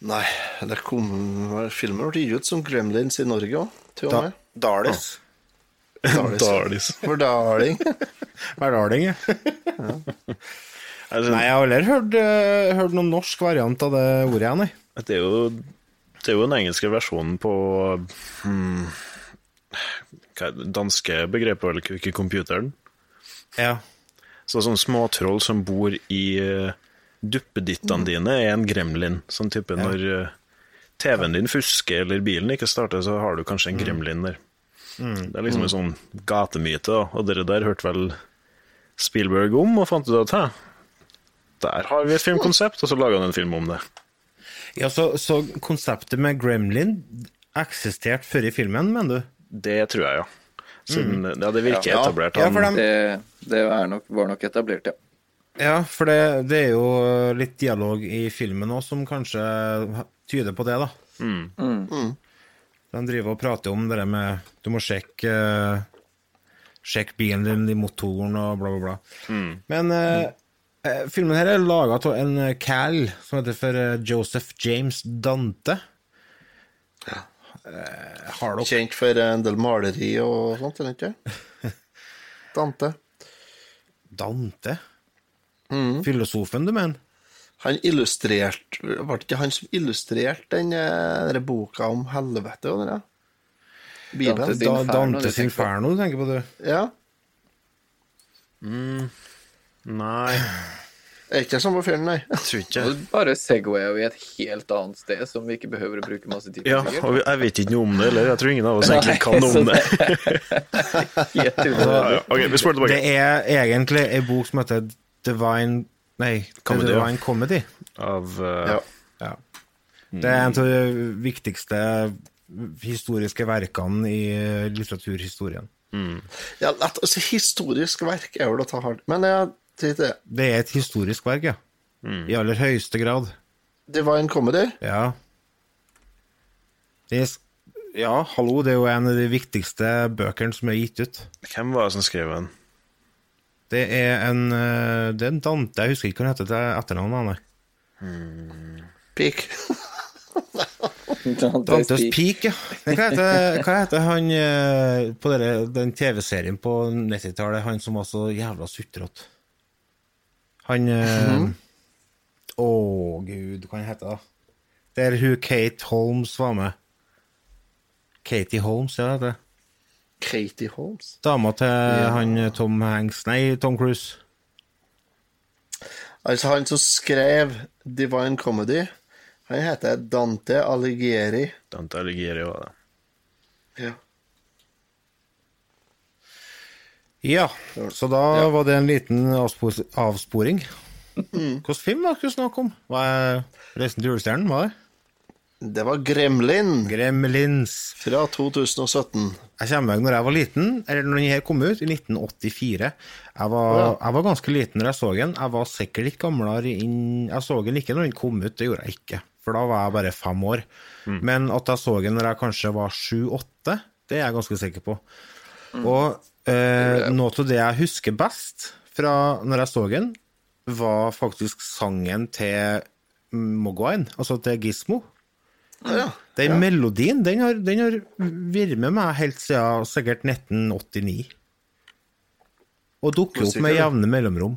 Nei, 0.09 0.25
det 0.71 0.79
kom 0.87 1.09
filmer 1.75 2.13
ble 2.13 2.23
gitt 2.23 2.45
ut 2.45 2.49
som 2.49 2.61
Gremlins 2.63 3.19
i 3.19 3.27
Norge 3.27 3.65
òg, 3.65 3.81
til 3.99 4.11
og 4.11 4.15
Da, 4.15 4.21
med. 4.29 4.37
Dalis. 4.55 5.09
Dalis. 6.39 6.93
Darling? 7.03 7.81
Verdalling. 7.81 7.81
Verdalling, 8.63 9.09
ja. 9.09 9.17
Altså, 11.09 11.33
Nei, 11.33 11.45
jeg 11.47 11.53
har 11.55 11.65
aldri 11.65 11.85
hørt, 11.89 12.15
eh, 12.21 12.77
hørt 12.77 12.95
noen 12.97 13.11
norsk 13.11 13.41
variant 13.41 13.83
av 13.87 13.95
det 13.97 14.09
ordet, 14.29 14.45
jeg, 14.45 14.59
nei. 14.61 14.69
Det 15.09 15.15
er 15.17 15.23
jo, 15.23 15.49
det 16.21 16.29
er 16.29 16.37
jo 16.37 16.43
den 16.45 16.57
engelske 16.59 16.91
versjonen 16.93 17.39
på 17.41 17.53
hmm, 18.43 18.83
hva 20.37 20.51
er 20.51 20.59
det, 20.59 20.67
danske 20.77 21.23
begrepet, 21.33 21.65
vel 21.65 21.99
ikke 21.99 22.13
computeren. 22.17 22.75
Ja. 23.57 23.79
Så 24.49 24.63
sånne 24.65 24.81
småtroll 24.81 25.43
som 25.45 25.61
bor 25.67 25.93
i 25.93 26.25
uh, 26.41 26.73
duppedittene 27.21 28.09
dine, 28.09 28.37
er 28.41 28.55
en 28.55 28.67
gremlin. 28.69 29.21
Sånn 29.29 29.53
type 29.53 29.77
når 29.77 30.05
uh, 30.09 30.31
TV-en 31.03 31.37
din 31.37 31.51
fusker 31.51 32.07
eller 32.07 32.25
bilen 32.25 32.55
ikke 32.55 32.69
starter, 32.71 33.05
så 33.05 33.19
har 33.21 33.37
du 33.37 33.45
kanskje 33.47 33.75
en 33.75 33.83
gremlin 33.83 34.25
der. 34.25 34.39
Det 34.99 35.37
er 35.39 35.45
liksom 35.47 35.63
en 35.63 35.71
sånn 35.71 35.93
gatemyte, 36.27 37.05
og 37.15 37.29
dere 37.29 37.45
der 37.47 37.67
hørte 37.69 37.87
vel 37.87 38.09
Spielberg 38.99 39.55
om, 39.55 39.77
og 39.79 39.87
fant 39.93 40.09
ut 40.11 40.17
at 40.25 40.35
hæ, 40.35 40.41
der 41.63 41.87
har 41.91 42.07
vi 42.07 42.17
et 42.17 42.25
filmkonsept, 42.25 42.83
og 42.83 42.91
så 42.91 42.99
laga 42.99 43.21
han 43.21 43.29
en 43.29 43.37
film 43.37 43.55
om 43.55 43.71
det. 43.71 43.79
Ja, 44.79 44.91
så, 44.91 45.13
så 45.19 45.41
konseptet 45.65 46.19
med 46.23 46.39
Gremlin 46.43 46.99
eksisterte 47.59 48.27
før 48.27 48.49
i 48.51 48.55
filmen, 48.55 48.93
mener 48.95 49.09
du? 49.23 49.33
Det 49.69 49.81
tror 49.95 50.05
jeg, 50.05 50.21
ja. 50.21 50.27
Siden, 50.89 51.25
ja, 51.29 51.51
det 51.53 51.63
virker 51.67 51.91
Ja. 51.91 52.01
etablert. 52.03 52.37
Ja, 52.41 52.49
dem- 52.51 52.77
Det, 52.79 53.21
det 53.51 53.59
er 53.67 53.87
nok, 53.91 54.05
var 54.09 54.29
nok 54.31 54.45
etablert, 54.49 54.87
ja. 54.89 54.93
Ja, 55.59 55.83
for 55.85 56.07
det, 56.07 56.47
det 56.49 56.59
er 56.67 56.71
jo 56.71 57.35
litt 57.35 57.57
dialog 57.59 58.03
i 58.05 58.29
filmen 58.31 58.71
òg 58.71 58.83
som 58.87 59.05
kanskje 59.07 59.43
tyder 60.31 60.55
på 60.55 60.65
det, 60.65 60.79
da. 60.79 60.89
De 62.89 63.01
driver 63.05 63.35
og 63.35 63.41
prater 63.41 63.75
om 63.75 63.89
det 63.91 63.99
der 64.01 64.07
med 64.09 64.39
Du 64.65 64.71
må 64.73 64.81
sjekke 64.81 65.33
Sjekk 66.89 67.17
bilen 67.19 67.43
din 67.45 67.67
i 67.69 67.75
motoren 67.77 68.37
og 68.39 68.61
bla, 68.63 68.71
bla, 68.71 68.79
bla. 68.81 68.95
Men 69.69 69.91
eh, 69.93 70.31
eh, 70.89 71.03
filmen 71.13 71.37
her 71.37 71.51
er 71.53 71.59
laga 71.61 71.99
av 71.99 72.15
en 72.17 72.31
eh, 72.47 72.55
Cal 72.57 73.11
som 73.27 73.41
heter 73.43 73.53
for 73.59 73.77
eh, 73.77 73.99
Joseph 74.09 74.55
James 74.63 75.03
Dante. 75.05 75.75
Eh, 77.05 77.13
dere 77.13 77.27
Kjent 78.69 78.95
for 78.97 79.21
en 79.23 79.43
del 79.45 79.59
maleri 79.61 80.15
og 80.23 80.59
sånt, 80.61 80.81
eller 80.81 80.95
ikke? 80.97 81.13
Dante. 82.57 82.93
Dante? 84.09 84.79
Filosofen, 86.05 86.65
du 86.65 86.73
mener? 86.73 86.97
Han 87.67 87.77
illustrerte 87.85 88.79
Var 88.81 89.19
det 89.19 89.27
ikke 89.27 89.41
han 89.41 89.51
som 89.53 89.69
illustrerte 89.75 90.57
den 90.57 90.71
den 90.71 91.45
boka 91.45 91.89
om 91.91 92.07
helvete 92.13 92.71
og 92.73 92.85
det 92.85 92.93
der? 92.93 93.03
Bibelen? 94.13 94.39
Dantes 94.39 94.59
Da, 94.63 94.71
Inferno, 94.71 94.93
Dantes. 94.93 95.39
Inferno 95.43 95.91
du 95.93 96.01
tenker 96.01 96.21
på, 96.23 96.29
du? 96.31 96.39
Ja. 96.65 96.85
Nei, 99.89 100.39
Er 101.29 101.43
ikke 101.45 101.59
det 101.59 101.61
samme 101.61 101.83
film, 101.85 102.07
nei? 102.09 102.17
tror 102.33 102.63
ikke 102.63 102.83
bare 103.13 103.35
segwayer 103.37 103.93
vi 103.97 104.05
et 104.07 104.15
helt 104.39 104.71
annet 104.73 105.01
sted 105.03 105.25
som 105.29 105.45
vi 105.49 105.59
ikke 105.59 105.69
behøver 105.75 106.01
å 106.01 106.07
bruke 106.07 106.31
masse 106.33 106.49
tid 106.49 106.65
på. 106.65 106.71
Ja, 106.73 106.81
og 107.05 107.19
jeg 107.21 107.41
vet 107.43 107.61
ikke 107.65 107.75
noe 107.75 107.85
om 107.85 107.99
det 107.99 108.07
heller. 108.09 108.31
Jeg 108.31 108.41
tror 108.41 108.53
ingen 108.55 108.69
av 108.71 108.81
oss 108.81 108.93
egentlig 108.95 109.19
kan 109.27 109.37
noe 109.45 109.61
om 109.61 109.69
det. 109.69 109.83
Helt 111.35 111.61
Ja, 111.61 111.67
unødvendig. 111.67 112.17
ja. 112.17 112.23
Ok, 112.33 112.45
vi 112.55 112.63
spør 112.63 112.81
Det 112.95 113.01
er 113.13 113.53
egentlig 113.59 114.07
ei 114.09 114.23
bok 114.31 114.49
som 114.49 114.63
heter 114.63 114.89
Divine 115.29 115.85
Nei, 116.19 116.33
Comedy. 116.67 116.91
Divine 116.95 117.21
Comedy. 117.23 117.61
Av 118.03 118.41
uh... 118.41 118.73
Ja. 118.73 118.81
Ja. 119.23 119.35
Det 120.09 120.25
er 120.33 120.41
en 120.49 120.57
av 120.57 120.67
de 120.73 121.09
viktigste 121.23 121.79
historiske 122.83 123.45
verkene 123.47 124.09
i 124.09 124.21
litteraturhistorien. 124.73 125.69
Ja, 126.61 126.73
altså, 126.73 127.21
historisk 127.31 128.03
verk 128.09 128.37
er 128.41 128.51
vel 128.51 128.61
å 128.61 128.67
ta 128.69 128.81
hardt 128.85 129.01
Men 129.09 129.25
jeg 129.25 129.47
det. 129.81 130.13
Det 130.25 130.47
er 130.53 130.63
et 130.63 130.75
historisk 130.75 131.27
verk, 131.29 131.49
ja. 131.51 131.57
I 132.05 132.37
aller 132.39 132.59
høyeste 132.59 133.01
grad. 133.01 133.31
Divine 133.91 134.29
Comedy. 134.31 134.67
Ja. 134.85 135.13
Det 137.09 137.23
er, 137.25 137.33
ja, 137.97 138.15
hallo, 138.37 138.61
det 138.63 138.75
er 138.75 138.79
jo 138.79 138.89
en 138.91 139.09
av 139.11 139.17
de 139.17 139.27
viktigste 139.33 139.91
bøkene 140.15 140.55
som 140.55 140.71
er 140.71 140.79
gitt 140.79 141.01
ut. 141.01 141.21
Hvem 141.49 141.73
var 141.75 141.89
det 141.89 141.97
som 141.97 142.05
skrev 142.05 142.35
den? 142.35 142.49
Det 143.69 143.83
er 143.93 144.23
en 144.31 144.47
eh, 144.53 145.11
Det 145.13 145.27
er 145.27 145.33
en 145.35 145.43
Dante, 145.45 145.85
jeg 145.85 145.93
husker 145.97 146.09
ikke 146.09 146.23
hva 146.25 146.29
han 146.29 146.37
heter 146.37 146.49
til 146.49 146.69
etternavn. 146.79 147.33
nei. 147.33 148.85
Peak. 149.19 149.43
Dantes 151.67 152.05
Peak, 152.15 152.45
ja. 152.47 152.53
Hva 152.85 152.95
heter, 153.09 153.59
hva 153.65 153.75
heter 153.83 154.05
han 154.05 154.31
eh, 154.33 155.11
på 155.19 155.33
dere, 155.33 155.67
den 155.75 155.93
TV-serien 155.97 156.61
på 156.63 156.77
90-tallet, 156.95 157.65
han 157.67 157.83
som 157.83 157.99
var 157.99 158.07
så 158.09 158.29
jævla 158.33 158.69
sutrete? 158.71 159.27
Han 160.69 160.89
eh, 160.93 161.49
Å, 162.59 162.71
gud, 163.25 163.67
hva 163.69 163.79
han 163.81 163.89
heter 163.89 164.15
da? 164.15 164.19
Der 164.99 165.17
hun 165.21 165.37
Kate 165.41 165.87
Holmes 165.89 166.33
var 166.41 166.57
med. 166.59 166.79
Katie 168.29 168.61
Holmes, 168.61 168.99
ja, 168.99 169.05
det 169.05 169.13
heter 169.13 169.27
det. 169.27 169.37
Katie 170.21 170.69
Holmes. 170.75 171.13
Dama 171.25 171.53
til 171.57 172.09
han 172.13 172.37
eh, 172.37 172.51
Tom 172.53 172.81
Hanks 172.83 173.23
Nei, 173.29 173.57
Tom 173.63 173.79
Cruise. 173.79 174.19
Altså, 176.27 176.51
han 176.51 176.67
som 176.67 176.81
skrev 176.83 177.55
Divine 177.85 178.37
Comedy, 178.37 178.83
han 179.49 179.63
heter 179.65 179.97
Dante 179.97 180.59
Alighieri. 180.65 181.47
Dante 181.73 182.03
Alighieri 182.03 182.45
var 182.45 182.67
det. 182.67 182.75
Ja. 183.87 183.95
Ja, 187.29 187.49
så 187.93 188.09
da 188.11 188.23
var 188.53 188.65
det 188.69 188.77
en 188.79 188.89
liten 188.89 189.27
avspor 189.37 189.77
avsporing. 190.01 190.63
Hvilken 191.19 191.77
film 191.77 192.05
var 192.07 192.15
det 192.17 192.29
du 192.29 192.33
snakket 192.35 192.63
om? 192.63 192.69
Hva 192.89 193.01
er 193.05 193.41
Reisen 193.79 194.01
til 194.03 194.13
julestjernen, 194.13 194.49
var 194.51 194.69
det? 194.69 194.77
Det 195.75 195.83
var 195.83 195.99
Gremlin 196.07 196.85
Gremlins. 196.87 197.73
fra 197.99 198.21
2017. 198.31 199.25
Jeg 199.59 199.69
kommer 199.73 199.89
meg 199.97 200.05
når 200.05 200.15
jeg 200.15 200.27
var 200.29 200.35
liten, 200.37 200.69
eller 200.87 201.03
når 201.03 201.19
den 201.19 201.33
her 201.33 201.41
kom 201.43 201.63
ut, 201.67 201.83
i 201.83 201.89
1984. 201.91 202.93
Jeg 203.35 203.51
var, 203.51 203.73
Ja. 203.79 203.89
jeg 204.07 204.15
var 204.15 204.23
ganske 204.29 204.55
liten 204.55 204.79
når 204.81 204.87
jeg 204.93 204.99
så 205.01 205.11
den. 205.19 205.35
Jeg 205.35 205.51
var 205.57 205.65
sikkert 205.67 206.05
litt 206.07 206.19
gamlere 206.19 206.71
inn 206.79 207.29
Jeg 207.29 207.43
så 207.43 207.59
den 207.67 207.75
ikke 207.83 207.95
når 207.99 208.07
den 208.07 208.13
kom 208.13 208.39
ut, 208.41 208.55
det 208.57 208.69
gjorde 208.71 208.87
jeg 208.87 208.95
ikke. 209.03 209.21
For 209.43 209.53
da 209.53 209.67
var 209.67 209.85
jeg 209.85 209.93
bare 209.99 210.13
fem 210.15 210.45
år. 210.45 210.63
Men 211.07 211.51
at 211.51 211.67
jeg 211.67 211.79
så 211.83 212.03
den 212.03 212.15
når 212.15 212.31
jeg 212.31 212.39
kanskje 212.39 212.73
var 212.75 212.91
sju-åtte, 212.95 213.81
det 214.09 214.19
er 214.19 214.27
jeg 214.31 214.35
ganske 214.39 214.59
sikker 214.63 214.81
på. 214.87 214.99
Og 215.85 216.21
Eh, 216.49 217.09
noe 217.13 217.29
av 217.35 217.47
det 217.49 217.59
jeg 217.59 217.79
husker 217.83 218.15
best 218.17 218.71
fra 218.97 219.13
når 219.45 219.65
jeg 219.65 219.71
så 219.75 219.85
den, 219.93 220.09
var 220.69 221.13
faktisk 221.17 221.61
sangen 221.65 222.27
til 222.33 222.83
Mogwine, 223.33 224.09
altså 224.17 224.39
til 224.43 224.59
Gismo. 224.63 225.03
Ja, 225.87 226.09
Den 226.35 226.57
melodien 226.59 227.21
den 227.23 227.43
har, 227.45 227.55
den 227.55 227.79
har 227.85 227.99
vært 228.19 228.79
med 228.81 228.95
meg 228.97 229.13
helt 229.21 229.39
siden 229.39 229.85
sikkert 229.87 230.25
1989. 230.27 231.29
Og 233.07 233.15
dukker 233.15 233.47
opp 233.47 233.61
med 233.63 233.77
jevne 233.77 234.11
mellomrom. 234.11 234.57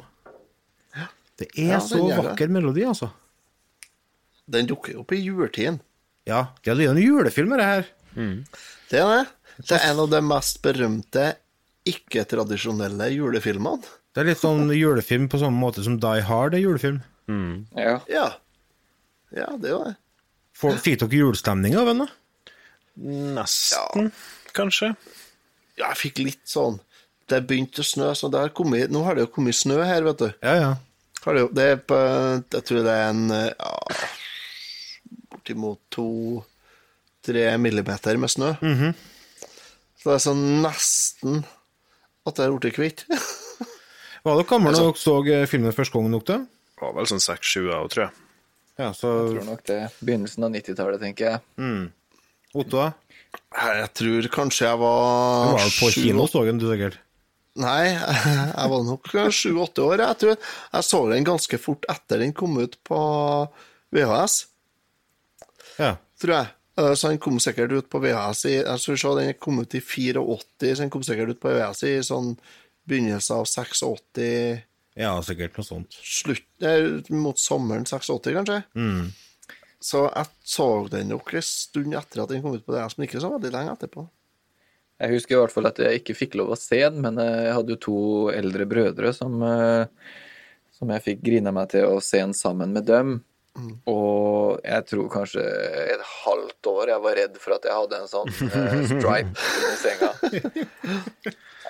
Det 1.38 1.48
er 1.58 1.76
Ja, 1.76 1.80
så 1.82 2.00
vakker 2.10 2.48
det. 2.48 2.54
melodi, 2.54 2.84
altså. 2.86 3.12
Den 4.50 4.68
dukker 4.70 4.98
opp 5.02 5.12
i 5.14 5.22
juletiden. 5.22 5.80
Ja, 6.26 6.48
ja 6.66 6.74
det 6.76 6.84
er 6.84 6.90
jo 6.90 6.96
en 6.96 7.02
julefilm, 7.04 7.54
det 7.58 7.66
her. 7.66 7.86
Det 8.92 9.00
er 9.00 9.08
det. 9.14 9.28
Det 9.62 9.78
er 9.78 9.88
en 9.92 10.02
av 10.04 10.10
de 10.10 10.22
mest 10.26 10.62
berømte 10.62 11.26
ikke-tradisjonelle 11.90 13.08
julefilmene. 13.14 13.82
Det 14.14 14.22
er 14.22 14.28
litt 14.28 14.42
sånn 14.42 14.68
julefilm 14.76 15.30
på 15.32 15.40
samme 15.40 15.58
måte 15.62 15.84
som 15.86 15.96
Die 16.04 16.22
Hard 16.28 16.54
er 16.58 16.64
julefilm. 16.66 17.00
Ja. 17.78 18.00
Ja. 18.12 18.26
Ja, 19.32 19.48
det 19.56 19.70
er 19.70 19.76
jo 19.78 19.84
det. 19.86 19.96
Får- 20.60 20.78
Fikk 20.84 21.00
dere 21.06 21.16
julestemning 21.22 21.78
av 21.80 21.88
den, 21.88 22.04
da? 22.04 22.08
Nesten, 23.40 24.12
kanskje. 24.54 24.90
Ja, 25.80 25.88
jeg 25.94 25.98
fikk 26.02 26.20
litt 26.26 26.42
sånn 26.52 26.76
Det 27.32 27.40
begynte 27.48 27.80
å 27.80 27.88
snø, 27.88 28.10
så 28.20 28.28
det 28.30 28.42
har 28.42 28.50
kommet, 28.52 28.92
nå 28.92 29.06
har 29.06 29.16
det 29.16 29.24
jo 29.24 29.30
kommet 29.32 29.56
snø 29.56 29.78
her, 29.88 30.04
vet 30.04 30.20
du. 30.20 30.28
Ja, 30.44 30.56
ja. 30.60 30.72
Har 31.24 31.38
det, 31.38 31.46
det 31.56 31.64
er 31.72 31.78
på 31.88 31.96
Jeg 32.52 32.66
tror 32.68 32.84
det 32.84 32.92
er 32.98 33.08
en 33.14 33.30
ja, 33.32 33.72
bortimot 35.32 35.80
to-tre 35.96 37.46
millimeter 37.58 38.18
med 38.20 38.30
snø. 38.34 38.52
Så 40.02 40.10
det 40.10 40.16
er 40.18 40.24
sånn 40.26 40.44
nesten 40.66 41.44
at 42.28 42.38
det 42.38 42.46
er 42.46 42.56
blitt 42.58 42.76
kvitt. 42.78 43.06
Var 44.26 44.38
dere 44.38 44.48
gamle 44.50 44.74
da 44.76 44.84
dere 44.86 45.00
så 45.02 45.16
eh, 45.26 45.48
filmen 45.50 45.74
første 45.74 45.98
gangen? 45.98 46.20
Det 46.22 46.38
var 46.82 46.94
vel 46.98 47.08
sånn 47.10 47.24
seks-sju 47.24 47.64
år, 47.74 47.88
tror 47.94 48.04
jeg. 48.08 48.14
Ja, 48.82 48.90
så 48.98 49.10
Jeg 49.26 49.36
tror 49.36 49.48
nok 49.52 49.64
det. 49.70 49.80
Begynnelsen 50.02 50.46
av 50.48 50.54
90-tallet, 50.56 51.02
tenker 51.04 51.28
jeg. 51.32 51.42
mm. 51.62 51.88
Otto, 52.52 52.82
da? 52.82 52.90
Jeg 53.56 53.90
tror 53.96 54.26
kanskje 54.34 54.66
jeg 54.68 54.80
var 54.82 55.46
Du 55.48 55.52
var 55.56 55.62
var 55.62 55.76
på 55.78 55.90
kino, 55.96 56.26
så 56.28 56.42
du 56.60 56.66
sikkert. 56.68 56.98
Nei, 57.62 57.92
jeg 58.58 58.72
var 58.74 58.84
nok 58.88 59.08
sju-åtte 59.36 59.86
år. 59.86 60.04
Jeg 60.04 60.18
tror 60.22 60.34
jeg 60.36 60.88
så 60.88 61.00
den 61.12 61.28
ganske 61.28 61.60
fort 61.62 61.88
etter 61.92 62.20
den 62.24 62.34
kom 62.36 62.58
ut 62.60 62.76
på 62.88 63.00
VHS, 63.96 64.36
Ja. 65.80 65.94
tror 66.22 66.36
jeg. 66.38 66.52
Eh, 66.80 66.94
Så 66.94 67.10
den 67.10 67.20
kom 67.20 67.40
sikkert 67.40 67.72
ut 67.72 67.90
på 67.90 68.00
VHS 68.00 68.46
i 68.46 68.56
Jeg 68.62 68.80
skal 68.80 68.98
se, 68.98 69.14
den 69.20 69.34
kom 69.40 69.60
ut 69.60 69.76
i 69.76 69.82
84, 69.82 70.76
så 70.76 70.84
den 70.84 70.92
kom 70.94 71.04
sikkert 71.04 71.36
ut 71.36 71.42
på 71.44 71.52
VHS 71.52 71.84
i 71.84 71.96
sånn 72.06 72.36
begynnelsen 72.88 73.38
av 73.38 73.46
86 73.46 74.64
ja, 75.00 75.12
sikkert 75.24 75.56
noe 75.56 75.66
sånt. 75.66 75.96
Slutt 76.04 76.66
mot 77.16 77.40
sommeren 77.40 77.86
86, 77.88 78.34
kanskje. 78.36 78.58
Mm. 78.76 79.12
Så 79.82 80.04
jeg 80.06 80.28
så 80.46 80.68
den 80.92 81.14
nok 81.14 81.32
en 81.34 81.46
stund 81.46 81.96
etter 81.98 82.22
at 82.24 82.34
den 82.34 82.44
kom 82.44 82.58
ut 82.58 82.66
på 82.66 82.76
VHS, 82.76 82.98
men 82.98 83.08
ikke 83.08 83.22
så 83.24 83.32
veldig 83.32 83.54
lenge 83.56 83.78
etterpå. 83.78 84.04
Jeg 85.02 85.16
husker 85.16 85.34
i 85.38 85.40
hvert 85.40 85.54
fall 85.56 85.70
at 85.72 85.80
jeg 85.82 86.02
ikke 86.02 86.18
fikk 86.18 86.36
lov 86.38 86.52
å 86.54 86.60
se 86.60 86.78
den, 86.84 87.00
men 87.02 87.18
jeg 87.18 87.56
hadde 87.56 87.74
jo 87.74 87.82
to 87.88 88.02
eldre 88.36 88.68
brødre 88.70 89.14
som, 89.18 89.40
eh, 89.42 89.88
som 90.78 90.92
jeg 90.94 91.06
fikk 91.08 91.24
grina 91.26 91.54
meg 91.56 91.72
til 91.74 91.88
å 91.88 92.02
se 92.04 92.20
den 92.22 92.36
sammen 92.38 92.76
med 92.76 92.86
dem. 92.86 93.24
Og 93.92 94.62
jeg 94.64 94.86
tror 94.88 95.08
kanskje 95.12 95.42
et 95.92 96.04
halvt 96.24 96.70
år 96.72 96.92
jeg 96.94 97.04
var 97.04 97.18
redd 97.20 97.34
for 97.44 97.56
at 97.58 97.66
jeg 97.68 97.76
hadde 97.76 97.98
en 98.00 98.10
sånn 98.10 98.30
eh, 98.48 98.78
stripe 98.88 99.48
i 99.68 99.74
senga. 99.82 100.12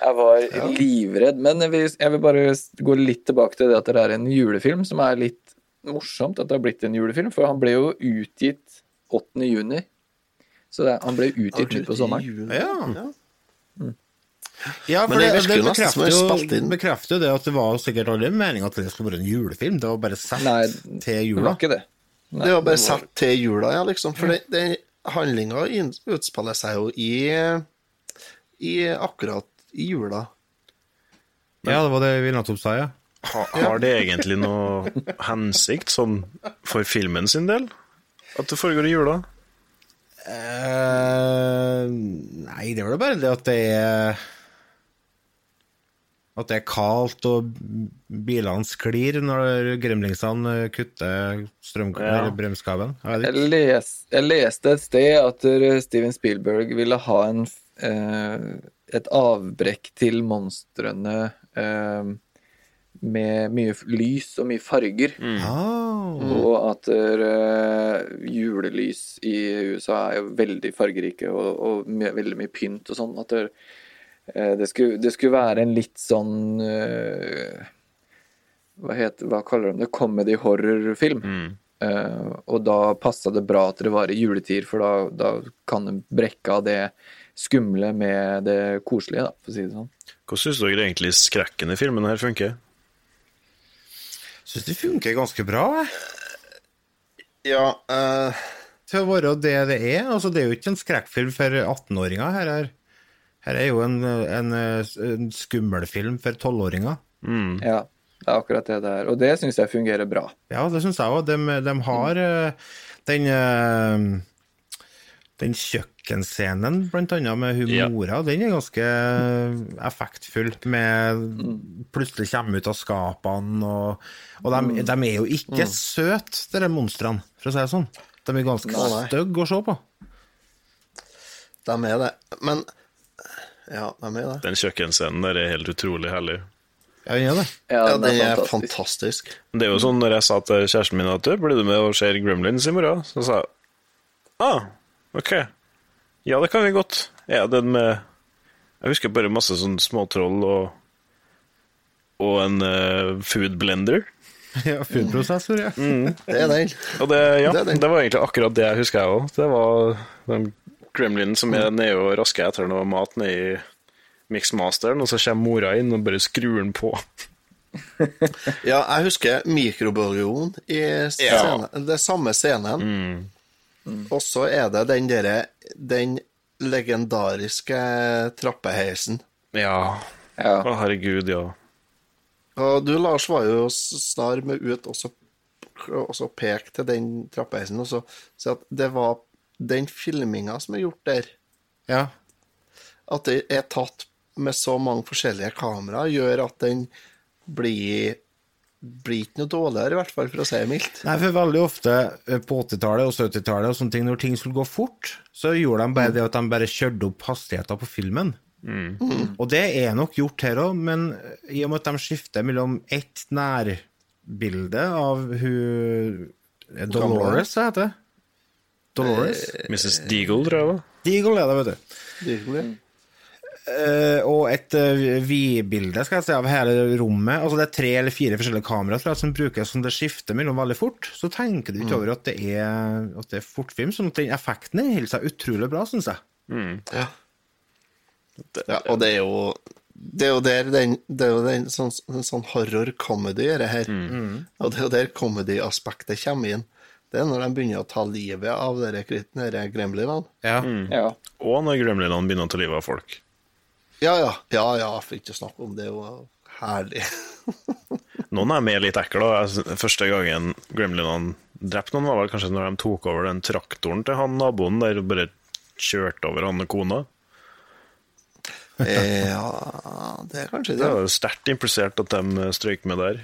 Jeg 0.02 0.14
var 0.18 0.46
livredd. 0.78 1.40
Men 1.42 1.64
jeg 1.66 1.72
vil, 1.74 1.88
jeg 1.90 2.14
vil 2.14 2.22
bare 2.22 2.44
gå 2.86 2.96
litt 3.00 3.24
tilbake 3.28 3.58
til 3.58 3.72
det 3.72 3.80
at 3.80 3.90
det 3.90 4.04
er 4.04 4.14
en 4.16 4.28
julefilm, 4.30 4.86
som 4.88 5.02
er 5.04 5.18
litt 5.20 5.56
morsomt 5.86 6.38
at 6.38 6.46
det 6.48 6.56
har 6.56 6.62
blitt 6.62 6.86
en 6.86 6.94
julefilm, 6.94 7.32
for 7.34 7.48
han 7.50 7.58
ble 7.62 7.74
jo 7.74 7.90
utgitt 7.98 8.82
8. 9.10 9.42
juni. 9.46 9.82
Så 10.72 10.86
det, 10.86 10.96
han 11.02 11.18
ble 11.18 11.32
utgitt 11.34 11.74
midt 11.74 11.90
på 11.90 11.98
sommeren. 11.98 12.46
Ja. 12.54 12.70
Ja, 12.94 13.08
for 14.62 15.08
Men 15.10 15.18
det 15.18 15.26
det, 15.26 15.32
virker 15.34 15.48
det 15.48 15.58
jo 15.58 15.66
nesten 15.66 15.90
som 15.90 16.02
bekrefter, 16.02 16.06
det 16.06 16.12
er 16.12 16.56
jo, 16.56 16.58
inn. 16.58 16.70
bekrefter 16.70 17.16
jo 17.16 17.20
det 17.22 17.32
at 17.32 17.48
det 17.48 17.54
var 17.56 17.80
sikkert 17.82 18.12
aldri 18.12 18.30
meninga 18.30 18.68
at 18.70 18.78
det 18.78 18.92
skulle 18.92 19.10
være 19.10 19.20
en 19.22 19.28
julefilm. 19.28 19.80
Det 19.82 19.90
var 19.90 20.00
bare 20.04 20.18
satt 20.20 20.44
Nei, 20.46 20.62
til 21.02 21.18
Det 21.18 21.18
jula. 21.26 21.44
var 21.48 21.58
ikke 21.58 21.72
det. 21.72 21.82
Nei, 22.32 22.46
det 22.46 22.54
var 22.54 22.64
bare 22.68 22.78
det 22.78 22.84
satt 22.86 23.08
til 23.18 23.34
jula, 23.36 23.72
ja, 23.74 23.82
liksom. 23.88 24.14
For 24.16 24.32
det, 24.32 24.40
det, 24.52 24.64
handlinga 25.12 25.66
utspiller 26.14 26.54
seg 26.54 26.76
jo 26.78 26.84
i, 26.94 27.12
i 28.62 28.74
akkurat 28.94 29.48
i 29.74 29.88
jula. 29.90 30.26
Ja, 31.66 31.82
det 31.82 31.90
var 31.90 32.04
det 32.04 32.12
vi 32.22 32.34
nettopp 32.34 32.60
sa, 32.62 32.76
ja. 32.78 32.88
Ha, 33.32 33.42
har 33.54 33.82
det 33.82 33.90
egentlig 34.00 34.38
noe 34.42 34.90
hensikt, 35.28 35.92
sånn 35.94 36.22
for 36.66 36.86
filmen 36.86 37.28
sin 37.30 37.46
del? 37.50 37.68
At 38.38 38.50
det 38.50 38.58
foregår 38.58 38.88
i 38.88 38.94
jula? 38.94 39.20
Uh, 40.22 41.90
nei, 41.90 42.72
det 42.74 42.84
var 42.84 42.94
da 42.94 42.98
bare 43.00 43.18
det 43.18 43.30
at 43.30 43.44
det 43.46 43.58
er 43.74 44.22
At 46.32 46.48
det 46.48 46.62
er 46.62 46.64
kaldt 46.64 47.26
og 47.28 47.50
bilene 48.08 48.64
sklir 48.64 49.18
når 49.20 49.74
gremlingsene 49.82 50.70
kutter. 50.72 51.42
Ja. 52.00 52.22
eller 52.22 52.32
bremskabelen. 52.36 52.94
Jeg 53.04 53.48
les, 53.52 53.90
jeg 54.12 54.28
leste 54.28 54.72
et 54.72 54.84
sted 54.84 55.12
at 55.20 55.44
eh, 55.48 55.76
Steven 55.84 56.14
Spielberg 56.16 56.72
ville 56.76 56.96
ha 57.04 57.18
en, 57.28 57.44
eh, 57.84 58.46
et 58.96 59.12
avbrekk 59.12 59.92
til 60.00 60.22
monstrene 60.24 61.16
eh, 61.56 62.12
med 63.02 63.54
mye 63.56 63.76
lys 63.92 64.32
og 64.40 64.48
mye 64.48 64.62
farger. 64.62 65.16
Ah. 65.42 66.16
Og 66.16 66.56
at 66.70 66.90
eh, 66.92 68.08
julelys 68.32 69.18
i 69.26 69.36
USA 69.74 70.04
er 70.10 70.20
jo 70.20 70.34
veldig 70.38 70.72
fargerike 70.76 71.28
og, 71.28 71.48
og 71.52 71.92
my, 71.92 72.12
veldig 72.16 72.40
mye 72.40 72.52
pynt 72.52 72.92
og 72.92 73.00
sånn. 73.00 73.16
At 73.20 73.34
det, 73.34 73.46
det, 74.26 74.68
skulle, 74.70 75.00
det 75.02 75.10
skulle 75.14 75.34
være 75.34 75.64
en 75.64 75.74
litt 75.74 75.98
sånn 75.98 76.60
eh, 76.62 77.72
hva, 78.82 78.94
heter, 78.96 79.28
hva 79.30 79.42
kaller 79.46 79.72
de 79.72 79.84
det? 79.84 79.90
Comedy 79.94 80.36
horror-film. 80.38 81.24
Eh, 81.82 82.30
og 82.46 82.62
da 82.62 82.94
passa 83.00 83.32
det 83.34 83.44
bra 83.46 83.66
at 83.72 83.82
det 83.82 83.92
var 83.92 84.12
i 84.12 84.18
juletid, 84.20 84.66
for 84.68 84.82
da, 84.82 84.92
da 85.10 85.32
kan 85.68 85.88
en 85.90 86.02
brekke 86.08 86.58
av 86.58 86.64
det 86.66 86.80
skumle 87.38 87.92
med 87.96 88.46
det 88.46 88.82
koselige, 88.86 89.26
da, 89.26 89.34
for 89.42 89.52
å 89.52 89.56
si 89.56 89.64
det 89.66 89.74
sånn. 89.74 89.90
Hvordan 90.28 90.42
syns 90.44 90.62
dere 90.62 90.86
egentlig 90.86 91.14
skrekken 91.18 91.74
i 91.74 91.78
filmen 91.80 92.06
her 92.08 92.20
funker? 92.20 92.56
Syns 94.46 94.66
det 94.68 94.76
funker 94.78 95.16
ganske 95.16 95.46
bra, 95.48 95.68
jeg. 95.80 95.94
Ja, 97.52 97.72
uh... 97.90 98.42
Til 98.92 99.06
å 99.06 99.08
være 99.08 99.32
det 99.40 99.56
det 99.70 99.78
er. 99.88 100.04
Altså, 100.12 100.28
det 100.28 100.42
er 100.42 100.50
jo 100.50 100.56
ikke 100.58 100.74
en 100.74 100.78
skrekkfilm 100.78 101.30
for 101.32 101.54
18-åringer. 101.56 102.34
Her 102.34 102.50
er, 102.52 102.66
her 103.46 103.58
er 103.58 103.66
jo 103.72 103.80
en, 103.82 103.96
en, 104.06 104.52
en 104.54 105.30
skummelfilm 105.34 106.18
for 106.22 106.36
tolvåringer. 106.38 106.98
Mm. 107.26 107.56
Ja, 107.64 107.80
det 108.22 108.28
er 108.30 108.36
akkurat 108.38 108.68
det 108.70 108.80
det 108.84 108.92
er. 109.02 109.08
Og 109.10 109.16
det 109.18 109.32
syns 109.40 109.58
jeg 109.58 109.70
fungerer 109.72 110.06
bra. 110.10 110.28
Ja, 110.52 110.68
det 110.70 110.82
syns 110.84 111.00
jeg 111.02 111.10
òg. 111.10 111.24
De, 111.26 111.38
de 111.66 111.74
har 111.88 112.20
eh, 112.22 112.68
den 113.10 113.26
eh, 113.26 114.04
Den 115.42 115.56
kjøkkenscenen, 115.58 116.76
blant 116.92 117.10
annet, 117.16 117.38
med 117.40 117.56
hun 117.58 117.70
Ja. 117.74 117.88
mora, 117.90 118.20
den 118.22 118.44
er 118.46 118.52
ganske 118.52 118.84
effektfull. 119.88 120.52
Med 120.70 121.24
Plutselig 121.90 122.28
kommer 122.30 122.60
ut 122.62 122.68
av 122.70 122.76
skapene, 122.78 123.66
og, 123.66 124.04
og 124.44 124.54
de, 124.54 124.84
de 124.86 124.96
er 125.08 125.16
jo 125.16 125.24
ikke 125.26 125.66
søte, 125.66 126.60
de 126.62 126.68
monstrene, 126.70 127.24
for 127.42 127.50
å 127.50 127.54
si 127.56 127.58
det 127.64 127.72
sånn. 127.74 127.88
De 128.22 128.36
er 128.38 128.46
ganske 128.46 128.84
stygge 129.08 129.42
å 129.42 129.48
se 129.50 129.58
på. 129.66 129.74
de 131.66 131.76
er 131.90 131.98
det. 132.04 132.12
Men 132.46 132.62
Ja, 133.70 133.92
det 134.00 134.10
er 134.10 134.26
det. 134.26 134.40
Den 134.46 134.58
kjøkkenscenen 134.58 135.24
der 135.26 135.38
er 135.38 135.52
helt 135.54 135.70
utrolig 135.70 136.10
herlig. 136.12 136.40
Ja, 137.06 137.16
den 137.18 137.28
er 137.30 137.40
det. 137.40 137.46
Ja, 137.70 137.82
den 137.94 138.04
den 138.04 138.20
er 138.26 138.44
fantastisk. 138.46 139.32
Det 139.54 139.66
er 139.66 139.72
jo 139.74 139.80
sånn 139.82 139.98
når 140.02 140.18
jeg 140.18 140.26
sa 140.28 140.38
til 140.46 140.66
kjæresten 140.66 141.00
min 141.00 141.10
at 141.10 141.24
du, 141.26 141.34
blir 141.40 141.58
du 141.58 141.64
med 141.66 141.80
og 141.82 141.96
ser 141.98 142.18
Gremlins 142.22 142.68
i 142.70 142.74
morgen? 142.74 143.02
Så 143.06 143.24
sa 143.26 143.40
jeg 143.40 143.50
ah, 144.42 144.68
ok. 145.18 145.32
Ja, 146.26 146.38
det 146.42 146.50
kan 146.52 146.64
vi 146.66 146.74
godt. 146.74 147.08
Ja, 147.30 147.46
den 147.50 147.72
med 147.74 147.90
Jeg 148.82 148.94
husker 148.94 149.12
bare 149.14 149.30
masse 149.30 149.54
sånn 149.58 149.78
småtroll 149.82 150.42
og 150.46 150.62
og 152.22 152.36
en 152.38 152.62
uh, 152.62 153.22
food 153.26 153.58
blender. 153.58 154.04
Ja, 154.68 154.82
Foodprosessor, 154.84 155.56
ja. 155.56 155.70
Det 155.72 156.34
er 156.36 156.50
den. 156.50 156.72
Og 157.00 157.08
det, 157.08 157.20
ja, 157.40 157.54
Det 157.56 157.62
er 157.62 157.78
det, 157.80 157.88
var 157.88 158.02
egentlig 158.02 158.20
akkurat 158.20 158.52
det 158.52 158.66
jeg 158.66 158.80
husker 158.82 159.00
jeg 159.00 159.14
òg. 159.14 159.30
Det 159.32 159.46
var 159.48 159.94
den 160.28 160.44
gremlinen 160.96 161.36
som 161.38 161.54
er 161.56 161.70
nede 161.74 161.98
og 161.98 162.16
rasker 162.20 162.48
etter 162.48 162.68
noe 162.70 162.84
mat 162.88 163.16
nedi 163.20 163.58
mixmasteren, 164.32 165.00
og 165.02 165.10
så 165.10 165.18
kommer 165.20 165.44
mora 165.44 165.74
inn 165.76 165.92
og 165.92 166.04
bare 166.06 166.22
skrur 166.22 166.62
den 166.62 166.74
på. 166.76 166.94
Ja, 168.68 168.82
jeg 168.82 169.06
husker 169.06 169.46
mikrobølgeovn 169.48 170.50
i 170.68 170.82
scenen, 171.14 171.70
det 171.88 171.96
samme 172.02 172.34
scenen. 172.36 172.82
Og 174.12 174.20
så 174.20 174.44
er 174.52 174.68
det 174.70 174.82
den 174.90 175.08
derre 175.08 175.38
Den 175.74 176.18
legendariske 176.60 177.78
trappeheisen 178.38 179.22
Ja. 179.56 179.98
Ja. 180.36 180.58
Å, 180.60 180.76
herregud, 180.82 181.32
ja. 181.32 181.42
Og 182.60 182.84
du, 182.84 182.92
Lars, 183.00 183.26
var 183.32 183.48
jo 183.48 183.66
snar 183.72 184.44
med 184.46 184.60
ut 184.60 184.86
og 184.88 184.96
så, 184.96 185.10
så 186.12 186.28
peke 186.28 186.72
til 186.76 186.88
den 186.88 187.10
trappeheisen 187.32 187.80
og 187.82 187.88
så 187.88 188.00
si 188.36 188.52
at 188.52 188.62
det 188.68 188.92
var 188.94 189.16
den 189.60 189.86
filminga 189.90 190.58
som 190.60 190.74
er 190.78 190.84
gjort 190.86 191.02
der, 191.04 191.26
Ja. 191.88 192.06
at 193.12 193.24
det 193.24 193.42
er 193.50 193.62
tatt 193.62 194.06
med 194.36 194.54
så 194.56 194.78
mange 194.80 195.04
forskjellige 195.04 195.52
kameraer, 195.58 196.08
gjør 196.12 196.44
at 196.46 196.58
den 196.64 196.86
blir 197.46 198.16
blir 198.82 199.20
ikke 199.22 199.38
noe 199.38 199.46
dårligere, 199.46 199.94
i 199.94 199.98
hvert 200.00 200.10
fall, 200.10 200.26
for 200.26 200.42
å 200.42 200.44
si 200.48 200.56
det 200.58 200.66
mildt. 200.66 201.04
Nei, 201.06 201.12
for 201.22 201.30
veldig 201.36 201.60
ofte 201.62 201.92
eh, 202.26 202.40
på 202.42 202.56
80-tallet 202.64 203.06
og 203.06 203.12
70-tallet 203.14 203.70
og 203.70 203.76
sånne 203.78 203.94
ting, 203.94 204.04
når 204.08 204.18
ting 204.18 204.34
skulle 204.34 204.56
gå 204.56 204.64
fort, 204.66 205.12
så 205.30 205.52
gjorde 205.54 205.86
de 205.86 205.94
bare 205.94 206.10
det 206.16 206.24
at 206.24 206.34
de 206.34 206.50
bare 206.50 206.66
kjørte 206.66 207.06
opp 207.06 207.22
hastigheten 207.28 207.78
på 207.78 207.86
filmen. 207.86 208.32
Og 209.38 209.46
det 209.50 209.62
er 209.84 209.94
nok 209.94 210.18
gjort 210.18 210.42
her 210.42 210.58
òg, 210.64 210.74
men 210.74 211.12
i 211.50 211.62
og 211.62 211.70
med 211.70 211.78
at 211.78 211.92
de 211.92 212.02
skifter 212.02 212.42
mellom 212.42 212.80
ett 212.90 213.22
nærbilde 213.30 214.82
av 214.98 215.30
hun 215.30 216.32
eh, 216.74 216.86
Dolores, 216.90 217.54
heter 217.54 217.84
det? 217.86 217.90
Dolores? 218.98 219.44
Mrs. 219.72 220.02
Deagle, 220.10 220.44
tror 220.46 220.58
jeg 220.58 220.64
det 220.66 220.70
var. 220.72 220.80
Deagle 221.06 221.42
er 221.42 221.50
det, 221.50 221.58
vet 221.58 221.68
du. 221.68 221.98
Deagle, 222.28 222.62
ja. 222.62 222.70
Uh, 223.62 224.24
og 224.26 224.48
et 224.50 224.74
uh, 224.74 225.22
vidbilde 225.22 226.02
skal 226.02 226.18
jeg 226.18 226.26
si, 226.26 226.32
av 226.34 226.48
hele 226.50 226.96
rommet. 226.98 227.44
Altså 227.44 227.60
Det 227.60 227.66
er 227.68 227.74
tre 227.76 227.90
eller 228.00 228.14
fire 228.14 228.38
forskjellige 228.40 228.66
kameraer 228.66 228.98
tror 228.98 229.12
jeg, 229.12 229.20
som 229.20 229.34
brukes 229.38 229.70
som 229.70 229.84
det 229.84 229.92
skifter 229.94 230.34
mellom 230.34 230.58
veldig 230.58 230.74
fort. 230.74 231.06
Så 231.14 231.30
tenker 231.30 231.74
du 231.74 231.84
ikke 231.84 232.00
over 232.00 232.16
at 232.16 232.24
det 232.26 232.34
er, 232.42 233.06
at 233.22 233.30
det 233.30 233.38
er 233.38 233.46
fortfilm. 233.46 233.94
sånn 233.94 234.10
at 234.10 234.18
den 234.18 234.34
effekten 234.34 234.82
holder 234.82 235.12
seg 235.14 235.28
utrolig 235.30 235.70
bra, 235.70 235.84
syns 235.86 236.10
jeg. 236.10 236.24
Ja. 236.90 237.06
ja. 238.66 238.80
Og 238.90 238.98
det 238.98 239.12
er 239.12 239.22
jo 239.22 239.46
det 239.94 240.26
er 240.26 240.32
jo 240.32 240.42
der 240.42 240.70
den, 240.74 240.96
det 241.06 241.28
er 241.28 241.30
jo 241.30 241.42
den 241.46 241.68
sånn, 241.70 241.92
sånn 241.94 242.42
horror-comedy 242.50 243.46
dette 243.46 243.70
her. 243.70 243.86
her. 243.86 244.40
Og 244.58 244.72
det 244.72 244.80
er 244.80 244.88
jo 244.88 244.94
der 244.96 245.12
comedy-aspektet 245.14 246.18
kommer 246.24 246.56
inn. 246.56 246.64
Det 247.12 247.20
er 247.20 247.26
når 247.28 247.42
de 247.44 247.48
begynner 247.56 247.82
å 247.82 247.88
ta 247.88 248.02
livet 248.08 248.48
av 248.52 248.78
dere, 248.80 249.02
dere 249.36 249.66
gremlinene. 249.74 250.24
Ja. 250.46 250.62
ja. 250.88 251.10
Og 251.44 251.58
når 251.66 251.82
gremlinene 251.82 252.24
begynner 252.28 252.48
å 252.48 252.52
ta 252.54 252.60
livet 252.60 252.78
av 252.80 252.86
folk. 252.86 253.18
Ja, 254.02 254.14
ja. 254.18 254.30
Ja, 254.54 254.64
ja, 254.80 254.88
for 255.04 255.18
ikke 255.18 255.34
å 255.34 255.38
snakke 255.42 255.66
om 255.66 255.76
det. 255.76 255.90
Det 255.90 255.92
var 255.94 256.22
herlig. 256.62 257.04
Noen 258.34 258.54
er 258.56 258.64
med 258.64 258.80
litt 258.86 258.96
ekle. 258.96 259.28
Første 259.76 260.08
gangen 260.08 260.54
gremlinene 260.72 261.34
drepte 261.62 261.94
noen, 261.94 262.08
var 262.08 262.22
vel 262.22 262.32
kanskje 262.32 262.50
når 262.50 262.70
de 262.72 262.80
tok 262.82 263.06
over 263.12 263.28
den 263.28 263.42
traktoren 263.44 264.00
til 264.08 264.16
han 264.18 264.38
naboen 264.40 264.80
der 264.82 264.98
og 264.98 265.10
bare 265.12 265.28
kjørte 265.78 266.30
over 266.32 266.48
han 266.48 266.64
og 266.64 266.70
kona. 266.72 267.02
Ja, 268.82 269.44
det 270.26 270.40
er 270.46 270.48
kanskje 270.50 270.74
Det 270.74 270.82
det. 270.82 270.90
var 270.96 271.10
sterkt 271.12 271.50
implisert 271.52 272.00
at 272.02 272.14
de 272.16 272.48
strøyk 272.56 272.88
med 272.88 272.98
der. 272.98 273.20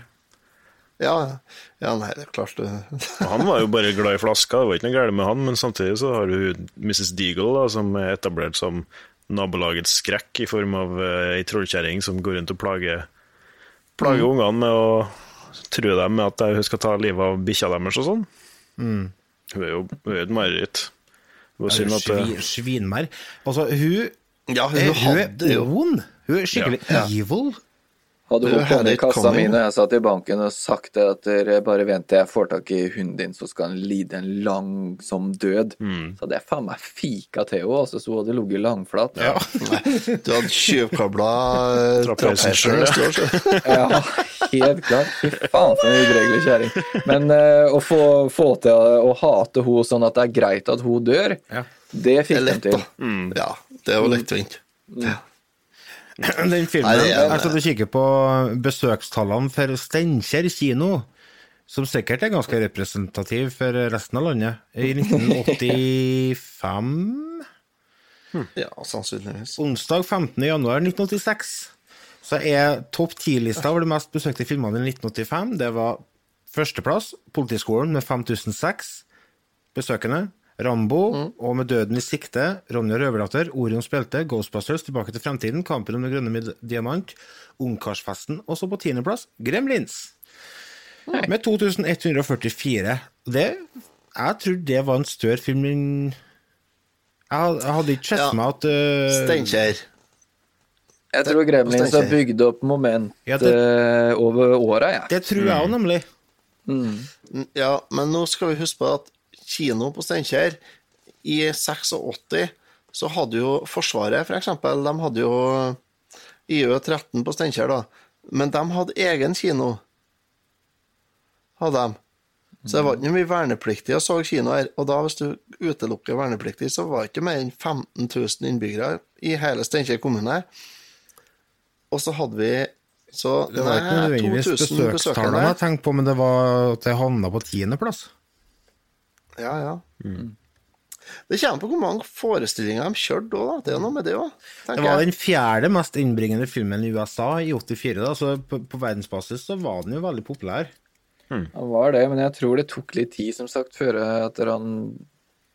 Ja, 0.98 1.38
ja 1.78 1.92
nei, 2.00 2.08
det 2.16 2.24
er 2.26 2.32
klart 2.34 2.56
det. 2.58 2.66
Han 3.22 3.44
var 3.46 3.60
jo 3.62 3.68
bare 3.70 3.92
glad 3.94 4.16
i 4.16 4.22
flaska, 4.22 4.64
det 4.64 4.66
var 4.70 4.78
ikke 4.80 4.88
noe 4.88 4.96
galt 4.96 5.14
med 5.14 5.28
han, 5.28 5.44
men 5.46 5.58
samtidig 5.60 5.98
så 6.00 6.10
har 6.16 6.26
du 6.26 6.54
Mrs. 6.82 7.12
Deagle, 7.18 7.52
da, 7.54 7.68
som 7.70 7.92
er 8.00 8.16
etablert 8.16 8.58
som 8.58 8.80
nabolagets 9.30 9.92
skrekk 10.00 10.40
i 10.42 10.48
form 10.50 10.74
av 10.74 10.96
eh, 11.04 11.36
ei 11.38 11.44
trollkjerring 11.46 12.02
som 12.02 12.18
går 12.24 12.38
rundt 12.40 12.50
og 12.54 12.58
plager, 12.58 13.04
plager 14.00 14.24
Mm. 14.24 14.30
ungene 14.32 14.58
med 14.64 14.70
å 14.72 15.08
true 15.70 15.94
dem 15.98 16.16
med 16.18 16.26
at 16.32 16.44
hun 16.56 16.62
skal 16.66 16.78
ta 16.82 16.96
livet 16.96 17.20
av 17.30 17.38
bikkja 17.46 17.68
deres 17.76 17.98
og 18.02 18.06
sånn. 18.08 18.26
Mm. 18.78 19.04
Hun 19.54 19.62
er 19.64 19.70
jo 19.74 19.80
hun 19.92 20.14
er 20.16 20.22
et 20.24 20.32
mareritt. 20.34 20.82
Det 21.58 21.66
Er 21.66 21.74
synd 21.74 21.94
at 21.96 22.10
eh, 22.14 22.24
svi, 22.26 22.42
svinmer. 22.48 23.08
Altså, 23.46 23.68
hun 23.70 24.10
Ja, 24.54 24.66
hun 24.72 24.80
hun, 24.80 24.94
hun 25.04 25.18
er 25.50 25.60
ond. 25.62 26.02
Hun 26.26 26.38
er 26.42 26.46
skikkelig 26.48 26.80
Ja. 26.90 27.04
evil. 27.06 27.52
Hadde 28.28 28.50
hun 28.52 28.64
kommet 28.68 28.92
i 28.92 28.98
kassa 29.00 29.30
mi 29.32 29.46
når 29.48 29.62
jeg 29.62 29.74
satt 29.78 29.94
i 29.96 30.00
banken 30.04 30.42
og 30.44 30.52
sagt 30.52 30.90
det 30.98 31.04
at 31.14 31.22
dere 31.24 31.60
bare 31.64 31.86
vent 31.88 32.04
til 32.10 32.18
jeg 32.20 32.28
får 32.28 32.50
tak 32.50 32.72
i 32.76 32.80
hunden 32.92 33.14
din, 33.16 33.32
så 33.36 33.48
skal 33.48 33.70
han 33.70 33.78
lide 33.88 34.18
en 34.18 34.26
langsom 34.44 35.30
død, 35.40 35.76
så 35.78 36.24
hadde 36.26 36.36
jeg 36.36 36.44
faen 36.50 36.66
meg 36.66 36.82
fika 36.82 37.46
til 37.48 37.62
henne, 37.62 37.78
altså, 37.80 38.02
så 38.02 38.12
hun 38.12 38.20
hadde 38.20 38.36
ligget 38.36 38.62
langflat. 38.66 39.16
Ja. 39.22 39.32
du 40.26 40.32
hadde 40.34 40.52
tjuvkabla 40.52 41.30
eh, 41.78 42.02
Trappeheisen 42.04 42.58
selv, 42.60 42.82
neste 42.84 43.06
år, 43.06 43.16
så. 43.16 43.54
Ja, 43.78 44.02
helt 44.52 44.84
klart. 44.84 45.14
Fy 45.22 45.30
faen, 45.52 45.78
for 45.80 45.88
en 45.88 45.98
udregelig 46.02 46.42
kjerring. 46.44 46.76
Men 47.08 47.32
uh, 47.32 47.76
å 47.76 47.80
få, 47.84 48.02
få 48.32 48.50
til 48.64 48.76
å 49.08 49.14
hate 49.22 49.64
henne 49.64 49.86
sånn 49.88 50.04
at 50.08 50.18
det 50.18 50.26
er 50.28 50.34
greit 50.40 50.68
at 50.72 50.84
hun 50.84 51.08
dør, 51.08 51.38
Ja. 51.52 51.64
det 51.92 52.18
er 52.20 52.28
fikk 52.28 52.44
de 52.50 52.58
til. 52.68 52.84
Mm. 53.00 53.32
Ja, 53.38 53.54
det 53.88 54.02
var 54.02 54.12
lettvint. 54.12 54.60
Mm. 54.92 55.08
Ja. 55.08 55.16
Den 56.18 56.66
filmen 56.66 56.96
Nei, 56.98 57.12
ja, 57.12 57.28
Jeg 57.30 57.40
satt 57.44 57.54
og 57.54 57.62
kikket 57.62 57.90
på 57.94 58.00
besøkstallene 58.64 59.52
for 59.54 59.70
Steinkjer 59.78 60.48
kino, 60.50 60.88
som 61.68 61.86
sikkert 61.86 62.24
er 62.26 62.32
ganske 62.34 62.58
representativ 62.64 63.52
for 63.54 63.76
resten 63.92 64.18
av 64.18 64.26
landet. 64.30 64.58
I 64.74 64.90
1985 64.98 67.44
ja, 68.58 68.68
sannsynligvis. 68.84 69.54
Onsdag 69.62 70.02
15. 70.04 70.42
januar 70.44 70.82
1986 70.82 71.52
så 72.28 72.36
er 72.44 72.82
topp 72.92 73.14
10-lista 73.16 73.70
over 73.70 73.86
de 73.86 73.88
mest 73.88 74.10
besøkte 74.12 74.44
filmene 74.44 74.82
i 74.82 74.90
1985. 74.90 75.54
Det 75.62 75.70
var 75.76 76.02
førsteplass, 76.52 77.14
Politiskolen 77.32 77.94
med 77.96 78.04
5006 78.04 78.90
besøkende. 79.78 80.26
Rambo 80.58 81.32
og 81.38 81.56
Med 81.56 81.68
døden 81.70 81.96
i 81.96 82.02
sikte, 82.02 82.62
Ronja 82.74 82.96
Røverdatter, 82.98 83.50
Orion 83.54 83.82
spilte, 83.84 84.24
Ghostbusters, 84.26 84.82
Tilbake 84.82 85.12
til 85.14 85.22
fremtiden, 85.22 85.62
Kampen 85.66 85.94
om 85.94 86.02
den 86.02 86.10
grønne 86.12 86.54
diamant, 86.66 87.14
Ungkarsfesten, 87.62 88.40
og 88.46 88.58
så 88.58 88.66
på 88.70 88.78
tiendeplass 88.82 89.28
Gremlins. 89.42 90.14
Med 91.28 91.40
2144. 91.46 92.98
Det, 93.26 93.46
jeg 94.18 94.38
tror 94.42 94.56
det 94.72 94.80
var 94.86 94.98
en 95.00 95.06
større 95.08 95.40
film 95.40 95.64
enn 95.64 95.84
Jeg 97.28 97.54
jeg 97.62 97.72
hadde 97.76 97.94
ikke 97.94 98.08
sett 98.08 98.18
Ja. 98.24 98.32
meg 98.32 98.48
at 98.54 98.64
uh, 98.64 99.14
Steinkjer. 99.24 99.80
Jeg 101.14 101.24
tror 101.24 101.44
Gremlins 101.48 101.94
har 101.96 102.08
bygd 102.10 102.40
opp 102.44 102.62
moment 102.62 103.12
Ja, 103.26 103.38
det- 103.40 103.54
eh, 103.54 104.12
over 104.20 104.56
åra, 104.58 104.90
jeg. 104.92 105.02
Det 105.10 105.22
tror 105.24 105.44
jeg 105.46 105.56
òg, 105.62 105.70
nemlig. 105.72 106.02
Ja, 107.56 107.80
men 107.90 108.10
nå 108.12 108.26
skal 108.28 108.48
vi 108.52 108.58
huske 108.60 108.78
på 108.82 108.90
at 108.98 109.08
kino 109.48 109.90
på 109.94 110.04
Steinkjer 110.04 110.58
i 111.24 111.40
86 111.52 112.50
så 112.98 113.08
hadde 113.12 113.40
jo 113.40 113.52
Forsvaret, 113.68 114.26
for 114.26 114.38
eksempel, 114.38 114.82
de 114.84 114.94
hadde 115.02 115.22
jo 115.22 115.34
IØ-13 116.48 117.24
på 117.24 117.34
Steinkjer, 117.36 117.70
da. 117.70 117.82
Men 118.32 118.52
de 118.52 118.62
hadde 118.74 118.96
egen 118.96 119.36
kino. 119.36 119.74
Hadde 121.60 121.84
de. 121.84 121.98
Så 122.68 122.78
det 122.78 122.84
var 122.84 122.96
ikke 122.98 123.12
mye 123.14 123.28
vernepliktige 123.28 123.96
og 123.96 124.02
så 124.02 124.16
kino 124.26 124.52
her. 124.52 124.72
Og 124.80 124.88
da, 124.90 124.96
hvis 125.04 125.18
du 125.20 125.26
utelukker 125.62 126.18
vernepliktige, 126.18 126.72
så 126.72 126.84
var 126.88 127.04
det 127.04 127.12
ikke 127.12 127.24
mer 127.28 127.38
enn 127.40 127.52
15 127.54 128.08
000 128.08 128.50
innbyggere 128.50 128.98
i 129.24 129.36
hele 129.40 129.64
Steinkjer 129.64 130.00
kommune. 130.02 130.40
Og 131.94 132.02
så 132.02 132.12
hadde 132.16 132.40
vi 132.40 132.52
så 133.08 133.46
Det 133.48 133.62
var 133.64 133.78
ikke 133.78 133.92
nei, 133.94 134.00
nødvendigvis 134.04 134.48
2000 134.50 134.90
besøkstallene 134.92 135.46
jeg 135.46 135.56
tenkte 135.62 135.84
på, 135.86 135.94
men 135.96 136.04
det 136.04 136.12
var 136.18 136.74
at 136.74 136.82
det 136.84 136.96
havna 136.98 137.30
på 137.32 137.40
tiendeplass. 137.40 138.02
Ja, 139.38 139.54
ja. 139.62 139.74
Det 141.28 141.38
kommer 141.40 141.60
på 141.62 141.68
hvor 141.70 141.80
mange 141.80 142.04
forestillinger 142.04 142.88
de 142.90 143.00
kjørte 143.00 143.38
òg. 143.40 143.62
Det 143.64 143.74
er 143.74 143.80
noe 143.80 143.94
med 143.94 144.04
det 144.04 144.16
òg, 144.18 144.32
Det 144.66 144.82
var 144.84 145.00
den 145.00 145.14
fjerde 145.16 145.70
mest 145.72 145.96
innbringende 145.96 146.48
filmen 146.50 146.84
i 146.84 146.90
USA 146.92 147.38
i 147.40 147.52
84, 147.54 148.02
da, 148.02 148.10
så 148.18 148.34
på, 148.42 148.60
på 148.68 148.80
verdensbasis 148.82 149.46
så 149.48 149.56
var 149.60 149.86
den 149.86 149.96
jo 149.96 150.02
veldig 150.04 150.24
populær. 150.26 150.68
Han 151.30 151.48
var 151.68 151.92
det, 151.92 152.06
men 152.08 152.20
jeg 152.22 152.34
tror 152.38 152.56
det 152.56 152.68
tok 152.72 152.94
litt 152.96 153.12
tid, 153.16 153.34
som 153.36 153.48
sagt, 153.48 153.76
før 153.76 153.98
etter 154.00 154.48
han 154.48 154.68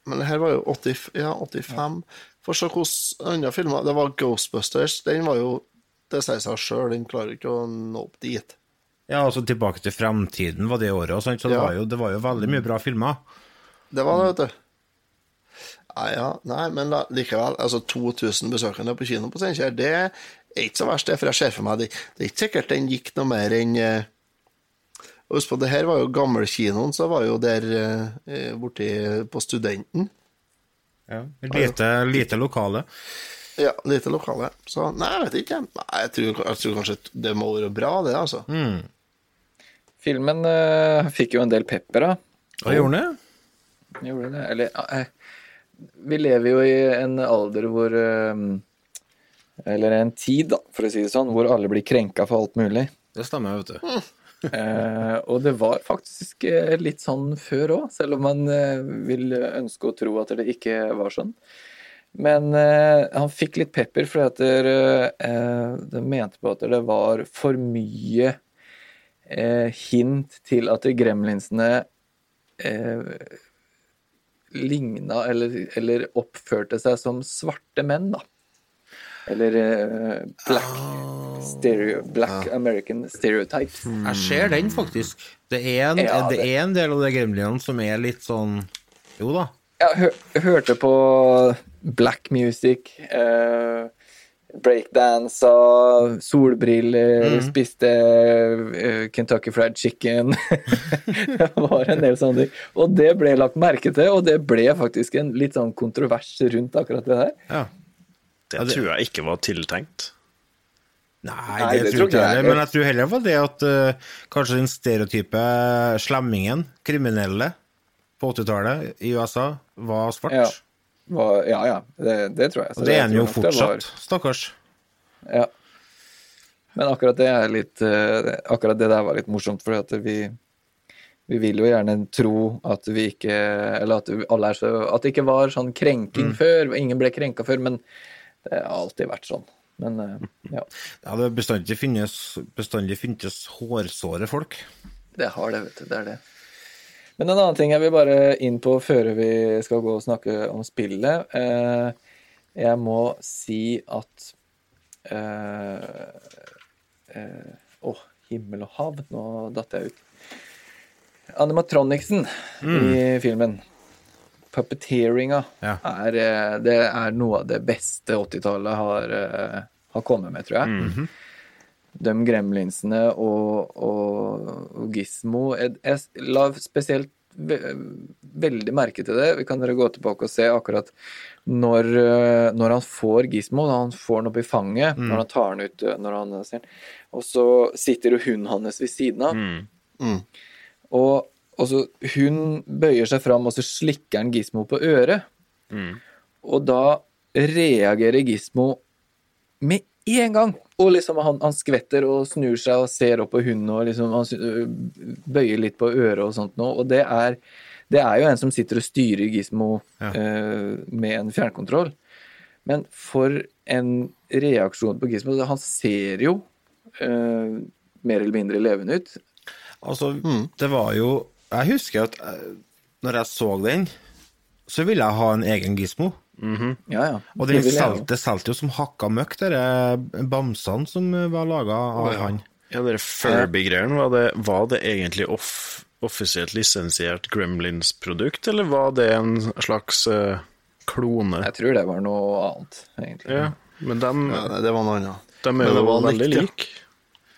Men 0.05 0.19
det 0.19 0.27
her 0.27 0.37
var 0.41 0.51
jo 0.53 0.63
80, 0.69 1.05
ja, 1.17 1.31
85. 1.33 2.01
For 2.43 2.53
se 2.59 2.67
hvordan 2.69 3.31
andre 3.33 3.51
filmer 3.55 3.85
Det 3.87 3.93
var 3.95 4.11
Ghostbusters. 4.19 4.99
Den 5.07 5.23
var 5.25 5.39
jo 5.39 5.63
Det 6.11 6.19
sier 6.21 6.41
seg 6.43 6.59
sjøl, 6.61 6.91
den 6.91 7.05
klarer 7.09 7.33
ikke 7.37 7.49
å 7.49 7.63
nå 7.65 8.03
opp 8.03 8.19
dit. 8.21 8.53
Ja, 9.09 9.23
altså 9.25 9.41
Tilbake 9.47 9.81
til 9.81 9.95
fremtiden 9.95 10.69
var 10.69 10.77
det 10.81 10.91
året, 10.93 11.15
og 11.17 11.23
sånt, 11.25 11.41
så 11.41 11.49
det, 11.49 11.57
Ja. 11.57 11.63
var 11.65 11.73
jo, 11.73 11.85
det 11.89 11.97
var 11.97 12.11
jo 12.13 12.19
veldig 12.21 12.49
mye 12.53 12.63
bra 12.63 12.77
filmer. 12.77 13.15
Det 13.93 14.05
var 14.05 14.19
det, 14.19 14.29
vet 14.29 14.41
du. 14.41 14.59
Nei, 15.93 16.07
ja, 16.15 16.29
nei, 16.49 16.63
men 16.73 16.93
da, 16.93 17.03
likevel. 17.13 17.57
Altså 17.61 17.83
2000 17.85 18.53
besøkende 18.53 18.95
på 18.97 19.05
kino 19.09 19.29
på 19.29 19.41
Steinkjer, 19.41 19.75
det 19.77 19.91
er 19.93 20.63
ikke 20.63 20.81
så 20.81 20.87
verst, 20.89 21.09
det. 21.09 21.19
For 21.21 21.29
jeg 21.29 21.39
ser 21.39 21.53
for 21.53 21.67
meg 21.67 21.83
det, 21.83 21.91
det 22.17 22.25
er 22.25 22.31
ikke 22.31 22.45
sikkert 22.47 22.73
den 22.73 22.89
gikk 22.89 23.13
noe 23.19 23.29
mer 23.29 23.55
enn 23.59 23.77
eh, 23.79 24.09
Husk 25.33 25.49
på, 25.49 25.57
det 25.57 25.69
her 25.71 25.87
var 25.87 25.97
jo 25.97 26.09
gammelkinoen, 26.13 26.91
så 26.93 27.07
var 27.09 27.23
jo 27.25 27.39
der 27.41 27.63
eh, 27.73 28.49
borti 28.59 28.89
på 29.31 29.41
Studenten. 29.41 30.03
Ja. 31.09 31.23
Lite, 31.47 31.87
lite 32.05 32.37
lokale. 32.37 32.83
Ja, 33.57 33.71
lite 33.89 34.11
lokale. 34.13 34.51
Så 34.69 34.91
nei, 34.93 35.09
jeg 35.15 35.23
vet 35.23 35.39
ikke. 35.41 35.59
Nei, 35.79 36.03
jeg 36.03 36.11
tror, 36.17 36.43
jeg 36.43 36.61
tror 36.61 36.77
kanskje 36.77 36.97
det 37.25 37.33
må 37.39 37.49
være 37.55 37.71
bra, 37.73 37.95
det, 38.05 38.13
altså. 38.19 38.43
Filmen 40.03 40.45
uh, 40.45 41.09
fikk 41.15 41.37
jo 41.37 41.43
en 41.45 41.53
del 41.53 41.65
pepper, 41.65 42.05
da. 42.05 42.15
Hva 42.63 42.77
gjorde 42.77 42.99
den? 42.99 43.19
Gjorde 44.01 44.31
det? 44.33 44.45
Eller 44.53 44.69
eh, 44.97 45.05
Vi 46.09 46.17
lever 46.17 46.49
jo 46.49 46.63
i 46.65 46.73
en 46.95 47.19
alder 47.19 47.67
hvor 47.71 47.95
eh, 47.99 48.41
Eller 49.75 49.97
en 49.99 50.11
tid, 50.11 50.49
da, 50.55 50.59
for 50.73 50.87
å 50.87 50.91
si 50.93 51.05
det 51.05 51.13
sånn, 51.13 51.31
hvor 51.35 51.51
alle 51.53 51.69
blir 51.71 51.85
krenka 51.85 52.25
for 52.29 52.43
alt 52.43 52.57
mulig. 52.59 52.87
Det 53.13 53.25
stemmer, 53.27 53.61
vet 53.61 53.75
du. 53.77 54.01
Eh, 54.43 55.17
og 55.31 55.37
det 55.45 55.53
var 55.55 55.77
faktisk 55.85 56.43
eh, 56.49 56.73
litt 56.75 56.99
sånn 56.99 57.37
før 57.39 57.71
òg, 57.77 57.83
selv 57.95 58.17
om 58.17 58.25
man 58.25 58.41
eh, 58.51 58.81
vil 59.07 59.31
ønske 59.31 59.87
å 59.87 59.93
tro 59.95 60.17
at 60.19 60.33
det 60.35 60.43
ikke 60.51 60.89
var 60.99 61.13
sånn. 61.15 61.29
Men 62.19 62.53
eh, 62.53 63.07
han 63.13 63.31
fikk 63.31 63.61
litt 63.61 63.71
pepper 63.73 64.09
fordi 64.09 64.25
at 64.27 64.41
eh, 64.43 65.77
de 65.95 66.01
mente 66.03 66.41
på 66.43 66.51
at 66.51 66.65
det 66.69 66.81
var 66.85 67.23
for 67.25 67.55
mye 67.57 68.35
eh, 69.25 69.71
hint 69.73 70.37
til 70.45 70.69
at 70.69 70.85
gremlinsene 70.91 71.71
eh, 72.59 73.01
ligna 74.53 75.23
eller, 75.29 75.67
eller 75.77 76.05
oppførte 76.19 76.79
seg 76.81 76.97
som 77.01 77.21
svarte 77.25 77.83
menn, 77.85 78.11
da. 78.13 78.21
Eller 79.31 79.55
uh, 79.55 80.25
black, 80.47 80.73
stereo, 81.47 82.01
black 82.13 82.49
American 82.53 83.05
stereotypes. 83.09 83.85
Jeg 83.87 84.15
ser 84.19 84.49
den, 84.51 84.69
faktisk. 84.73 85.21
Det 85.49 85.61
er 85.77 85.91
en, 85.93 86.01
Ja, 86.03 86.17
det 86.29 86.37
det- 86.41 86.47
er 86.49 86.63
en 86.65 86.73
del 86.75 86.91
av 86.91 86.99
de 87.05 87.11
gremlinene 87.15 87.61
som 87.63 87.79
er 87.79 87.97
litt 88.03 88.19
sånn 88.25 88.61
Jo 89.19 89.31
da. 89.35 89.45
Jeg 89.79 89.97
hør, 89.99 90.13
hørte 90.43 90.75
på 90.79 90.91
black 91.83 92.29
music, 92.31 92.91
eh, 93.11 93.87
breakdansa, 94.53 95.49
solbriller, 96.21 97.23
Mm. 97.33 97.41
spiste 97.47 97.89
eh, 97.89 99.09
Kentucky 99.09 99.51
Fried 99.51 99.77
Chicken. 99.77 100.35
det 101.39 101.49
var 101.57 101.89
en 101.89 102.03
del 102.03 102.17
sånne 102.19 102.43
ting. 102.45 102.51
Og 102.77 102.93
det 102.95 103.13
ble 103.17 103.33
lagt 103.39 103.57
merke 103.59 103.93
til, 103.93 104.11
og 104.13 104.25
det 104.27 104.37
ble 104.45 104.67
faktisk 104.77 105.15
en 105.19 105.33
litt 105.33 105.57
sånn 105.57 105.73
kontrovers 105.73 106.35
rundt 106.53 106.75
akkurat 106.79 107.07
det 107.09 107.17
der. 107.23 107.31
Ja. 107.49 107.63
Det 108.53 108.67
tror 108.69 108.91
jeg 108.91 109.07
ikke 109.09 109.25
var 109.25 109.39
tiltenkt. 109.41 110.11
Nei, 111.23 111.33
Nei, 111.33 111.71
det, 111.79 111.83
det 111.87 111.91
tror 111.93 111.97
tror 111.97 112.09
ikke 112.09 112.19
jeg 112.19 112.29
heller. 112.35 112.47
Men 112.49 112.59
jeg 112.61 112.71
tror 112.73 112.83
heller 112.89 113.07
var 113.13 113.21
det 113.23 113.35
at 113.39 113.63
uh, 113.65 114.09
kanskje 114.35 114.57
den 114.59 114.67
stereotype 114.69 115.43
slemmingen, 116.03 116.65
kriminelle, 116.85 117.53
på 118.21 118.29
80-tallet 118.35 119.01
i 119.03 119.13
USA, 119.17 119.45
var 119.75 120.11
svart. 120.15 120.35
Ja, 120.35 120.45
var, 121.11 121.43
ja, 121.49 121.59
ja 121.67 121.79
det, 121.97 122.15
det 122.37 122.51
tror 122.53 122.65
jeg. 122.67 122.75
Så 122.75 122.81
Og 122.83 122.87
det 122.87 122.95
er 122.95 123.01
han 123.07 123.17
jo 123.17 123.25
fortsatt, 123.27 123.87
stakkars. 123.99 124.45
Ja. 125.27 125.47
Men 126.73 126.89
akkurat 126.89 127.17
det 127.19 127.29
litt 127.53 127.81
eh, 127.85 128.31
Akkurat 128.51 128.79
det 128.79 128.89
der 128.89 129.03
var 129.05 129.15
litt 129.15 129.29
morsomt, 129.31 129.61
for 129.63 129.99
vi 130.03 130.31
vi 131.31 131.37
vil 131.39 131.61
jo 131.61 131.67
gjerne 131.69 131.93
tro 132.11 132.59
at 132.67 132.87
vi 132.91 133.05
ikke 133.13 133.31
Eller 133.79 134.01
at 134.01 134.09
alle 134.33 134.49
er 134.51 134.57
så 134.59 134.71
At 134.91 135.05
det 135.05 135.13
ikke 135.13 135.23
var 135.29 135.53
sånn 135.53 135.71
krenking 135.75 136.33
Mm. 136.33 136.35
før. 136.35 136.73
Ingen 136.75 136.99
ble 136.99 137.11
krenka 137.15 137.45
før, 137.47 137.61
men 137.63 137.77
det 138.43 138.59
har 138.59 138.75
alltid 138.75 139.07
vært 139.07 139.29
sånn. 139.29 139.45
Men 139.79 140.01
ja. 140.51 140.59
ja. 140.59 141.15
Det 141.15 141.29
bestandig 141.37 141.77
finnes, 141.79 142.37
bestandig 142.57 142.97
finnes 142.99 143.37
hårsåre 143.55 144.27
folk. 144.27 144.57
Det 145.15 145.29
har 145.31 145.53
det, 145.55 145.61
vet 145.63 145.79
du. 145.79 145.85
Det 145.87 145.97
er 146.01 146.05
det. 146.11 146.17
Men 147.17 147.29
en 147.29 147.37
annen 147.37 147.55
ting 147.57 147.71
jeg 147.73 147.81
vil 147.83 147.91
bare 147.93 148.15
inn 148.41 148.57
på 148.63 148.77
før 148.81 149.11
vi 149.17 149.27
skal 149.65 149.83
gå 149.85 149.97
og 149.99 150.03
snakke 150.05 150.47
om 150.49 150.63
spillet. 150.65 151.29
Eh, 151.37 151.91
jeg 152.63 152.79
må 152.81 152.99
si 153.23 153.77
at 153.85 154.29
eh, 155.09 156.07
eh, 157.13 157.51
Å, 157.83 157.93
himmel 158.31 158.63
og 158.65 158.75
hav, 158.79 159.01
nå 159.13 159.23
datt 159.53 159.75
jeg 159.77 159.91
ut. 159.91 160.01
Animatronicsen 161.43 162.25
i 162.63 163.19
filmen, 163.23 163.57
puppeteeringa, 164.53 165.41
Ja. 165.65 165.77
er, 166.05 166.17
det 166.63 166.77
er 166.87 167.11
noe 167.15 167.41
av 167.41 167.47
det 167.49 167.59
beste 167.67 168.15
80-tallet 168.19 168.75
har, 168.79 169.13
har 169.95 170.05
kommet 170.07 170.31
med, 170.35 170.45
tror 170.47 170.61
jeg 170.63 171.07
de 171.93 172.13
gremlinsene 172.25 173.03
og, 173.11 173.75
og, 173.77 174.47
og 174.73 174.87
Gizmo 174.95 175.53
Jeg, 175.59 175.75
jeg 175.83 176.29
la 176.33 176.47
spesielt 176.57 177.11
ve 177.33 177.57
veldig 178.21 178.73
merke 178.73 179.01
til 179.05 179.17
det. 179.17 179.31
Vi 179.39 179.45
kan 179.45 179.61
dere 179.61 179.73
gå 179.77 179.87
tilbake 179.93 180.25
og 180.27 180.29
se 180.31 180.45
akkurat 180.49 180.89
når, 181.49 181.87
eh, 181.97 182.49
når 182.53 182.75
han 182.75 182.83
får 182.85 183.27
Gizmo, 183.31 183.65
når 183.65 183.79
han 183.79 183.93
får 183.97 184.21
den 184.21 184.29
opp 184.29 184.37
i 184.37 184.45
fanget, 184.45 184.97
når 185.09 185.17
han 185.23 185.29
tar 185.31 185.55
den 185.55 185.65
ut 185.65 185.83
eh, 185.83 185.97
når 185.97 186.17
han 186.17 186.35
ser 186.45 186.61
den. 186.61 186.69
Og 187.13 187.25
så 187.25 187.45
sitter 187.77 188.11
jo 188.15 188.21
hunden 188.25 188.49
hans 188.51 188.81
ved 188.81 188.89
siden 188.91 189.25
av. 189.25 189.33
Og, 190.93 191.27
og 191.57 191.69
så 191.69 191.83
hun 192.15 192.63
bøyer 192.67 193.09
seg 193.09 193.21
fram, 193.25 193.45
og 193.49 193.53
så 193.53 193.65
slikker 193.65 194.21
han 194.21 194.33
Gizmo 194.33 194.65
på 194.69 194.77
øret. 194.81 195.25
Og 196.43 196.65
da 196.67 196.99
reagerer 197.33 198.21
Gizmo 198.27 198.75
med 199.61 199.85
en 200.05 200.33
gang. 200.35 200.55
Og 200.81 200.89
liksom 200.95 201.19
han, 201.21 201.39
han 201.43 201.53
skvetter 201.53 202.05
og 202.07 202.25
snur 202.29 202.57
seg 202.59 202.85
og 202.85 202.91
ser 202.91 203.21
opp 203.21 203.33
på 203.35 203.43
hunden 203.45 203.69
og 203.73 203.85
liksom 203.87 204.13
han 204.15 204.29
øh, 204.37 204.63
bøyer 205.29 205.61
litt 205.61 205.77
på 205.79 205.91
øret 205.91 206.23
og 206.25 206.33
sånt 206.35 206.55
nå. 206.59 206.69
Og 206.81 206.87
det 206.89 207.03
er, 207.03 207.37
det 207.93 208.01
er 208.01 208.21
jo 208.21 208.29
en 208.29 208.41
som 208.41 208.53
sitter 208.53 208.81
og 208.81 208.87
styrer 208.87 209.29
Gizmo 209.33 209.69
eh, 210.01 210.73
med 210.89 211.17
en 211.19 211.31
fjernkontroll. 211.35 211.93
Men 212.69 212.87
for 212.95 213.41
en 213.69 213.93
reaksjon 214.31 214.99
på 215.01 215.09
Gizmo 215.11 215.35
Han 215.45 215.59
ser 215.59 216.21
jo 216.23 216.37
eh, 217.03 217.59
mer 218.03 218.23
eller 218.23 218.35
mindre 218.35 218.61
levende 218.63 218.97
ut. 218.97 219.15
Altså, 219.83 220.13
det 220.59 220.69
var 220.71 220.93
jo 220.95 221.09
Jeg 221.51 221.73
husker 221.75 222.05
at 222.07 222.15
når 223.03 223.17
jeg 223.19 223.27
så 223.27 223.49
den, 223.59 223.83
så 224.71 224.85
ville 224.87 225.03
jeg 225.03 225.19
ha 225.19 225.33
en 225.35 225.43
egen 225.43 225.75
Gizmo. 226.39 226.75
Ja, 226.89 227.03
ja. 227.05 227.19
Og 227.39 227.47
Det 227.47 227.61
salte 227.73 228.05
det 228.09 228.17
solgte 228.19 228.49
jo 228.51 228.53
som 228.57 228.69
hakka 228.69 229.09
møkk, 229.09 229.35
de 229.37 230.23
bamsene 230.27 230.87
som 230.89 231.11
var 231.31 231.45
laga 231.45 231.73
av 231.77 232.13
han. 232.17 232.41
Ja, 232.73 232.81
det 232.81 232.95
Furby-greiene, 233.01 233.93
var, 233.95 234.09
det- 234.09 234.33
var 234.35 234.67
det 234.67 234.81
egentlig 234.81 235.27
off 235.29 235.85
offisielt 236.03 236.53
lisensiert 236.53 237.29
Gremlins-produkt, 237.31 238.47
eller 238.51 238.63
var 238.67 238.91
det 238.91 239.05
en 239.13 239.37
slags 239.63 240.01
uh, 240.07 240.39
klone? 240.85 241.39
Jeg 241.45 241.53
tror 241.55 241.73
det 241.77 241.85
var 241.87 242.01
noe 242.03 242.41
annet, 242.49 242.79
egentlig. 242.99 243.37
Ja, 243.37 243.45
men 243.79 243.99
dem, 244.01 244.25
Ja, 244.33 244.59
det 244.59 244.73
var 244.75 244.83
noe 244.83 244.97
annet. 244.99 245.15
de 245.45 245.49
er 245.53 245.63
det 245.63 245.77
jo 245.79 245.85
var 245.87 246.01
veldig 246.09 246.27
like. 246.33 246.67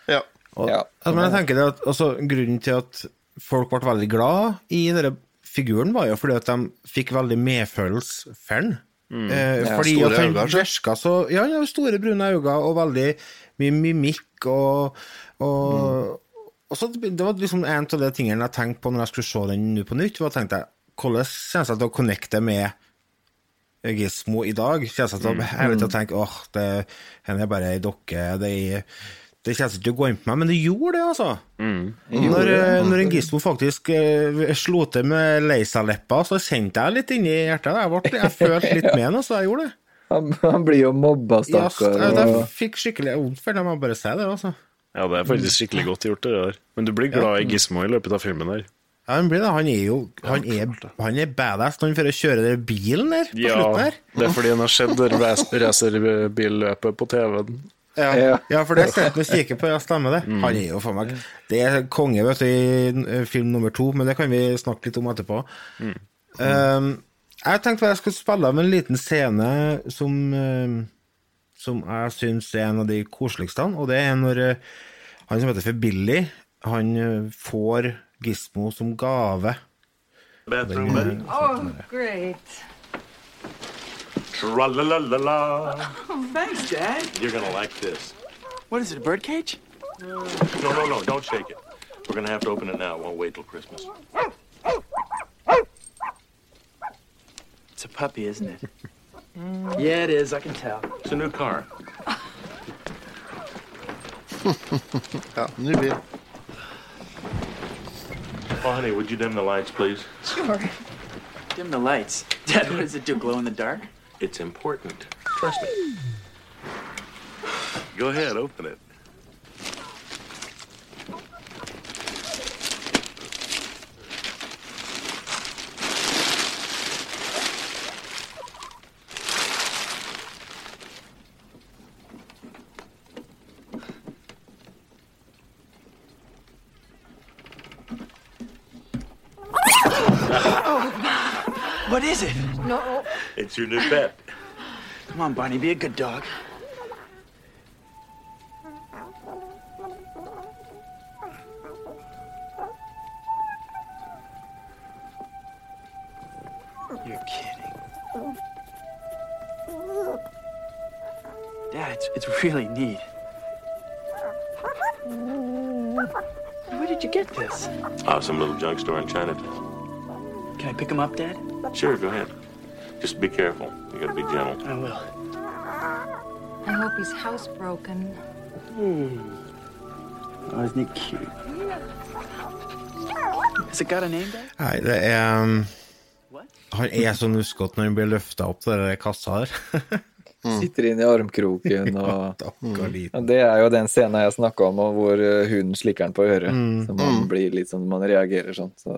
Ja. 0.10 0.22
Og, 0.56 0.70
Ja. 0.72 0.80
altså, 1.04 1.14
men 1.16 1.24
jeg 1.28 1.34
tenker 1.36 1.56
det 1.60 1.68
at 1.76 1.86
altså, 1.86 2.10
Grunnen 2.32 2.60
til 2.64 2.74
at 2.80 3.06
folk 3.44 3.70
ble 3.70 3.80
veldig 3.86 4.10
glad 4.10 4.58
i 4.72 4.82
denne 4.96 5.16
figuren, 5.56 5.94
var 5.96 6.10
jo 6.12 6.18
fordi 6.20 6.36
at 6.38 6.50
de 6.52 6.58
fikk 6.92 7.14
veldig 7.16 7.38
medfølelse 7.40 8.36
for 8.36 8.62
den. 8.62 8.76
Eh, 9.12 9.64
Ja, 9.64 9.76
fordi 9.78 9.96
store 10.00 10.12
at 10.12 10.20
han 10.20 10.34
virka 10.34 10.96
så 10.98 11.12
Ja, 11.32 11.44
han 11.46 11.52
har 11.54 11.66
store, 11.70 12.00
brune 12.02 12.26
øyne 12.36 12.56
og 12.58 12.76
veldig 12.76 13.10
mye 13.62 13.72
mimikk 13.72 14.48
og, 14.52 14.96
og 15.40 16.22
og 16.66 16.78
så 16.80 16.88
Det 16.92 17.14
var 17.22 17.38
liksom 17.38 17.62
en 17.64 17.86
av 17.86 18.00
de 18.02 18.10
tingene 18.12 18.42
jeg 18.48 18.52
tenkte 18.58 18.82
på 18.82 18.90
når 18.92 19.04
jeg 19.06 19.12
skulle 19.14 19.30
se 19.30 19.44
den 19.54 19.68
nå 19.76 19.84
på 19.86 19.96
nytt. 19.96 20.18
var 20.20 20.34
tenkte 20.34 20.58
jeg, 20.58 20.66
Hvordan 20.98 21.26
kjennes 21.30 21.68
det 21.70 21.78
til 21.78 21.88
å 21.88 21.94
connecte 21.94 22.42
med 22.42 22.72
Gismo 23.86 24.42
i 24.48 24.54
dag? 24.58 24.82
Kjennes 24.90 25.14
det 25.14 25.22
til 25.22 25.30
å 25.36 25.46
jeg 25.46 25.70
vet, 25.72 25.84
å 25.86 25.92
tenke 25.94 26.18
åh, 26.18 26.36
det 26.58 26.66
henne 27.28 27.46
er 27.46 27.52
bare 27.52 27.70
ei 27.76 27.80
dokke. 27.84 28.24
Det, 28.42 28.50
er- 28.50 28.84
det 29.46 29.54
kjennes 29.56 29.76
ikke 29.78 29.84
til 29.86 29.94
å 29.94 29.98
gå 30.00 30.08
inn 30.10 30.18
på 30.18 30.30
meg, 30.32 30.38
men 30.42 30.50
det 30.50 30.56
gjorde 30.58 30.92
det, 30.98 31.04
altså. 31.06 31.28
Når, 31.62 32.52
eh, 32.56 32.84
når 32.90 33.02
en 33.04 33.12
Gizmo 33.14 33.40
faktisk 33.44 33.92
uh, 33.94 34.44
slo 34.58 34.86
til 34.90 35.06
med 35.12 35.46
Leisa-leppa, 35.46 36.24
så 36.26 36.40
kjente 36.42 36.82
jeg 36.82 36.96
litt 36.98 37.14
inni 37.14 37.34
hjertet. 37.46 37.78
Jeg, 37.78 37.92
ble, 37.94 38.20
jeg 38.24 38.34
følte 38.40 38.72
litt 38.80 38.88
med 38.98 39.04
ham, 39.06 39.20
så 39.26 39.40
Jeg 39.44 39.52
gjorde 39.52 39.68
det. 39.68 39.74
Han, 40.14 40.32
han 40.42 40.66
blir 40.68 40.80
jo 40.84 40.92
mobba, 40.94 41.40
Ja, 41.50 41.66
stakkar. 41.70 41.96
jeg, 42.04 42.18
jeg 42.22 42.48
fikk 42.58 42.76
skikkelig 42.82 43.16
vondt 43.22 43.40
for 43.42 43.54
det, 43.54 43.62
jeg 43.64 43.70
må 43.70 43.78
bare 43.82 43.98
si 43.98 44.10
det. 44.18 44.28
altså. 44.34 44.52
Ja, 44.96 45.08
det 45.12 45.18
er 45.22 45.26
faktisk 45.28 45.58
skikkelig 45.60 45.86
godt 45.92 46.06
gjort, 46.10 46.22
det 46.26 46.34
der. 46.36 46.60
Men 46.78 46.86
du 46.88 46.92
blir 46.98 47.10
glad 47.14 47.42
i 47.42 47.48
Gizmo 47.52 47.82
i 47.86 47.90
løpet 47.92 48.14
av 48.18 48.22
filmen 48.24 48.50
her. 48.54 48.66
Ja, 49.06 49.20
Han 49.20 49.28
blir 49.30 49.42
det. 49.44 49.50
Han 49.54 49.68
er 49.70 49.82
jo 49.86 49.98
han 50.26 50.46
er, 50.50 50.70
han 50.98 51.18
er 51.22 51.34
badass 51.38 51.76
når 51.82 51.92
han 51.92 51.98
får 52.00 52.08
kjøre 52.18 52.46
den 52.48 52.64
bilen 52.66 53.12
der 53.14 53.28
på 53.30 53.42
Ja, 53.44 53.58
slutten 53.60 53.82
her. 53.84 53.98
det 54.18 54.26
er 54.30 54.34
fordi 54.38 54.54
han 54.56 54.64
har 54.64 54.72
sett 54.74 55.04
racerbilløpet 55.66 56.98
på 56.98 57.08
TV-en. 57.12 57.60
Ja, 57.96 58.10
Ja. 58.20 58.38
ja 58.52 58.64
for 58.68 58.76
det 58.76 58.90
han 58.96 59.16
og 59.16 59.26
kikker 59.30 59.56
på, 59.60 59.68
ja, 59.72 59.78
stemmer 59.80 60.18
det. 60.18 60.24
Han 60.28 60.44
er 60.56 60.68
jo 60.74 60.80
for 60.84 60.94
meg 60.98 61.14
Det 61.50 61.62
er 61.64 61.84
konge, 61.88 62.24
vet 62.28 62.40
du, 62.42 62.46
i 62.46 63.26
film 63.30 63.52
nummer 63.54 63.72
to, 63.72 63.92
men 63.96 64.08
det 64.08 64.18
kan 64.18 64.30
vi 64.30 64.42
snakke 64.60 64.90
litt 64.90 64.98
om 65.00 65.08
etterpå. 65.14 65.44
Um, 66.40 66.90
jeg 67.46 67.62
tenkte 67.64 67.88
jeg 67.88 68.00
skulle 68.02 68.18
spille 68.18 68.50
av 68.50 68.60
en 68.60 68.68
liten 68.72 68.98
scene 69.00 69.48
som 69.94 70.12
um, 70.34 70.74
Som 71.56 71.80
jeg 71.88 72.12
syns 72.12 72.50
er 72.56 72.68
en 72.68 72.82
av 72.84 72.90
de 72.90 73.00
koseligste, 73.08 73.64
og 73.64 73.88
det 73.90 74.02
er 74.02 74.16
når 74.20 74.42
eh, 74.44 74.56
han 75.30 75.40
som 75.40 75.50
heter 75.50 75.64
for 75.66 75.80
Billy, 75.82 76.20
han 76.68 76.92
eh, 77.00 77.30
får 77.32 77.88
Gizmo 78.22 78.68
som 78.76 78.92
gave. 79.00 79.56
Bedre, 80.52 80.84
buddy. 80.92 81.16
Oh, 81.32 81.64
great. 81.90 82.60
Tra-la-la-la-la. 84.54 85.92
Oh, 86.10 86.30
thanks, 86.32 86.70
Dad. 86.70 87.20
You're 87.20 87.32
gonna 87.32 87.50
like 87.52 87.74
this. 87.80 88.14
What 88.70 88.82
is 88.82 88.92
it, 88.92 89.00
a 89.00 89.02
birdcage? 89.02 89.58
No, 90.02 90.24
no, 90.62 90.86
no, 90.86 91.02
don't 91.04 91.24
shake 91.24 91.50
it. 91.50 91.58
We're 92.08 92.16
gonna 92.16 92.30
have 92.30 92.42
to 92.42 92.50
open 92.50 92.70
it 92.70 92.78
now. 92.78 92.96
It 92.96 93.04
won't 93.04 93.18
wait 93.18 93.34
till 93.34 93.44
Christmas. 93.44 93.88
It's 97.72 97.86
a 97.86 97.90
puppy, 97.90 98.28
isn't 98.28 98.48
it? 98.48 98.70
yeah, 99.80 100.04
it 100.04 100.10
is. 100.10 100.32
I 100.32 100.40
can 100.40 100.54
tell. 100.54 100.82
It's 101.00 101.12
a 101.12 101.16
new 101.16 101.32
car. 101.32 101.66
ja, 105.36 105.48
ny 105.58 105.74
bil. 105.76 106.04
Oh, 108.64 108.72
honey, 108.72 108.92
would 108.92 109.10
you 109.10 109.18
dim 109.18 109.34
the 109.34 109.42
lights, 109.42 109.72
please? 109.72 110.04
Sure. 110.24 110.60
Dim 111.56 111.72
the 111.72 111.80
lights. 111.80 112.26
Dad, 112.46 112.70
what 112.70 112.80
does 112.80 112.96
it 112.96 113.06
do? 113.06 113.16
Glow 113.16 113.40
in 113.40 113.46
the 113.46 113.52
dark? 113.52 113.82
It's 114.20 114.40
important. 114.40 115.08
Trust 115.26 115.62
me. 115.62 115.98
Go 117.98 118.08
ahead, 118.08 118.38
open 118.38 118.66
it. 118.66 118.80
What 141.90 142.04
is 142.04 142.24
it? 142.24 142.36
No. 142.66 143.06
It's 143.46 143.60
your 143.60 143.68
new 143.68 143.78
pet. 143.78 144.18
Come 145.08 145.22
on, 145.22 145.36
Barney, 145.36 145.60
be 145.60 145.70
a 145.70 145.76
good 145.76 145.96
dog. 145.96 146.24
You're 157.06 157.24
kidding. 157.28 158.38
Dad, 161.72 161.92
it's, 161.92 162.10
it's 162.16 162.44
really 162.44 162.68
neat. 162.70 162.98
Where 165.04 166.88
did 166.88 167.04
you 167.04 167.12
get 167.12 167.28
this? 167.28 167.70
Oh, 168.08 168.20
some 168.22 168.40
little 168.40 168.58
junk 168.58 168.80
store 168.80 169.00
in 169.00 169.08
Chinatown. 169.08 170.56
Can 170.58 170.70
I 170.70 170.74
pick 170.74 170.90
him 170.90 171.00
up, 171.00 171.16
Dad? 171.16 171.38
Sure, 171.74 171.96
go 171.96 172.08
ahead. 172.08 172.28
Just 173.06 173.20
be 173.22 173.30
careful. 173.30 173.72
You 173.94 174.00
gotta 174.00 174.14
be 174.16 174.24
gentle. 174.34 174.68
I 174.68 174.74
will. 174.74 174.98
I 176.66 176.72
hope 176.74 176.94
he's 176.98 177.12
housebroken. 177.14 178.00
Oh, 178.80 180.64
isn't 180.66 180.80
he 180.80 180.86
cute? 180.96 181.30
Has 183.70 183.82
it 183.82 183.88
got 183.90 184.02
a 184.02 184.10
name, 184.10 184.26
Dad? 184.34 184.50
Nei, 184.58 184.80
det 184.82 184.98
er 185.12 185.44
um, 185.44 185.54
Han 186.74 186.90
er 186.90 187.14
så 187.14 187.30
nuskete 187.30 187.78
når 187.78 187.92
han 187.92 187.96
blir 188.00 188.10
løfta 188.10 188.50
opp 188.50 188.66
til 188.66 188.74
den 188.74 188.98
kassa 189.06 189.44
her. 189.44 189.54
Sitter 190.64 190.90
inn 190.90 191.00
i 191.02 191.06
armkroken 191.06 191.94
og 192.02 192.42
Ja, 192.42 193.22
Det 193.22 193.38
er 193.44 193.62
jo 193.62 193.70
den 193.74 193.88
scenen 193.90 194.18
jeg 194.26 194.34
snakka 194.40 194.66
om, 194.72 194.82
og 194.82 194.98
hvor 194.98 195.22
eh, 195.30 195.46
hunden 195.54 195.78
slikker 195.78 196.08
den 196.10 196.18
på 196.18 196.26
øret. 196.26 196.50
Mm. 196.54 196.88
Så 196.90 196.98
man 196.98 197.20
Mm. 197.22 197.28
blir 197.30 197.54
litt 197.54 197.70
sånn, 197.70 197.86
man 197.90 198.02
reagerer 198.02 198.54
sånn. 198.58 198.74
Så 198.82 198.98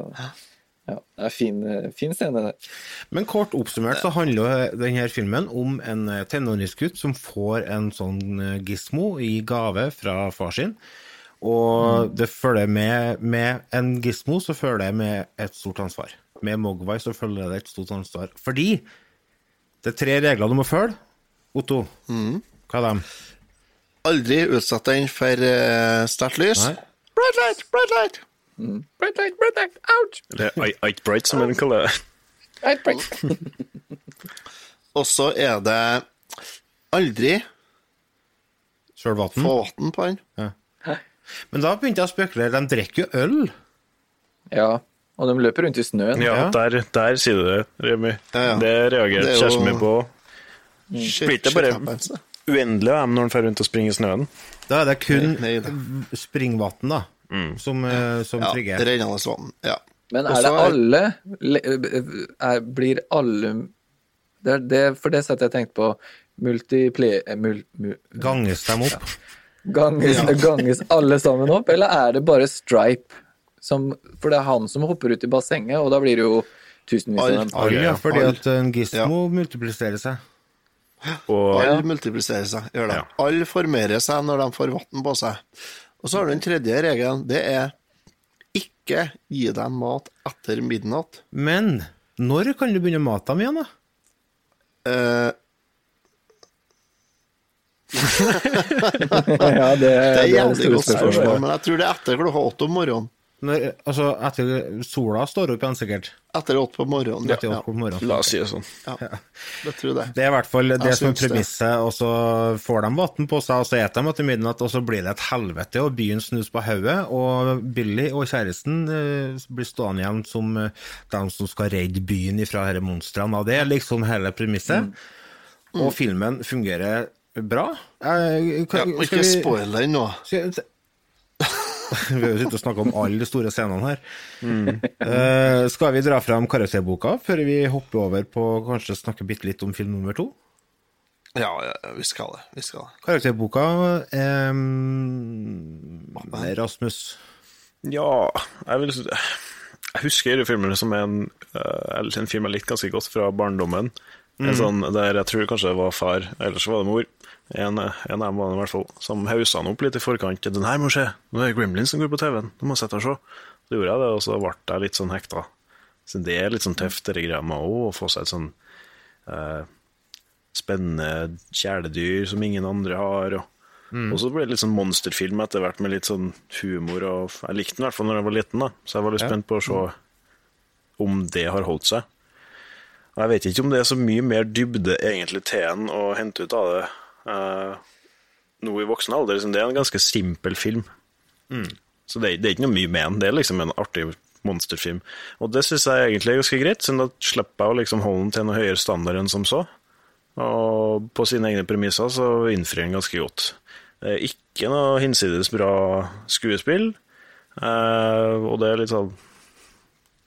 ja, 0.87 0.97
det 1.19 1.25
er 1.27 1.33
fin, 1.35 1.57
eh, 1.67 1.89
fin 1.95 2.13
scene 2.15 2.43
der. 2.45 2.69
Men 3.11 3.27
kort 3.27 3.55
oppsummert 3.57 3.99
så 3.99 4.11
handler 4.15 4.71
denne 4.79 5.07
filmen 5.11 5.49
om 5.51 5.81
en 5.83 6.07
eh, 6.13 6.23
tenåringsgutt 6.31 6.99
som 6.99 7.15
får 7.17 7.67
en 7.67 7.91
sånn 7.95 8.21
gismo 8.63 8.67
gizmo 8.67 9.09
i 9.19 9.41
gave 9.47 9.89
fra 9.91 10.29
far 10.31 10.55
sin. 10.55 10.77
Og 11.45 12.15
det 12.17 12.29
følger 12.31 12.69
med, 12.71 13.21
med 13.21 13.67
en 13.75 13.97
gizmo 14.01 14.39
så 14.41 14.55
følger 14.57 14.87
det 14.87 14.93
med 14.95 15.27
et 15.37 15.55
stort 15.55 15.79
ansvar. 15.83 16.15
Med 16.41 16.57
Mogwai 16.63 16.97
så 17.01 17.13
følger 17.13 17.51
det 17.51 17.61
et 17.61 17.69
stort 17.69 17.91
ansvar. 17.91 18.31
Fordi 18.41 18.79
det 19.83 19.93
er 19.93 19.97
tre 19.97 20.19
regler 20.29 20.49
du 20.49 20.57
må 20.57 20.65
følge. 20.65 20.95
Otto, 21.57 21.83
hva 22.07 22.79
er 22.79 22.87
dem? 22.87 23.03
Aldri 24.07 24.43
utsett 24.45 24.85
den 24.87 25.07
for 25.09 25.41
uh, 25.41 26.05
sterkt 26.09 26.39
lys. 26.41 26.63
Nei. 26.67 26.75
Bright 27.17 27.39
light, 27.41 27.63
bright 27.73 27.93
light. 27.95 28.19
Bright 28.57 29.17
light, 29.21 29.35
bright 29.37 29.55
light, 29.59 29.75
ouch! 29.93 30.21
Eller 30.33 30.73
Ike 30.89 31.03
Bright, 31.05 31.27
som 31.29 31.41
en 31.45 31.53
kaller 31.55 31.85
det. 31.85 31.91
Bright, 32.61 32.83
bright. 32.83 33.21
Og 34.97 35.05
så 35.05 35.27
er 35.37 35.59
det 35.61 35.79
aldri 36.97 37.35
Sjøl 38.97 39.13
vann? 39.19 39.29
få 39.35 39.53
vann 39.77 39.91
på 39.93 40.07
den. 40.07 40.17
Ja. 40.41 40.49
Men 41.51 41.61
da 41.61 41.75
begynte 41.77 42.01
jeg 42.01 42.07
å 42.09 42.13
spekulere. 42.15 42.55
De 42.55 42.71
drikker 42.71 43.03
jo 43.03 43.21
øl. 43.21 43.35
Ja, 44.55 44.69
og 45.19 45.27
de 45.29 45.35
løper 45.43 45.67
rundt 45.67 45.77
i 45.77 45.83
snøen. 45.85 46.21
Ja, 46.23 46.47
der, 46.55 46.79
der 46.95 47.17
sier 47.21 47.37
du 47.37 47.43
det, 47.49 47.59
Remi. 47.83 48.13
Det 48.31 48.43
ja. 48.47 48.55
Det 48.61 48.71
reagerte 48.95 49.33
jo- 49.35 49.41
kjæresten 49.43 49.65
min 49.67 49.79
på. 49.81 49.91
Blir 50.87 51.41
det 51.43 51.53
bare 51.53 51.73
uendelig 52.47 52.93
av 52.95 53.01
dem 53.03 53.13
når 53.17 53.25
han 53.27 53.33
får 53.33 53.43
rundt 53.49 53.61
og 53.61 53.67
springer 53.67 53.91
i 53.91 53.97
snøen? 53.97 54.23
Da 54.69 54.81
er 54.81 54.89
det 54.93 54.97
kun 55.03 55.35
springvann 56.15 56.93
da, 56.95 57.01
som, 57.59 57.85
eh, 57.85 58.23
som 58.23 58.41
Ja, 58.41 58.51
trigger. 58.53 58.79
rennende 58.85 59.19
vann. 59.27 59.51
Ja. 59.65 59.77
Men 60.11 60.25
er 60.31 60.41
det 60.41 60.51
alle 60.55 60.99
er, 62.39 62.59
Blir 62.63 63.01
alle 63.11 63.49
det 64.45 64.53
er 64.53 64.59
det, 64.71 64.83
For 65.01 65.11
det 65.11 65.25
setter 65.25 65.49
jeg 65.49 65.55
tenkt 65.57 65.73
på. 65.75 65.89
Multiple... 66.39 67.09
eh, 67.27 67.35
Mul, 67.35 67.63
mul, 67.81 67.97
Ganges 68.23 68.63
dem 68.67 68.85
opp. 68.87 69.03
ganges, 69.73 70.21
ganges 70.39 70.81
alle 70.93 71.17
sammen 71.19 71.49
opp, 71.51 71.67
eller 71.73 71.87
er 71.91 72.13
det 72.15 72.21
bare 72.27 72.47
Stripe 72.47 73.11
som 73.59 73.89
For 74.21 74.29
det 74.31 74.37
er 74.39 74.45
han 74.47 74.69
som 74.71 74.85
hopper 74.87 75.11
ut 75.17 75.23
i 75.25 75.27
bassenget, 75.27 75.75
og 75.81 75.91
da 75.91 75.99
blir 75.99 76.15
det 76.21 76.23
jo 76.23 76.37
tusenvis 76.87 77.19
av 77.25 77.33
dem. 77.33 77.49
Alle, 77.59 77.81
ja, 77.83 77.95
fordi 77.99 78.21
all. 78.23 78.35
at 78.37 78.45
en 78.53 78.71
gizmo 78.71 79.25
multipliserer 79.33 79.99
seg. 79.99 80.21
Og 81.29 81.59
Alle 81.61 81.83
multipliserer 81.85 82.47
seg, 82.47 82.69
gjør 82.73 82.87
det. 82.93 83.01
Alle 83.21 83.45
formerer 83.49 83.99
seg 84.01 84.23
når 84.25 84.45
de 84.45 84.47
får 84.55 84.71
vann 84.77 85.03
på 85.03 85.13
seg. 85.19 85.41
Og 86.03 86.09
så 86.11 86.19
har 86.19 86.27
du 86.27 86.33
den 86.35 86.43
tredje 86.43 86.81
regelen. 86.85 87.25
Det 87.29 87.41
er 87.41 87.73
ikke 88.57 89.09
gi 89.33 89.49
dem 89.55 89.81
mat 89.81 90.09
etter 90.27 90.61
midnatt. 90.65 91.21
Men 91.31 91.81
når 92.17 92.53
kan 92.59 92.73
du 92.73 92.79
begynne 92.81 93.01
å 93.01 93.07
mate 93.07 93.33
dem 93.33 93.43
igjen, 93.43 93.59
da? 93.61 93.67
Eh, 94.87 95.31
ja, 97.97 99.69
det, 99.79 99.79
det 99.79 99.91
er 99.91 100.17
et 100.19 100.33
jævlig 100.33 100.71
godt 100.73 100.89
spørsmål. 100.89 101.37
men 101.39 101.51
jeg 101.53 101.63
tror 101.67 101.79
det 101.79 101.85
er 101.87 101.93
etter 101.93 102.19
klokka 102.19 102.41
åtte 102.49 102.67
om 102.67 102.73
morgenen. 102.75 103.07
Når, 103.45 103.63
altså, 103.85 104.05
etter 104.25 104.79
sola 104.81 105.27
står 105.29 105.51
opp 105.53 105.61
igjen, 105.61 105.75
sikkert. 105.77 106.07
Etter 106.37 106.57
åtte 106.57 106.79
på 106.79 106.85
morgenen. 106.89 107.29
Etter 107.29 107.51
åtte 107.53 107.67
på 107.67 107.73
morgenen. 107.77 108.07
La 108.09 108.15
oss 108.23 108.31
si 108.33 108.39
det 108.41 108.47
sånn. 108.49 108.63
Ja, 108.87 108.95
det 109.67 109.73
tror 109.77 109.91
jeg. 109.99 110.13
Det 110.15 110.23
er 110.23 110.31
i 110.31 110.33
hvert 110.33 110.47
fall 110.49 110.71
det 110.73 110.77
Jeg 110.89 110.97
som 110.97 111.11
er 111.11 111.19
premisset, 111.19 111.73
og 111.85 111.91
så 111.93 112.07
får 112.63 112.79
de 112.87 112.89
vann 112.97 113.27
på 113.29 113.41
seg, 113.45 113.61
og 113.61 113.67
så 113.69 113.75
spiser 113.77 113.93
de 113.93 114.09
etter 114.09 114.25
midnatt, 114.25 114.63
og 114.65 114.71
så 114.73 114.81
blir 114.87 115.05
det 115.05 115.11
et 115.13 115.21
helvete, 115.27 115.83
og 115.85 115.93
byen 115.99 116.23
snus 116.25 116.49
på 116.49 116.63
hodet, 116.65 116.95
og 117.13 117.61
Billy 117.77 118.07
og 118.09 118.25
kjæresten 118.31 118.79
eh, 118.89 119.45
blir 119.53 119.69
stående 119.69 120.01
igjen 120.01 120.23
som 120.25 120.57
eh, 120.63 120.87
de 121.13 121.21
som 121.35 121.51
skal 121.51 121.69
redde 121.75 122.01
byen 122.09 122.41
ifra 122.41 122.63
disse 122.71 122.81
monstrene, 122.89 123.37
og 123.37 123.45
det 123.51 123.59
er 123.59 123.69
liksom 123.69 124.07
hele 124.09 124.31
premisset. 124.33 124.89
Og 125.77 125.91
filmen 125.93 126.39
fungerer 126.47 127.05
bra. 127.37 127.67
Jeg, 128.01 128.49
Ja, 128.49 128.65
kan, 128.65 128.95
skal 129.05 129.21
ikke 129.21 129.29
spoil 129.29 129.77
den 129.77 129.93
nå. 129.93 130.07
skal- 130.25 130.57
Vi 132.17 132.21
har 132.21 132.31
jo 132.33 132.39
sittet 132.41 132.57
og 132.57 132.63
snakka 132.63 132.83
om 132.83 132.91
alle 133.03 133.19
de 133.21 133.27
store 133.29 133.51
scenene 133.53 133.91
her. 133.93 134.01
Eh, 134.43 135.67
skal 135.71 135.93
vi 135.95 136.01
dra 136.05 136.19
fram 136.23 136.47
karakterboka 136.51 137.15
før 137.23 137.43
vi 137.47 137.61
hopper 137.71 138.01
over 138.07 138.27
på 138.27 138.43
kanskje 138.67 138.97
snakke 138.99 139.27
bitte 139.27 139.47
litt 139.47 139.63
om 139.63 139.73
film 139.77 139.93
nummer 139.95 140.15
to? 140.17 140.29
Ja, 141.37 141.51
ja, 141.61 141.73
vi 141.93 142.03
skal 142.07 142.31
det. 142.33 142.43
Vi 142.57 142.63
skal 142.65 142.87
det. 142.87 143.01
Karakterboka 143.05 143.63
um, 144.57 146.07
Rasmus. 146.57 147.17
Ja, 147.93 148.29
jeg 148.65 148.79
vil 148.81 148.93
Jeg 148.97 150.03
husker 150.03 150.33
denne 150.35 150.47
filmen 150.49 150.75
som 150.77 150.93
en, 150.93 151.19
eh, 151.55 151.99
en 152.17 152.27
film 152.29 152.47
jeg 152.49 152.55
likte 152.57 152.73
ganske 152.73 152.89
godt 152.93 153.07
fra 153.13 153.29
barndommen. 153.31 153.91
En 154.39 154.51
Mm. 154.51 154.57
sånn, 154.59 154.93
der 154.93 155.15
jeg 155.17 155.25
tror 155.25 155.47
kanskje 155.49 155.69
det 155.71 155.77
var 155.79 155.91
far, 155.91 156.21
ellers 156.39 156.67
var 156.67 156.83
det 156.83 156.85
mor. 156.85 157.03
En, 157.55 157.77
en 157.79 158.21
av 158.21 158.27
dem 158.27 158.35
var 158.37 158.53
i 158.53 158.57
hvert 158.59 158.69
fall, 158.73 158.85
som 158.99 159.25
haussa 159.27 159.59
han 159.61 159.67
opp 159.71 159.81
litt 159.81 159.95
i 159.95 159.99
forkant. 160.03 160.41
'Den 160.41 160.65
her 160.67 160.77
må 160.77 160.89
skje! 160.91 161.13
Nå 161.31 161.39
er 161.41 161.47
det 161.53 161.55
Gremlins 161.55 161.89
som 161.93 161.99
går 162.01 162.09
på 162.11 162.19
TV-en! 162.19 162.51
Du 162.59 162.65
må 162.67 162.75
sette 162.75 162.95
og 162.99 163.01
se!' 163.05 163.17
Så 163.67 163.75
gjorde 163.75 163.91
jeg 163.91 163.99
det, 163.99 164.09
og 164.15 164.21
så 164.23 164.39
ble 164.39 164.51
jeg 164.67 164.81
litt 164.81 164.95
sånn 164.95 165.11
hekta. 165.11 165.45
Så 166.07 166.23
det 166.23 166.37
er 166.39 166.49
litt 166.49 166.61
sånn 166.63 166.75
tøft, 166.79 167.03
det 167.05 167.23
greia 167.23 167.41
med 167.43 167.57
å 167.59 167.91
få 167.95 168.07
seg 168.09 168.21
et 168.23 168.31
sånn 168.31 168.53
eh, 169.27 169.63
spennende 170.55 171.37
kjæledyr 171.51 172.25
som 172.31 172.43
ingen 172.43 172.65
andre 172.65 172.95
har. 172.95 173.33
og 173.41 173.45
Mm. 173.87 174.11
og 174.11 174.19
så 174.19 174.29
ble 174.29 174.41
det 174.43 174.49
litt 174.51 174.59
sånn 174.59 174.75
monsterfilm 174.75 175.39
etter 175.39 175.61
hvert, 175.63 175.79
med 175.79 175.91
litt 175.91 176.03
sånn 176.03 176.33
humor. 176.61 177.03
og 177.03 177.31
Jeg 177.47 177.55
likte 177.55 177.75
den 177.77 177.85
i 177.85 177.87
hvert 177.87 177.93
fall 177.95 178.05
når 178.07 178.15
jeg 178.17 178.23
var 178.25 178.31
liten, 178.35 178.59
da. 178.59 178.69
så 178.85 178.91
jeg 178.99 179.03
var 179.03 179.11
litt 179.11 179.21
Ja. 179.21 179.27
spent 179.29 179.47
på 179.47 179.55
å 179.55 179.63
se 179.63 179.93
om 180.99 181.27
det 181.27 181.45
har 181.47 181.61
holdt 181.63 181.83
seg. 181.85 182.03
Og 183.15 183.17
Jeg 183.23 183.29
vet 183.29 183.45
ikke 183.45 183.63
om 183.63 183.69
det 183.69 183.79
er 183.79 183.83
så 183.83 183.95
mye 183.97 184.21
mer 184.21 184.43
dybde 184.43 184.97
egentlig 185.01 185.43
til 185.45 185.61
en 185.63 185.87
å 185.87 186.15
hente 186.17 186.43
ut 186.43 186.53
av 186.53 186.73
det 186.73 186.89
nå 187.27 188.75
i 188.81 188.87
voksen 188.89 189.13
alder. 189.17 189.37
Liksom, 189.37 189.53
det 189.53 189.61
er 189.61 189.69
en 189.71 189.77
ganske 189.81 189.99
simpel 190.01 190.55
film. 190.57 190.83
Så 192.07 192.21
det, 192.23 192.29
er- 192.33 192.37
det 192.41 192.45
er 192.49 192.55
ikke 192.55 192.65
noe 192.67 192.75
mye 192.77 192.91
med 192.91 193.03
den. 193.03 193.19
Det 193.21 193.27
er 193.29 193.37
liksom 193.37 193.61
en 193.63 193.73
artig 193.77 194.07
monsterfilm. 194.47 195.01
Og 195.43 195.51
det 195.51 195.65
syns 195.67 195.85
jeg 195.89 196.11
egentlig 196.13 196.33
er 196.33 196.41
ganske 196.41 196.59
greit, 196.61 196.83
siden 196.85 197.01
da 197.03 197.09
slipper 197.19 197.65
jeg 197.67 197.73
å 197.75 197.79
liksom 197.81 198.03
holde 198.05 198.21
den 198.27 198.31
til 198.37 198.47
noe 198.47 198.55
høyere 198.59 198.79
standard 198.79 199.19
enn 199.19 199.31
som 199.31 199.43
så. 199.47 199.65
Og 200.37 201.07
på 201.17 201.25
sine 201.27 201.49
egne 201.51 201.65
premisser 201.67 202.11
så 202.13 202.27
innfrir 202.53 202.85
den 202.85 202.95
ganske 202.95 203.19
godt. 203.19 203.47
Eh, 204.05 204.19
Ikke 204.29 204.69
noe 204.71 204.99
hinsides 205.01 205.49
bra 205.51 205.71
skuespill. 206.29 206.91
Eh, 207.57 208.35
og 208.45 208.59
det 208.61 208.69
er 208.69 208.77
litt 208.83 208.91
sånn 208.93 209.07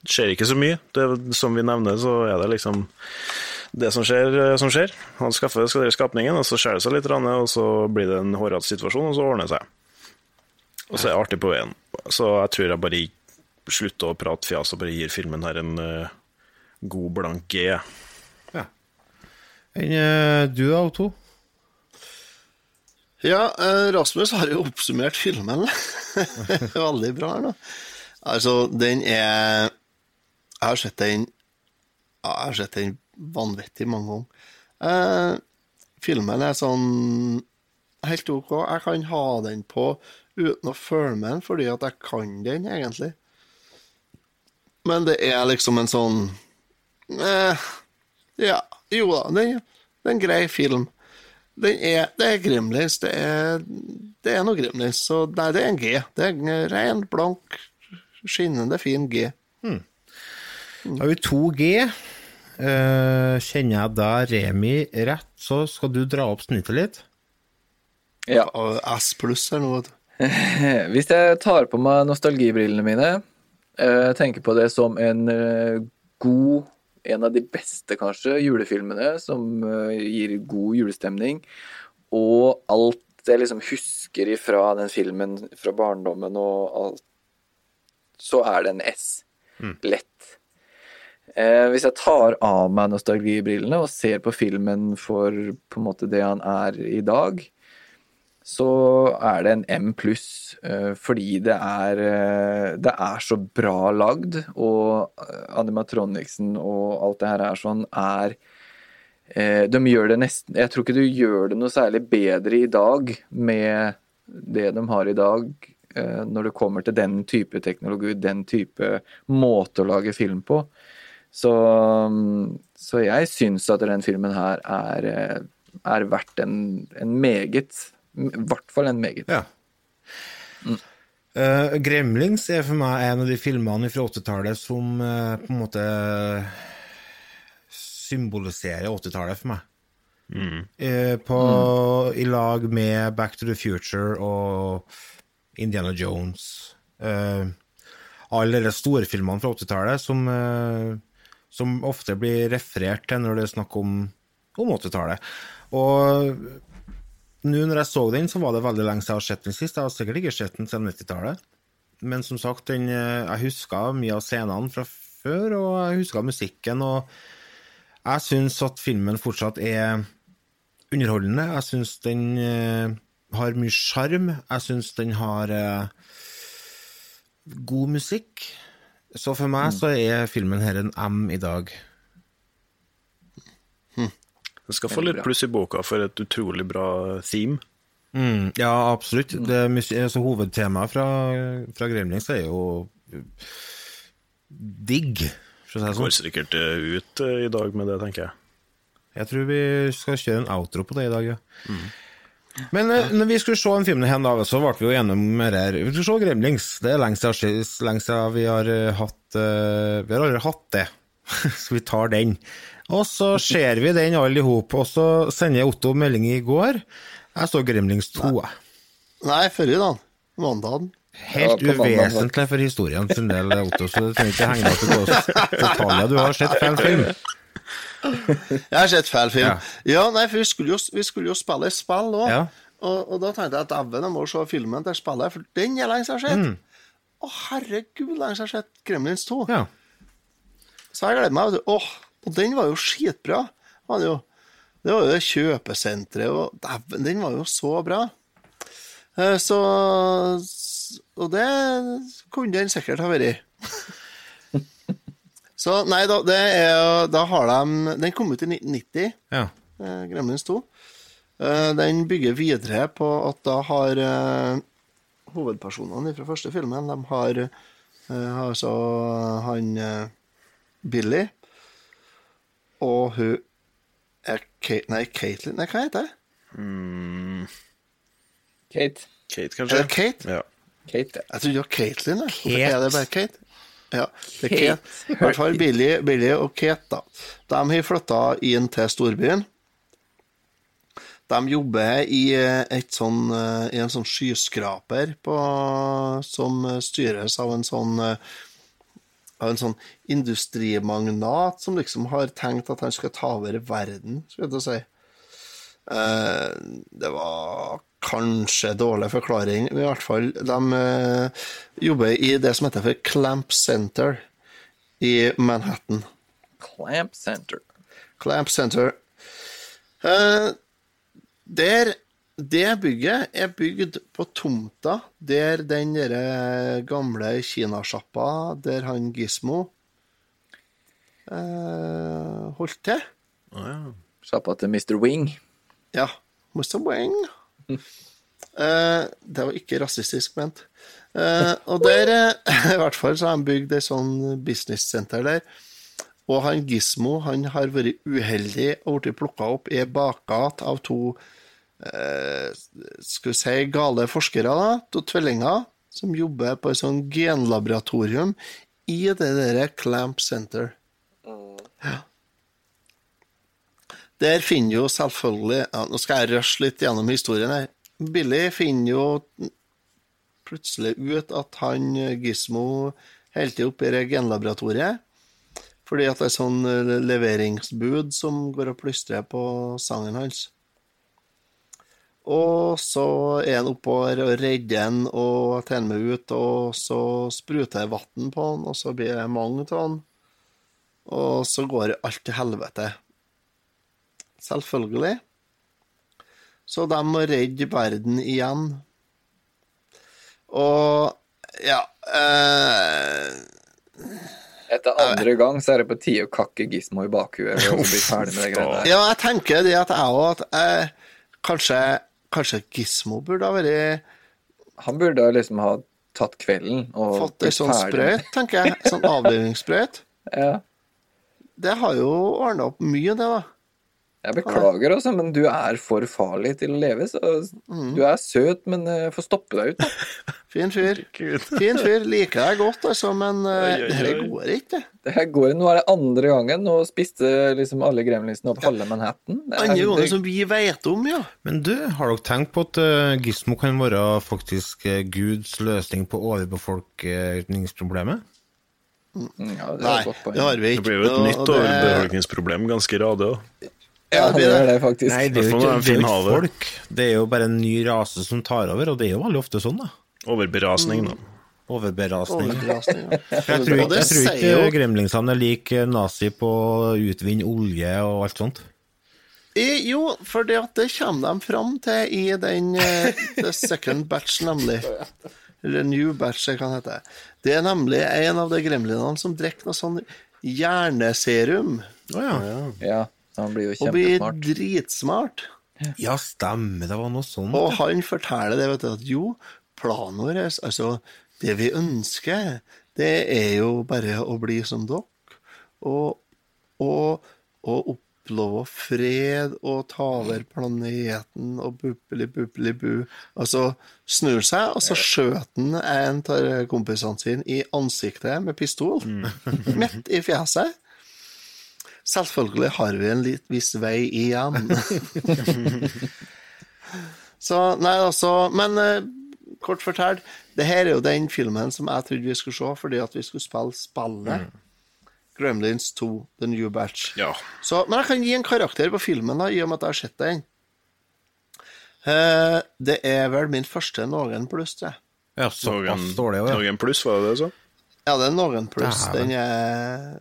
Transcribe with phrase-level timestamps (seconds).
[0.03, 0.79] Det skjer ikke så mye.
[0.97, 1.05] Det,
[1.37, 2.83] som vi nevner, så er det liksom
[3.71, 4.93] det som skjer, eh, som skjer.
[5.21, 8.19] Han skaffer skal dere skapningen, og så skjer det seg litt, og så blir det
[8.19, 9.63] en hårete situasjon, og så ordner det seg.
[10.91, 11.73] Og så er det artig på veien.
[12.11, 13.01] Så jeg tror jeg bare
[13.71, 16.11] slutter å prate fjas og bare gir filmen her en uh,
[16.81, 17.69] god blank G.
[19.71, 21.11] Enn uh, du da, Otto?
[23.21, 25.67] Ja, eh, Rasmus har jo oppsummert filmen
[26.73, 27.51] veldig bra her nå.
[28.21, 34.49] Altså, den er Jeg har sett den Jeg har sett den vanvittig mange ganger.
[34.81, 35.33] Eh,
[36.01, 37.41] filmen er sånn
[38.07, 38.53] helt OK.
[38.63, 39.93] Jeg kan ha den på
[40.39, 43.11] uten å følge med den, fordi at jeg kan den, egentlig.
[44.89, 46.23] Men det er liksom en sånn
[47.13, 47.67] eh,
[48.41, 48.57] Ja,
[48.89, 50.87] jo da, det er en grei film.
[51.61, 52.97] Er, det er Grimlis.
[53.03, 53.61] Det er,
[54.25, 55.03] det er noe Grimlis.
[55.05, 55.91] Så nei, det er en G.
[56.17, 57.59] Det er en ren, blank,
[58.25, 59.27] skinnende fin G.
[60.83, 61.69] Da har vi 2G.
[61.83, 62.01] Eh,
[62.57, 64.75] kjenner jeg deg, Remi,
[65.07, 67.01] rett, så skal du dra opp snittet litt.
[68.29, 68.45] Ja.
[68.97, 69.97] S pluss eller noe, vet du.
[70.93, 73.09] Hvis jeg tar på meg nostalgibrillene mine,
[73.81, 75.81] eh, tenker på det som en eh,
[76.21, 76.69] god
[77.01, 81.39] En av de beste, kanskje, julefilmene som eh, gir god julestemning.
[82.13, 87.01] Og alt jeg liksom husker ifra den filmen fra barndommen og alt,
[88.21, 89.07] så er det en S.
[89.81, 90.10] Lett.
[91.35, 96.09] Eh, hvis jeg tar av meg nostalgibrillene og ser på filmen for på en måte
[96.11, 97.39] det han er i dag,
[98.43, 98.67] så
[99.21, 104.41] er det en M pluss, eh, fordi det er, eh, det er så bra lagd,
[104.55, 108.35] og eh, animatronicsen og alt det her er sånn, er
[109.35, 112.67] eh, De gjør det nesten Jeg tror ikke du gjør det noe særlig bedre i
[112.67, 115.45] dag med det de har i dag,
[115.95, 120.65] eh, når det kommer til den type teknologi, den type måte å lage film på.
[121.31, 121.51] Så,
[122.11, 126.55] mm, så jeg syns at den filmen her er, eh, er verdt en,
[126.99, 127.71] en meget
[128.19, 129.29] I hvert fall en meget.
[129.31, 129.45] Ja.
[131.31, 135.61] Eh, Gremlings er for meg en av de filmene fra 80-tallet som uh, på en
[135.61, 135.83] måte
[137.71, 139.67] symboliserer 80-tallet for meg.
[140.77, 141.39] Eh, på,
[142.15, 144.91] I lag med Back to the Future og
[145.59, 146.75] Indiana Jones.
[146.99, 147.47] Uh,
[148.35, 150.27] alle de storfilmene fra 80-tallet som,
[151.51, 153.95] som ofte blir referert til når det er snakk om,
[154.61, 155.31] om 80-tallet.
[155.75, 156.37] Og
[157.41, 159.57] nå når jeg så den, så var det veldig lenge siden jeg har sett den
[159.57, 159.77] sist.
[159.77, 161.43] Jeg har sikkert ikke sett den siden 90-tallet.
[162.01, 166.23] Men som sagt, den, eh, jeg huska mye av scenene fra før, og jeg huska
[166.25, 166.81] musikken.
[166.85, 167.09] Og
[168.01, 170.03] jeg syns at filmen fortsatt er
[170.91, 171.47] underholdende.
[171.57, 172.95] Jeg syns den eh,
[173.37, 174.33] har mye sjarm.
[174.37, 176.11] Jeg syns den har eh,
[177.45, 178.45] god musikk.
[179.15, 181.71] Så for meg så er filmen her en M i dag.
[184.71, 187.59] Det skal få litt pluss i boka for et utrolig bra theme.
[188.15, 189.33] Mm, ja, absolutt.
[189.47, 191.05] Det, er altså, hovedtemaet fra,
[191.75, 192.61] fra Gremlings er jo
[194.51, 195.25] digg,
[195.67, 196.15] for å si det Går sånn.
[196.27, 198.37] sikkert eh, ut eh, i dag med det, tenker jeg.
[199.19, 199.61] Jeg tror vi
[199.95, 201.37] skal kjøre en outro på det i dag, ja.
[202.75, 205.21] Men eh, når vi skulle se en film igjen, da, så ble vi jo gjennom
[205.45, 205.77] her.
[205.77, 206.67] Vi skulle se Gremlings.
[206.83, 210.63] Det er lenge siden, lenge siden vi har eh, hatt eh, Vi har aldri hatt
[210.75, 210.85] det.
[211.63, 212.35] så vi tar den.
[212.91, 216.81] Og så ser vi den alle i hop, og så sender Otto melding i går.
[217.37, 218.33] Jeg så Gremlings 2.
[218.35, 218.49] Nei,
[219.29, 220.01] Nei, forrige dag.
[220.41, 220.89] Mandagen.
[221.11, 224.83] Helt Ja, uvesentlig for historien sin del, Otto, så du trenger ikke henge deg opp
[224.83, 226.07] i oss detaljer.
[226.07, 227.03] Du har sett feil film.
[228.03, 229.45] Jeg har sett feil film.
[229.47, 229.57] Ja.
[229.85, 232.27] Ja, nei, for vi skulle jo, vi skulle jo spille et spill òg.
[232.31, 232.41] Ja.
[232.81, 235.75] Og, og da tenkte jeg at dæven, jeg må se filmen til spillet, for den
[235.77, 236.45] er lenge siden jeg har sett.
[236.47, 236.87] Mm.
[237.21, 239.37] Å, herregud, lenge siden jeg har sett Gremlins 2.
[239.53, 239.61] Ja.
[240.91, 241.59] Så jeg gleder meg.
[241.69, 241.89] Åh,
[242.25, 243.43] og den var jo skitbra.
[243.91, 244.15] Var det, jo.
[244.81, 248.01] det var jo det kjøpesenteret, og dæven, den var jo så bra.
[249.19, 249.57] Eh, Så
[251.21, 251.45] Og det
[252.33, 253.43] kunne den sikkert ha vært.
[255.61, 259.43] Så nei, da, det er, da har de Den kom ut i 1990, Ja.
[259.79, 260.55] eh, Gremlins 2.
[261.41, 264.61] Eh, Den bygger videre på at da har eh,
[265.35, 268.71] hovedpersonene fra første filmen De har eh, altså
[269.45, 270.07] han eh,
[270.81, 271.27] Billy
[272.81, 273.37] og hun
[274.25, 276.11] er Kate, Nei, Katelyn Nei, hva heter det?
[278.71, 279.05] Kate.
[279.31, 279.77] Kate, kanskje.
[279.77, 280.29] Er det Kate?
[280.29, 280.41] Ja.
[280.89, 281.21] Kate.
[281.21, 282.21] Jeg trodde det var Katelyn.
[282.25, 282.57] Hvorfor.
[282.57, 283.37] Er det bare Kate?
[283.91, 284.05] Ja,
[284.39, 284.91] det er Kate.
[285.11, 287.01] I hvert fall Billy, Billy og Kate, da.
[287.51, 289.43] De har flytta inn til storbyen.
[291.31, 295.35] De jobber i, eh, et sånn, eh, i en sånn skyskraper på,
[296.27, 298.31] som styres av en sånn eh,
[299.41, 299.77] av en sånn
[300.13, 304.65] industrimagnat som liksom har tenkt at han skal ta over verden, skal jeg til å
[304.67, 304.77] si.
[305.91, 306.49] Eh,
[307.01, 311.45] det var kanskje dårlig forklaring, men i hvert fall de eh,
[311.89, 314.19] jobber i det som heter for Clamp Center
[315.01, 316.03] i Manhattan.
[316.61, 317.59] Clamp Center.
[318.21, 318.93] Clamp Center.
[320.01, 320.53] Uh,
[321.45, 321.93] der
[322.41, 329.59] det bygget er bygd på tomta der den der gamle kinasjappa der han Gismo
[331.31, 333.03] uh, holdt til.
[334.25, 334.95] Sjappa til Mr.
[335.01, 335.29] Wing.
[335.93, 336.07] Ja.
[336.53, 336.79] Mr.
[336.81, 337.13] Wing.
[337.69, 340.65] Eh, det var ikke rasistisk ment.
[341.11, 342.07] Uh, og der,
[342.47, 345.41] uh, i hvert fall, så har han bygd et sånn business-senter der.
[346.31, 351.17] Og han Gismo han har vært uheldig og blitt plukka opp i bakgate av to
[351.81, 358.35] skal vi si gale forskere, da, to tvillinger, som jobber på et sånn genlaboratorium
[358.85, 360.75] i det der Clamp Center.
[361.81, 361.95] Ja.
[364.21, 367.67] Der finner jo selvfølgelig ja, Nå skal jeg rushe litt gjennom historien her.
[367.97, 369.05] Billy finner jo
[370.45, 372.65] plutselig ut at han Gismo
[373.35, 375.01] holder til oppe i genlaboratoriet.
[375.87, 379.41] Fordi at det er sånn eh, leveringsbud som går og plystrer på
[379.81, 380.45] sangen hans.
[382.31, 383.03] Og så
[383.41, 388.29] er han oppover og redder han og tar med ut, og så spruter det vann
[388.31, 389.97] på han, og så blir det mange av han.
[391.11, 392.91] Og så går alt til helvete.
[394.41, 395.19] Selvfølgelig.
[396.65, 398.69] Så de må redde verden igjen.
[400.51, 401.17] Og
[401.63, 401.79] ja
[402.11, 403.35] eh,
[404.71, 407.99] Etter andre gang så er det på tide å kakke Gismo i bakhuet og bli
[407.99, 408.89] ferdig med det greiene der.
[408.89, 410.89] Ja, jeg tenker det at jeg òg at jeg,
[411.47, 411.79] kanskje,
[412.31, 414.11] kanskje Gismo burde ha vært
[414.87, 415.73] Han burde liksom ha
[416.17, 418.77] tatt kvelden og Fått ei sånn sprøyt, tenker jeg.
[418.89, 420.03] Sånn avlivningssprøyt.
[420.31, 420.61] Ja.
[421.61, 422.09] Det har jo
[422.45, 423.39] ordna opp mye, det, da.
[424.21, 427.07] Jeg beklager, altså, men du er for farlig til å leve.
[427.09, 427.19] Så
[427.71, 427.95] Mm.
[427.95, 429.87] Du er søt, men uh, får stoppe deg ut, da.
[430.51, 430.99] Fin fyr.
[431.15, 432.03] Fin fyr.
[432.03, 434.81] Liker deg godt, altså, men uh, Oi, oi, det går ikke.
[435.01, 436.59] Det her går, Nå er det andre gangen.
[436.67, 439.39] Nå spiste liksom alle gremlinsene opp halve Manhattan.
[439.47, 441.21] Andre gangen som vi vet om, ja.
[441.47, 446.05] Men du, har dere tenkt på at uh, Gizmo kan være faktisk uh, Guds løsning
[446.11, 448.19] på overbefolkningsproblemet?
[449.11, 450.83] Ja, det Nei, det har vi ikke.
[450.83, 453.70] Det blir jo et nytt overbefolkningsproblem ganske radig òg.
[454.11, 455.11] Ja, det gjør det faktisk.
[455.15, 456.31] Nei, det er jo ikke, er havet.
[456.35, 456.65] folk.
[456.91, 459.39] Det er jo bare en ny rase som tar over, og det er jo veldig
[459.39, 459.87] ofte sånn, da.
[460.31, 461.15] Overberasning, da.
[461.71, 462.49] Overberasning.
[462.51, 463.19] Overberasning, ja.
[463.47, 468.25] Jeg tror, jeg tror ikke jo- gremlingsene er lik nazi på å utvinne olje og
[468.27, 468.59] alt sånt.
[469.55, 474.41] I, Jo, for det det kommer de fram til i den uh, the second batch,
[474.47, 474.81] nemlig.
[475.63, 476.99] Eller new batch, det kan hete.
[477.43, 479.99] Det er nemlig en av de gremlinene som drikker noe sånn
[480.43, 481.79] hjerneserum.
[482.15, 482.37] Å ja.
[482.83, 483.01] Ja,
[483.37, 485.45] han blir jo Og blir dritsmart.
[485.97, 487.55] Ja, stemmer, det var noe sånt.
[487.57, 489.23] Og han forteller det, vet du, at jo,
[489.79, 490.93] planen vår, altså,
[491.41, 492.59] det vi ønsker,
[492.99, 495.07] det er jo bare å bli som dere,
[495.81, 496.19] og,
[496.83, 497.31] og,
[497.65, 502.91] og oppleve fred og ta over planeten og buppeli buppeli bu.
[503.33, 503.71] Altså,
[504.05, 509.01] snur seg, og så skjøt han en av kompisene sine i ansiktet med pistol,
[509.81, 510.77] midt i fjeset.
[512.07, 514.69] Selvfølgelig har vi en litt viss vei igjen.
[517.41, 519.05] Så, nei, altså, men eh,
[519.65, 520.25] kort fortalt,
[520.57, 523.23] det her er jo den filmen som jeg trodde vi skulle se fordi at vi
[523.25, 524.51] skulle spille spillet.
[525.39, 526.09] Gremlins 2,
[526.41, 527.15] The New Batch.
[527.17, 527.31] Ja.
[527.65, 529.95] Så, men jeg kan gi en karakter på filmen, da, i og med at jeg
[529.95, 530.43] har sett den.
[532.05, 535.01] Eh, det er vel min første noen pluss, tror jeg.
[535.39, 536.59] Ja, såpass dårlig òg, ja.
[536.59, 537.49] Noen pluss, var det det du sa?
[538.09, 539.05] Ja, det er noen pluss.
[539.13, 540.19] Den er,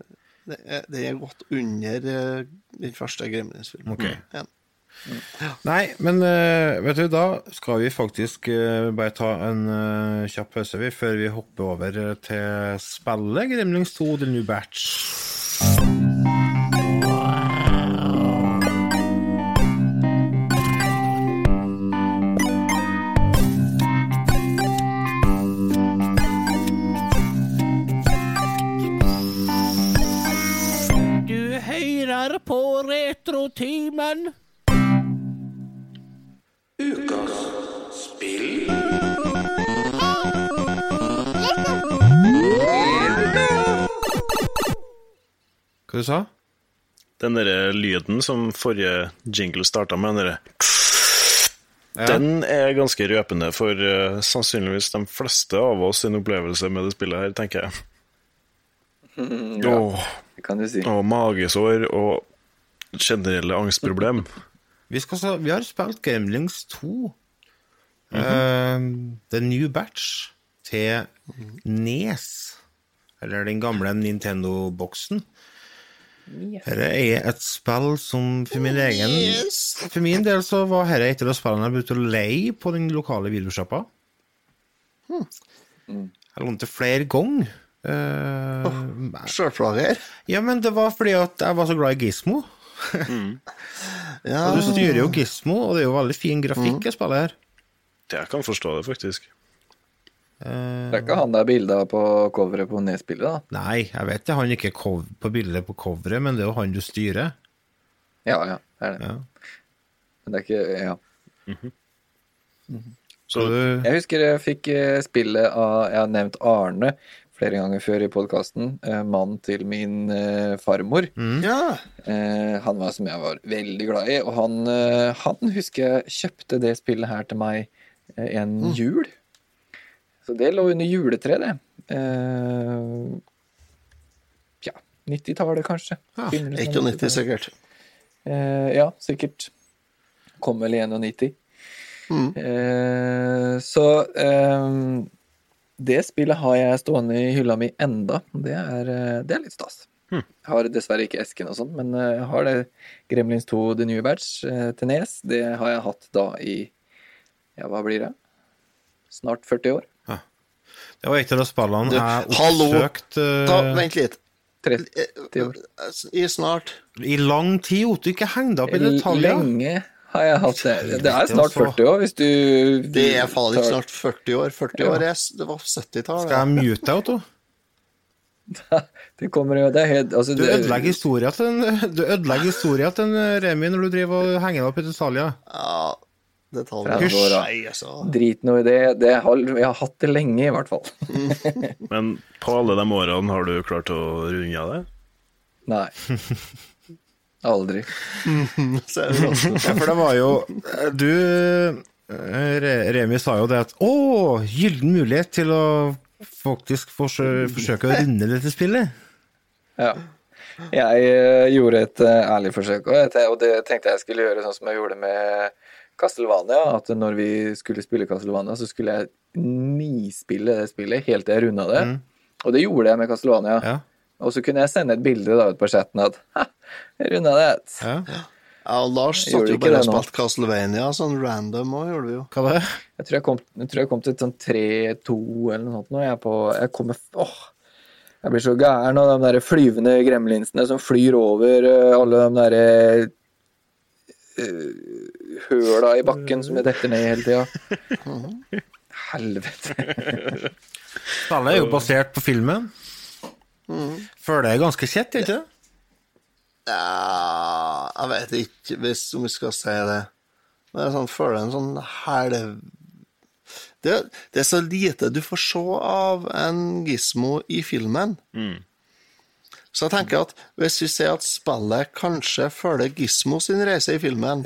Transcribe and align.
det 0.51 0.61
er, 0.67 0.89
er 1.11 1.21
godt 1.21 1.45
under 1.51 2.09
eh, 2.15 2.49
den 2.81 2.97
første 2.97 3.29
Gremlins-filmen. 3.31 3.93
Ok. 3.93 4.07
Ja. 4.35 4.47
Nei, 5.65 5.85
men 6.03 6.19
eh, 6.27 6.81
vet 6.85 6.99
du, 6.99 7.07
da 7.13 7.25
skal 7.55 7.81
vi 7.85 7.93
faktisk 7.95 8.51
eh, 8.53 8.91
bare 8.97 9.15
ta 9.17 9.31
en 9.49 9.63
kjapp 10.29 10.53
pause 10.59 10.81
vi, 10.83 10.91
før 10.95 11.17
vi 11.21 11.31
hopper 11.33 11.73
over 11.77 12.03
til 12.27 12.83
spillet 12.83 13.55
Gremlings 13.55 13.95
2 13.99 14.13
The 14.25 14.33
New 14.35 14.45
Batch. 14.47 15.90
Retrotimen. 33.41 34.33
Ukas 36.79 37.31
spill. 37.95 38.69
Hva 45.89 45.97
du 45.97 46.05
sa 46.05 46.19
Den 47.21 47.35
derre 47.35 47.73
lyden 47.73 48.21
som 48.23 48.53
forrige 48.53 49.09
jingle 49.25 49.65
starta 49.65 49.97
med, 49.97 50.21
den 50.21 50.21
derre 50.21 50.39
Den 52.13 52.45
er 52.45 52.77
ganske 52.77 53.09
røpende 53.09 53.53
for 53.57 53.73
uh, 53.73 54.21
sannsynligvis 54.21 54.93
de 54.93 55.07
fleste 55.09 55.57
av 55.57 55.81
oss 55.89 56.05
sin 56.05 56.21
opplevelse 56.21 56.69
med 56.69 56.91
det 56.91 56.93
spillet 56.99 57.25
her, 57.25 57.33
tenker 57.33 57.65
jeg. 57.65 57.73
Mm, 59.17 59.63
ja, 59.65 59.79
Åh, 59.79 60.11
det 60.37 60.45
kan 60.45 60.61
du 60.61 60.69
si. 60.69 60.85
og 60.85 61.01
magesår 61.09 61.89
og 61.89 62.27
generelle 62.99 63.57
angstproblem. 63.57 64.25
Vi, 64.91 65.01
skal, 65.01 65.19
så- 65.19 65.37
vi 65.39 65.51
har 65.51 65.63
spilt 65.63 66.03
Gremlings 66.03 66.65
2. 66.65 67.15
Mm 68.11 68.21
-hmm. 68.21 69.13
uh, 69.13 69.17
The 69.31 69.41
New 69.41 69.69
Batch 69.69 70.33
til 70.65 71.07
Nes. 71.65 72.57
Eller 73.23 73.45
den 73.45 73.61
gamle 73.61 73.95
Nintendo-boksen. 73.95 75.23
Dette 76.31 76.87
er 76.95 77.25
et 77.29 77.43
spill 77.43 77.97
som 77.99 78.47
for 78.47 78.63
min 78.63 78.77
egen 78.77 79.11
For 79.91 80.01
min 80.01 80.23
del 80.25 80.45
så 80.47 80.63
var 80.71 80.87
dette 80.87 81.09
et 81.11 81.23
av 81.23 81.29
de 81.29 81.35
spillene 81.35 81.67
jeg 81.67 81.75
begynte 81.75 81.97
å 81.97 82.11
leie 82.15 82.53
på 82.53 82.73
den 82.73 82.87
lokale 82.95 83.33
videosjappa. 83.33 83.83
Jeg 85.91 86.47
lånte 86.47 86.69
flere 86.71 87.09
ganger. 87.11 87.51
Uh, 87.81 89.09
Sjølplager? 89.27 89.99
Ja, 90.29 90.43
men 90.45 90.61
det 90.61 90.75
var 90.77 90.93
fordi 90.93 91.17
at 91.17 91.41
jeg 91.41 91.57
var 91.57 91.67
så 91.67 91.77
glad 91.79 91.97
i 91.97 92.03
Gizmo. 92.93 93.39
Ja. 94.31 94.51
Du 94.53 94.61
styrer 94.61 94.99
jo 95.01 95.09
Gizmo, 95.15 95.57
og 95.69 95.77
det 95.77 95.85
er 95.85 95.89
jo 95.89 95.95
veldig 95.97 96.17
fin 96.17 96.41
grafikk 96.45 96.85
jeg 96.85 96.97
spiller 96.97 97.23
her. 97.25 97.37
Jeg 98.13 98.29
kan 98.29 98.43
forstå 98.45 98.75
det, 98.77 98.87
faktisk. 98.89 99.29
Eh, 100.41 100.91
Det 100.91 100.99
er 100.99 101.03
ikke 101.05 101.17
han 101.21 101.33
der 101.33 101.75
av 101.77 101.87
på 101.89 102.03
coveret 102.37 102.69
på 102.69 102.81
nedspillet, 102.85 103.23
da? 103.23 103.41
Nei, 103.61 103.91
jeg 103.93 104.07
vet 104.09 104.25
det. 104.27 104.35
Han 104.37 104.49
er 104.49 104.57
ikke 104.57 104.73
cov 104.77 105.05
på 105.21 105.31
bildet 105.33 105.67
på 105.67 105.77
coveret, 105.77 106.23
men 106.23 106.37
det 106.37 106.45
er 106.45 106.51
jo 106.51 106.57
han 106.59 106.73
du 106.73 106.81
styrer. 106.85 107.33
Ja, 108.29 108.39
ja, 108.45 108.57
det 108.81 108.89
er 108.89 108.99
det. 108.99 109.09
Ja. 109.09 109.47
Men 110.25 110.33
det 110.33 110.41
er 110.41 110.45
ikke 110.45 110.81
Ja. 110.81 110.97
Så 113.31 113.47
du 113.47 113.57
Jeg 113.85 113.95
husker 113.95 114.23
jeg 114.23 114.41
fikk 114.43 114.69
eh, 114.75 115.01
spillet 115.03 115.47
av 115.51 115.91
Jeg 115.91 115.99
har 116.01 116.11
nevnt 116.11 116.37
Arne 116.43 116.93
flere 117.41 117.57
ganger 117.61 117.81
før 117.81 118.05
i 118.05 118.11
podkasten. 118.13 118.75
Mannen 119.09 119.39
til 119.45 119.65
min 119.69 120.11
eh, 120.13 120.57
farmor. 120.61 121.09
Ja. 121.45 121.79
Eh, 122.05 122.59
han 122.65 122.81
var 122.81 122.93
som 122.97 123.09
jeg 123.09 123.23
var 123.23 123.41
veldig 123.49 123.87
glad 123.89 124.11
i, 124.13 124.19
og 124.21 124.35
han, 124.37 124.59
eh, 124.69 125.09
han 125.23 125.55
husker 125.55 125.87
jeg 125.87 126.15
kjøpte 126.19 126.61
det 126.63 126.75
spillet 126.81 127.09
her 127.11 127.25
til 127.31 127.41
meg 127.41 127.65
eh, 128.17 128.29
en 128.43 128.59
jul. 128.77 129.09
Så 130.27 130.37
det 130.37 130.53
lå 130.55 130.69
under 130.75 130.87
juletreet, 130.87 131.41
det. 131.47 131.97
Eh, 131.97 133.19
ja, 134.69 134.77
90-tallet 135.11 135.67
kanskje. 135.67 135.97
Ja, 136.21 136.29
av 136.29 136.37
91 136.37 137.09
sikkert. 137.11 137.49
Eh, 138.29 138.69
ja, 138.77 138.91
sikkert. 139.01 139.49
Kom 140.45 140.61
vel 140.61 140.77
i 140.77 140.85
91. 140.85 141.33
Eh, 142.11 143.59
så 143.63 143.87
eh, 144.19 144.69
det 145.81 146.03
spillet 146.05 146.37
har 146.41 146.57
jeg 146.59 146.83
stående 146.83 147.17
i 147.17 147.31
hylla 147.37 147.57
mi 147.61 147.71
enda. 147.81 148.21
Det 148.33 148.53
er, 148.57 148.91
eh, 148.93 149.21
det 149.27 149.37
er 149.37 149.45
litt 149.47 149.57
stas. 149.57 149.87
Jeg 150.11 150.51
har 150.51 150.67
dessverre 150.75 151.05
ikke 151.07 151.21
esken 151.23 151.49
og 151.53 151.55
sånn, 151.57 151.71
men 151.79 151.95
eh, 151.95 152.17
jeg 152.19 152.27
har 152.33 152.47
det 152.49 152.55
Gremlins 153.13 153.47
2 153.49 153.61
The 153.79 153.87
New 153.89 154.03
Batch 154.05 154.43
eh, 154.49 154.73
til 154.77 154.91
Nes. 154.91 155.21
Det 155.23 155.43
har 155.61 155.77
jeg 155.77 155.85
hatt 155.87 156.11
da 156.17 156.27
i 156.43 156.57
Ja, 157.59 157.69
hva 157.69 157.83
blir 157.85 158.03
det? 158.07 158.11
Snart 159.13 159.47
40 159.49 159.79
år. 159.79 159.87
Det 161.01 161.09
var 161.09 161.19
et 161.19 161.33
av 161.33 161.41
de 161.41 161.47
spillene 161.49 161.97
jeg 161.97 162.41
oppsøkte 162.41 163.25
Ta, 163.49 163.61
vent 163.77 163.97
litt. 163.97 164.19
30 164.67 165.47
år. 165.47 165.57
I 166.13 166.27
snart 166.29 166.75
i 167.01 167.17
lang 167.17 167.55
tid. 167.65 167.87
Otto. 167.89 168.13
Ikke 168.13 168.29
ikke 168.29 168.45
deg 168.59 168.67
opp 168.67 168.77
i 168.77 168.81
detaljer. 168.85 169.41
Lenge 169.41 169.75
har 170.13 170.25
jeg 170.27 170.39
hatt 170.45 170.63
det. 170.67 170.77
Det 171.05 171.13
er 171.13 171.29
snart 171.31 171.53
altså. 171.53 171.67
40 171.71 171.91
år, 171.91 171.99
hvis 172.03 172.17
du 172.19 172.27
Det 172.95 173.05
er 173.21 173.29
faen 173.31 173.55
ikke 173.55 173.69
snart 173.69 173.93
40 173.95 174.41
år. 174.41 174.55
40 174.57 174.91
år 174.91 175.05
er, 175.11 175.21
det 175.39 175.47
var 175.47 175.63
70-tallet. 175.63 176.25
Skal 176.27 176.37
jeg 176.39 176.51
mute 176.57 176.83
deg, 176.89 176.97
Otto? 176.97 177.21
Det 179.21 179.29
kommer 179.31 179.61
jo 179.61 179.71
Det 179.71 179.83
er 179.83 179.91
helt 179.91 180.15
altså, 180.17 180.35
Du 180.35 180.43
ødelegger 180.43 180.91
historia 180.91 181.31
til 181.35 181.51
en, 181.51 181.61
du 181.97 182.03
ødelegger 182.03 182.49
historien 182.49 182.95
til 182.97 183.11
en 183.11 183.19
eh, 183.21 183.41
Remi 183.45 183.71
når 183.71 183.85
du 183.87 183.91
driver 183.95 184.31
og 184.31 184.41
henger 184.43 184.63
deg 184.63 184.71
opp 184.71 184.81
i 184.81 184.87
detaljer. 184.87 185.35
Ja, 185.47 185.83
detaljer. 186.59 187.05
30 187.05 187.21
år, 187.21 187.35
da. 187.35 187.43
Altså. 187.71 187.93
Drit 188.17 188.43
nå 188.49 188.57
i 188.61 188.65
det. 188.67 188.79
det 189.03 189.15
har, 189.23 189.45
jeg 189.45 189.67
har 189.69 189.79
hatt 189.79 189.97
det 190.03 190.11
lenge, 190.11 190.43
i 190.49 190.55
hvert 190.57 190.73
fall. 190.73 190.83
Men 191.93 192.17
på 192.43 192.57
alle 192.63 192.79
de 192.81 192.89
årene 192.99 193.37
har 193.37 193.47
du 193.47 193.55
klart 193.67 193.93
å 193.95 194.01
runde 194.27 194.65
av 194.65 194.75
det? 194.75 194.83
Nei. 195.71 195.87
Aldri. 197.47 197.83
Så 198.93 199.07
det 199.09 199.25
også. 199.31 199.55
Ja, 199.65 199.75
for 199.75 199.87
det 199.89 199.97
var 199.97 200.15
jo 200.19 200.31
Du, 200.93 201.11
eh, 202.13 202.93
Remi, 202.93 203.19
sa 203.23 203.39
jo 203.41 203.49
det 203.49 203.63
at 203.65 203.75
Å, 203.81 203.93
gyllen 204.45 204.97
mulighet 204.99 205.33
til 205.41 205.53
å 205.55 205.65
faktisk 206.21 206.91
forsø 206.93 207.47
forsøke 207.49 207.89
å 207.89 207.95
runde 207.97 208.27
dette 208.29 208.51
spillet. 208.53 208.91
Ja. 209.81 209.95
Jeg 210.69 211.05
eh, 211.09 211.47
gjorde 211.55 211.81
et 211.87 212.03
eh, 212.05 212.27
ærlig 212.29 212.53
forsøk, 212.53 212.91
og, 212.93 213.37
det 213.41 213.53
tenkte 213.65 213.95
jeg 213.95 214.03
skulle 214.03 214.27
gjøre 214.27 214.45
sånn 214.45 214.59
som 214.59 214.69
jeg 214.69 214.77
gjorde 214.77 214.99
med 215.01 215.55
Castlevania. 216.01 216.75
At 216.77 216.93
når 216.93 217.17
vi 217.17 217.31
skulle 217.57 217.85
spille 217.85 218.09
Castlevania, 218.11 218.59
så 218.61 218.69
skulle 218.69 218.99
jeg 218.99 219.11
nispille 219.41 220.59
det 220.59 220.69
spillet 220.75 221.09
helt 221.09 221.25
til 221.25 221.39
jeg 221.39 221.47
runda 221.47 221.67
det. 221.71 221.85
Og 222.45 222.53
det 222.53 222.67
gjorde 222.67 222.93
jeg 222.93 223.01
med 223.01 223.09
Castlevania. 223.09 223.57
Ja. 223.65 223.79
Og 224.21 224.35
så 224.35 224.43
kunne 224.45 224.65
jeg 224.65 224.73
sende 224.73 224.97
et 224.97 225.05
bilde 225.05 225.39
da 225.39 225.51
ut 225.53 225.61
på 225.61 225.69
chatten 225.71 226.03
at 226.05 226.19
ha, 226.37 226.47
runda 227.13 227.33
det. 227.39 227.51
Ja. 227.81 227.97
Ja, 228.61 228.83
og 228.85 228.93
Lars 228.93 229.23
satt 229.25 229.49
jo 229.49 229.57
ikke 229.57 229.71
bare 229.71 229.81
og 229.81 229.87
spilte 229.89 230.15
Castlevania, 230.15 230.91
sånn 230.95 231.17
random 231.23 231.73
òg, 231.79 231.87
gjorde 231.95 232.07
vi 232.07 232.13
jo. 232.13 232.25
Hva 232.35 232.43
var 232.45 232.59
det? 232.59 232.67
Jeg 233.01 233.07
tror 233.07 233.17
jeg 233.17 233.25
kom, 233.27 233.41
jeg 233.63 233.71
tror 233.71 233.81
jeg 233.81 233.91
kom 233.91 234.03
til 234.05 234.17
sånn 234.21 234.35
3-2 234.45 235.17
eller 235.55 235.65
noe 235.65 235.79
sånt 235.79 235.95
nå. 235.97 236.03
Jeg, 236.05 236.21
på, 236.27 236.35
jeg 236.59 236.73
kommer 236.77 237.01
Åh! 237.25 237.39
Jeg 238.21 238.35
blir 238.35 238.45
så 238.45 238.53
gæren 238.61 239.01
av 239.01 239.09
de 239.09 239.17
der 239.25 239.39
flyvende 239.41 239.95
gremlinsene 240.05 240.67
som 240.69 240.81
flyr 240.83 241.17
over 241.17 241.65
eh, 241.65 241.95
alle 241.97 242.19
de 242.21 242.37
derre 242.37 242.65
uh, 244.45 245.47
høla 245.47 245.95
i 245.97 246.05
bakken 246.05 246.45
som 246.45 246.59
jeg 246.61 246.67
detter 246.69 246.93
ned 246.93 247.01
i 247.01 247.09
hele 247.09 247.25
tida. 247.25 248.61
Helvete. 249.11 249.73
Alle 251.33 251.55
er 251.55 251.63
jo 251.63 251.71
basert 251.73 252.13
på 252.13 252.21
filmen. 252.29 252.69
Føler 254.21 254.47
det 254.47 254.53
er 254.55 254.63
ganske 254.65 254.89
kjett, 254.91 255.21
ikke 255.21 255.37
det? 255.37 255.43
Ja, 256.69 257.91
jeg 257.97 258.11
vet 258.13 258.35
ikke 258.45 258.81
hvis, 258.85 259.05
om 259.17 259.27
vi 259.27 259.33
skal 259.33 259.55
si 259.57 259.77
det. 259.91 260.03
Men 260.71 260.85
jeg 260.85 260.95
sånn, 260.95 261.11
føler 261.11 261.41
en 261.41 261.55
sånn 261.55 261.71
helv... 262.05 262.59
det, 263.83 263.97
det 264.31 264.43
er 264.43 264.47
så 264.47 264.61
lite 264.63 265.11
du 265.11 265.23
får 265.25 265.41
se 265.43 265.63
av 265.91 266.29
en 266.37 266.61
gismo 266.87 267.41
i 267.51 267.63
filmen. 267.67 268.19
Så 269.71 269.87
jeg 269.87 269.95
tenker 269.95 270.25
at 270.25 270.33
hvis 270.59 270.81
vi 270.83 270.89
sier 270.91 271.13
at 271.15 271.25
spillet 271.25 271.93
kanskje 271.95 272.49
følger 272.51 272.91
Gismo 272.97 273.39
sin 273.43 273.63
reise 273.67 273.95
i 273.95 274.01
filmen, 274.03 274.43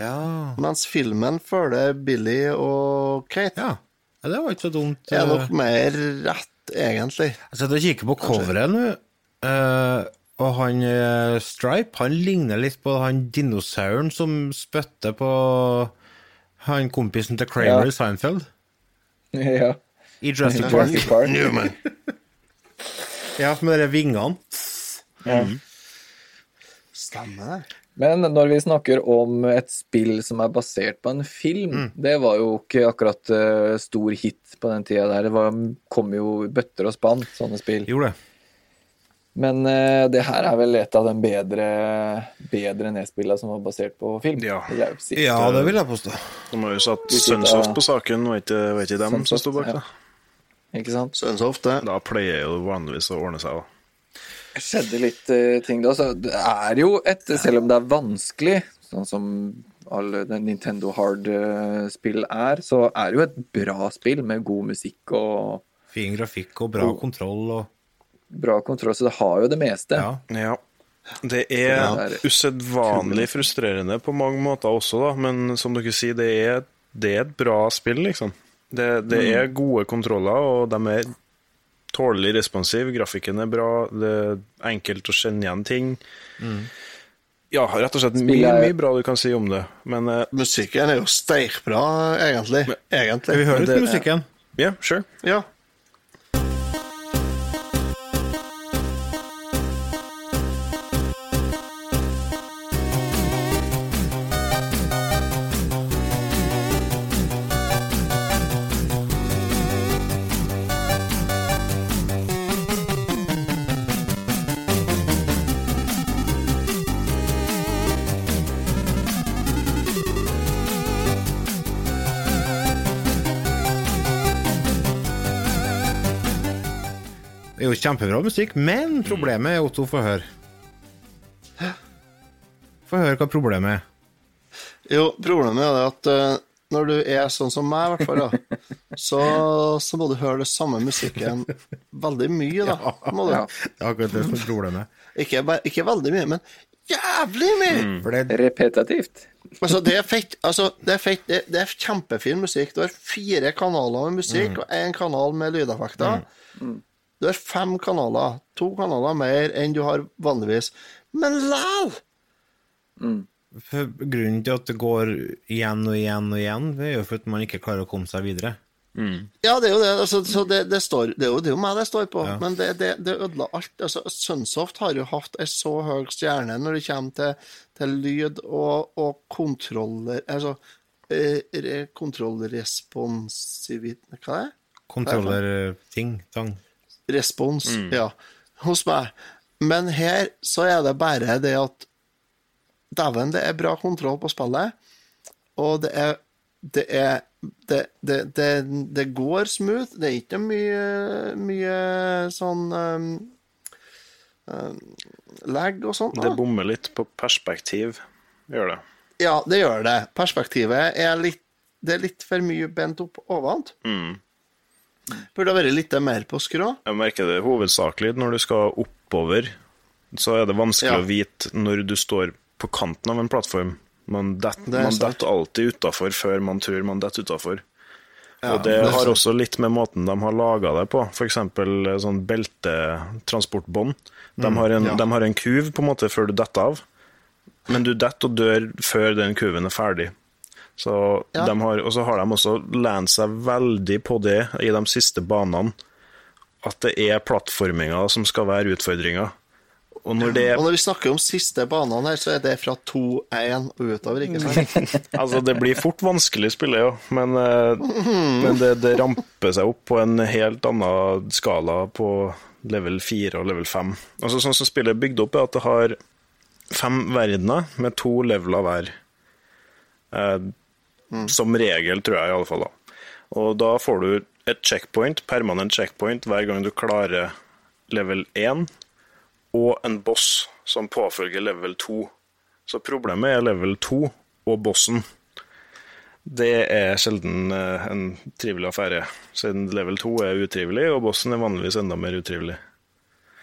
mens 0.61 0.85
filmen 0.89 1.41
følger 1.41 1.95
Billy 1.97 2.43
og 2.53 3.25
Kate, 3.33 3.57
Ja. 3.57 3.71
ja 4.21 4.33
det 4.33 4.43
var 4.45 4.53
ikke 4.53 4.69
så 4.69 4.75
dumt. 4.75 5.01
Det 5.09 5.17
er 5.17 5.25
eh. 5.25 5.33
nok 5.33 5.55
mer 5.57 5.97
rett, 6.29 6.75
egentlig. 6.75 7.31
Jeg 7.33 7.61
sitter 7.61 7.81
og 7.81 7.87
kikker 7.87 8.11
på 8.13 8.19
coveret 8.21 8.73
nå, 8.73 8.85
eh, 9.45 10.05
og 10.43 10.57
han 10.59 10.81
uh, 10.83 11.37
Stripe 11.43 12.01
han 12.01 12.17
ligner 12.27 12.59
litt 12.59 12.81
på 12.83 12.97
han 12.99 13.29
dinosauren 13.35 14.11
som 14.11 14.49
spytter 14.57 15.15
på 15.15 15.29
han 16.67 16.91
kompisen 16.91 17.39
til 17.39 17.51
Kramer 17.51 17.85
Ja. 17.85 17.93
i 17.93 17.95
Seinfeld. 17.95 18.43
ja. 19.61 19.75
I 20.25 20.33
Jurassic 20.33 20.65
Jurassic 20.65 21.07
Park. 21.07 21.29
Park. 21.29 21.31
Newman. 21.35 21.71
Ja, 23.39 23.53
med 23.61 23.83
de 23.83 23.89
vingene. 23.93 24.37
Stemmer 26.95 27.57
det. 27.59 27.81
Men 28.01 28.27
når 28.27 28.49
vi 28.51 28.57
snakker 28.65 29.05
om 29.07 29.45
et 29.47 29.69
spill 29.71 30.17
som 30.27 30.41
er 30.43 30.51
basert 30.51 30.99
på 31.05 31.13
en 31.15 31.23
film, 31.27 31.93
det 31.95 32.17
var 32.23 32.41
jo 32.41 32.57
ikke 32.59 32.89
akkurat 32.89 33.31
uh, 33.31 33.75
stor 33.79 34.17
hit 34.19 34.57
på 34.59 34.73
den 34.73 34.87
tida 34.89 35.05
der. 35.13 35.29
Det 35.29 35.35
var, 35.37 35.55
kom 35.95 36.11
jo 36.17 36.41
bøtter 36.51 36.91
og 36.91 36.97
spann, 36.97 37.23
sånne 37.37 37.61
spill. 37.61 37.87
Gjorde 37.91 38.11
det. 38.11 38.34
Men 39.35 39.67
uh, 39.67 40.07
det 40.15 40.23
her 40.29 40.47
er 40.47 40.57
vel 40.59 40.77
et 40.79 40.95
av 40.95 41.09
de 41.09 41.13
bedre, 41.19 41.67
bedre 42.53 42.93
nedspillene 42.95 43.39
som 43.41 43.51
var 43.51 43.65
basert 43.65 43.97
på 43.99 44.15
film. 44.23 44.39
Ja. 44.47 44.61
si. 45.03 45.19
Ja, 45.25 45.41
det 45.55 45.65
vil 45.67 45.81
jeg 45.81 45.89
påstå. 45.89 46.15
De 46.53 46.61
har 46.63 46.77
jo 46.77 46.85
satt 46.85 47.17
Sunsoft 47.19 47.75
på 47.75 47.83
saken, 47.83 48.29
var 48.31 48.45
ikke, 48.45 48.61
var 48.79 48.87
ikke 48.87 49.01
dem 49.03 49.27
som 49.27 49.43
sto 49.43 49.55
bak 49.57 49.73
ja. 49.73 49.81
det? 49.81 49.85
Ikke 50.81 50.95
sant? 50.95 51.19
Sunsoft, 51.19 51.67
det. 51.67 51.81
Da 51.91 51.99
pleier 52.03 52.45
jo 52.45 52.61
vanligvis 52.69 53.11
å 53.11 53.19
ordne 53.19 53.43
seg, 53.43 53.59
da. 53.59 54.23
Det 54.55 54.63
skjedde 54.63 55.03
litt 55.03 55.35
uh, 55.35 55.59
ting 55.67 55.83
da. 55.83 55.99
Så 55.99 56.13
det 56.15 56.35
er 56.39 56.85
jo 56.85 56.97
et, 57.03 57.27
selv 57.35 57.65
om 57.65 57.71
det 57.71 57.81
er 57.81 57.91
vanskelig, 57.91 58.59
sånn 58.87 59.09
som 59.09 59.31
alle 59.93 60.25
Nintendo 60.39 60.95
Hard-spill 60.95 62.23
er, 62.31 62.63
så 62.65 62.87
er 62.89 63.11
det 63.11 63.19
jo 63.19 63.27
et 63.27 63.39
bra 63.59 63.91
spill 63.93 64.23
med 64.27 64.47
god 64.47 64.71
musikk 64.71 65.13
og 65.19 65.65
Fin 65.95 66.17
grafikk 66.17 66.65
og 66.65 66.73
bra 66.75 66.87
og, 66.91 66.97
kontroll 66.99 67.51
og 67.55 67.74
bra 68.41 68.61
kontroll, 68.67 68.95
så 68.97 69.09
det 69.09 69.17
har 69.19 69.43
jo 69.45 69.51
det 69.53 69.59
meste. 69.61 69.99
Ja. 70.01 70.15
Ja. 70.35 70.55
Det 71.21 71.43
er 71.53 72.15
usedvanlig 72.25 73.27
frustrerende 73.29 73.99
på 74.01 74.15
mange 74.17 74.41
måter 74.41 74.73
også, 74.73 75.03
da. 75.03 75.11
Men 75.27 75.59
som 75.61 75.77
dere 75.77 75.93
sier, 75.93 76.17
det 76.17 76.31
er 76.47 76.65
det 76.95 77.11
er 77.11 77.25
et 77.25 77.37
bra 77.37 77.59
spill, 77.75 78.05
liksom. 78.07 78.33
Det, 78.75 78.89
det 79.11 79.21
er 79.35 79.51
gode 79.55 79.85
kontroller, 79.91 80.47
og 80.47 80.69
de 80.71 80.79
er 80.93 81.09
tålelig 81.95 82.35
responsive. 82.39 82.95
Grafikken 82.95 83.43
er 83.43 83.51
bra, 83.51 83.69
det 83.91 84.13
er 84.15 84.37
enkelt 84.71 85.11
å 85.11 85.15
kjenne 85.15 85.47
igjen 85.47 85.65
ting. 85.67 85.95
Ja, 87.55 87.67
rett 87.71 87.95
og 87.99 88.03
slett 88.03 88.19
mye, 88.19 88.53
mye 88.59 88.77
bra 88.79 88.93
du 88.97 89.03
kan 89.07 89.19
si 89.19 89.31
om 89.35 89.47
det, 89.51 89.63
men 89.91 90.11
uh, 90.11 90.23
Musikken 90.35 90.91
er 90.91 90.99
jo 90.99 91.11
steikbra, 91.11 91.83
egentlig. 92.25 92.65
egentlig. 92.91 93.37
Vi 93.43 93.47
hører 93.51 93.67
litt 93.69 93.85
musikken? 93.87 94.25
Ja, 94.59 94.73
sure. 94.83 95.05
Ja. 95.27 95.43
Kjempebra 127.85 128.23
musikk, 128.25 128.55
men 128.57 129.03
problemet 129.05 129.59
er 129.59 129.65
Otto, 129.65 129.85
få 129.89 130.01
høre. 130.05 130.25
Få 132.89 133.01
høre 133.01 133.19
hva 133.21 133.29
problemet 133.29 133.77
er. 133.79 133.85
Jo, 134.93 135.09
problemet 135.25 135.65
er 135.65 135.79
at 135.83 136.11
uh, 136.13 136.37
når 136.75 136.89
du 136.89 136.95
er 136.99 137.31
sånn 137.33 137.53
som 137.53 137.67
meg, 137.69 137.87
i 137.87 137.95
hvert 137.95 138.09
fall, 138.09 138.23
da, 138.25 138.59
så, 139.07 139.21
så 139.83 140.01
må 140.01 140.09
du 140.11 140.17
høre 140.21 140.43
det 140.43 140.49
samme 140.51 140.81
musikken 140.85 141.45
veldig 142.05 142.29
mye, 142.33 142.69
da. 142.69 142.95
Må 143.17 143.29
du. 143.29 143.35
Ja, 143.37 143.43
det 143.47 143.75
er 143.75 143.91
akkurat 143.91 144.17
det 144.17 144.25
som 144.27 144.39
er 144.39 144.47
problemet. 144.49 145.03
Ikke, 145.25 145.45
ikke 145.69 145.85
veldig 145.87 146.15
mye, 146.15 146.25
men 146.35 146.43
jævlig 146.91 147.53
mye! 147.61 147.85
For 148.05 148.17
det, 148.17 148.41
Repetativt. 148.41 149.29
Altså, 149.61 149.83
det 149.85 149.99
er 150.01 150.09
fett. 150.09 150.39
Altså, 150.45 150.71
det 150.81 150.97
er, 150.97 151.03
fett. 151.03 151.23
Det, 151.29 151.45
det 151.53 151.61
er 151.63 151.77
kjempefin 151.87 152.41
musikk. 152.43 152.75
Du 152.75 152.83
har 152.83 152.93
fire 152.93 153.53
kanaler 153.57 154.09
med 154.09 154.25
musikk 154.25 154.59
og 154.65 154.75
én 154.75 154.97
kanal 154.97 155.37
med 155.37 155.55
lydeffekter. 155.55 156.25
Du 157.25 157.31
har 157.31 157.39
fem 157.39 157.79
kanaler. 157.81 158.41
To 158.61 158.75
kanaler 158.77 159.17
mer 159.17 159.55
enn 159.57 159.77
du 159.77 159.81
har 159.87 160.05
vanligvis. 160.23 160.73
Men 161.17 161.39
læl! 161.51 161.95
Mm. 163.01 163.23
grunnen 163.99 164.43
til 164.45 164.55
at 164.55 164.69
det 164.69 164.77
går 164.79 165.11
igjen 165.51 165.83
og 165.87 165.97
igjen 165.97 166.29
og 166.31 166.39
igjen, 166.39 166.69
det 166.79 166.87
er 166.87 166.93
jo 166.97 167.07
for 167.09 167.23
at 167.23 167.27
man 167.31 167.43
ikke 167.43 167.63
klarer 167.63 167.85
å 167.85 167.91
komme 167.91 168.11
seg 168.11 168.25
videre. 168.27 168.55
Ja, 169.43 169.59
det 169.59 169.67
er 169.69 169.73
jo 169.75 169.83
det. 169.83 170.01
Altså, 170.05 170.19
så 170.27 170.45
det, 170.47 170.61
det, 170.71 170.81
står, 170.83 171.07
det, 171.17 171.27
er 171.27 171.31
jo, 171.33 171.41
det 171.43 171.49
er 171.51 171.55
jo 171.57 171.65
meg 171.65 171.77
det 171.79 171.87
står 171.89 172.07
på. 172.13 172.21
Ja. 172.29 172.35
Men 172.43 172.53
det, 172.59 172.69
det, 172.79 172.91
det 173.03 173.15
ødela 173.17 173.47
alt. 173.57 173.75
Altså, 173.83 174.01
Sunsoft 174.11 174.77
har 174.83 174.93
jo 174.95 175.05
hatt 175.11 175.35
ei 175.43 175.49
så 175.51 175.75
høy 175.87 176.05
stjerne 176.15 176.55
når 176.63 176.73
det 176.79 176.87
kommer 176.87 177.13
til, 177.19 177.33
til 177.79 177.91
lyd 178.05 178.37
og, 178.45 178.79
og 179.01 179.13
kontroller 179.33 180.19
Altså 180.31 180.53
eh, 181.11 181.41
kontrollresponsivitet 181.91 184.21
Hva 184.21 184.35
er 184.39 184.43
det? 184.47 184.53
Kontroller-ting, 184.95 186.11
tang. 186.35 186.51
Respons, 187.11 187.69
ja, 187.93 188.11
hos 188.65 188.85
meg. 188.89 189.11
Men 189.65 189.89
her 189.95 190.31
så 190.45 190.67
er 190.69 190.83
det 190.85 190.97
bare 191.01 191.39
det 191.43 191.57
at 191.59 191.89
Dæven, 192.95 193.33
det 193.35 193.43
er 193.43 193.57
bra 193.59 193.73
kontroll 193.81 194.21
på 194.23 194.31
spillet, 194.31 194.75
og 195.59 195.83
det 195.83 195.91
er 195.99 196.15
Det 196.65 196.87
er 196.89 197.21
det, 197.69 197.87
det, 198.01 198.65
det, 198.97 199.05
går 199.13 199.45
smooth. 199.45 199.99
Det 200.01 200.07
er 200.09 200.15
ikke 200.17 200.39
mye, 200.41 201.35
mye 201.37 201.75
sånn 202.33 202.73
um, 202.73 203.09
um, 204.49 204.79
lag 205.53 205.85
og 205.85 205.93
sånt. 205.93 206.17
det 206.25 206.33
bommer 206.39 206.65
litt 206.65 206.89
på 206.97 207.05
perspektiv, 207.21 208.01
gjør 208.49 208.73
det. 208.73 208.79
Ja, 209.27 209.35
det 209.45 209.61
gjør 209.61 209.85
det. 209.85 209.99
Perspektivet 210.17 210.97
er 210.97 211.21
litt 211.21 211.43
Det 211.85 211.99
er 211.99 212.01
litt 212.01 212.25
for 212.25 212.41
mye 212.41 212.65
bent 212.73 213.03
opp 213.05 213.19
ovent. 213.29 213.75
Mm. 213.85 214.15
Burde 215.37 215.53
ha 215.53 215.59
vært 215.63 215.75
litt 215.75 215.93
mer 216.01 216.25
på 216.25 216.39
skrå. 216.41 216.77
Jeg 216.87 216.97
merker 216.97 217.27
det 217.29 217.43
hovedsakelig 217.45 218.15
når 218.17 218.31
du 218.33 218.39
skal 218.39 218.73
oppover, 218.81 219.51
så 220.17 220.41
er 220.43 220.47
det 220.47 220.57
vanskelig 220.57 220.93
Ja. 220.93 220.99
å 221.03 221.07
vite 221.07 221.51
når 221.53 221.87
du 221.87 221.95
står 221.97 222.33
på 222.59 222.69
kanten 222.71 223.11
av 223.13 223.19
en 223.21 223.29
plattform. 223.29 223.77
Man 224.07 224.39
detter 224.39 224.71
Det 224.71 225.23
alltid 225.25 225.75
utafor 225.75 226.11
før 226.13 226.41
man 226.43 226.61
tror 226.61 226.83
man 226.85 227.01
detter 227.01 227.23
utafor. 227.25 227.61
Ja, 228.43 228.55
og 228.55 228.63
det, 228.65 228.75
har 228.93 229.07
også 229.09 229.33
litt 229.37 229.59
med 229.59 229.71
måten 229.73 230.05
de 230.05 230.17
har 230.21 230.33
laga 230.33 230.73
det 230.79 230.91
på. 230.91 231.09
F.eks. 231.11 231.35
sånn 232.05 232.27
beltetransportbånd. 232.27 233.95
De, 234.37 234.49
Mm, 234.51 234.57
har 234.57 234.71
en- 234.71 234.85
ja. 234.85 234.95
de 234.97 235.11
har 235.11 235.23
en 235.23 235.35
kuv 235.35 235.73
på 235.73 235.79
en 235.83 235.89
måte 235.89 236.09
før 236.11 236.27
du 236.27 236.33
detter 236.35 236.61
av, 236.61 236.83
men 237.69 237.83
du 237.83 237.95
detter 237.95 238.25
og 238.29 238.35
dør 238.37 238.73
før 238.83 239.15
den 239.17 239.35
kuven 239.35 239.65
er 239.65 239.71
ferdig. 239.71 240.11
Så 240.77 241.25
Ja. 241.35 241.47
de 241.47 241.61
har, 241.61 241.79
og 241.87 241.93
så 241.95 242.05
har 242.05 242.19
de 242.19 242.27
også 242.35 242.57
lent 242.75 243.09
seg 243.13 243.31
veldig 243.47 244.03
på 244.03 244.21
det 244.23 244.49
i 244.61 244.71
de 244.75 244.85
siste 244.91 245.23
banene, 245.23 245.73
at 246.67 246.81
det 246.81 246.95
er 246.99 247.21
plattforminga 247.21 248.09
som 248.11 248.25
skal 248.25 248.47
være 248.47 248.75
utfordringa. 248.75 249.31
Og 250.05 250.17
når 250.19 250.33
det 250.35 250.59
Og 250.59 250.65
når 250.67 250.75
vi 250.75 250.81
snakker 250.83 251.11
om 251.15 251.19
siste 251.19 251.65
banene 251.67 252.11
her, 252.11 252.17
så 252.21 252.35
er 252.35 252.41
det 252.45 252.59
fra 252.61 252.75
2-1 252.85 253.71
og 253.79 253.93
utover, 253.95 254.21
ikke 254.27 254.41
sant? 254.43 255.09
Altså, 255.21 255.41
det 255.41 255.55
blir 255.61 255.75
fort 255.79 256.03
vanskelig 256.05 256.51
spille, 256.53 256.77
jo, 256.83 256.91
Men, 257.11 257.33
eh, 257.37 257.77
men 258.45 258.59
det, 258.61 258.81
det 258.83 258.99
ramper 259.01 259.53
seg 259.55 259.65
opp 259.71 259.81
på 259.89 260.01
en 260.03 260.19
helt 260.19 260.67
annen 260.69 261.31
skala 261.33 261.87
på 261.87 262.35
level 262.69 262.99
4 263.01 263.39
og 263.41 263.47
level 263.49 263.65
5. 263.65 263.95
Altså, 264.23 264.41
sånn 264.45 264.57
som 264.57 264.67
spillet 264.69 264.93
er 264.93 265.01
bygd 265.01 265.21
opp, 265.25 265.35
er 265.37 265.47
at 265.49 265.53
det 265.57 265.63
har 265.65 265.97
fem 266.75 267.01
verdener 267.15 267.65
med 267.81 267.97
to 268.01 268.23
leveler 268.27 268.65
hver. 268.65 268.93
Eh, 271.13 271.27
Som 271.27 271.57
regel, 271.57 272.03
tror 272.03 272.19
jeg 272.21 272.31
i 272.31 272.37
alle 272.39 272.49
fall. 272.49 272.65
Da. 272.67 273.01
Og 273.41 273.57
da 273.59 273.75
får 273.83 274.01
du 274.01 274.11
et 274.51 274.61
checkpoint, 274.63 275.25
permanent 275.27 275.73
checkpoint 275.73 276.27
hver 276.29 276.47
gang 276.49 276.65
du 276.65 276.71
klarer 276.71 277.33
level 277.95 278.25
1, 278.35 278.67
og 279.55 279.79
en 279.87 279.99
boss 280.05 280.49
som 280.65 280.89
påfølger 280.89 281.45
level 281.45 281.77
2. 281.81 281.99
Så 282.67 282.81
problemet 282.81 283.37
er 283.37 283.45
level 283.45 283.77
2 283.77 284.01
og 284.51 284.59
bossen. 284.65 285.03
Det 286.25 286.65
er 286.73 286.97
sjelden 287.01 287.53
eh, 287.53 287.85
en 287.93 288.05
trivelig 288.41 288.71
affære, 288.71 289.03
siden 289.37 289.67
level 289.77 289.99
2 290.01 290.15
er 290.25 290.41
utrivelig, 290.47 290.87
og 290.95 291.03
bossen 291.05 291.37
er 291.37 291.43
vanligvis 291.43 291.77
enda 291.81 291.99
mer 292.01 292.17
utrivelig. 292.17 292.57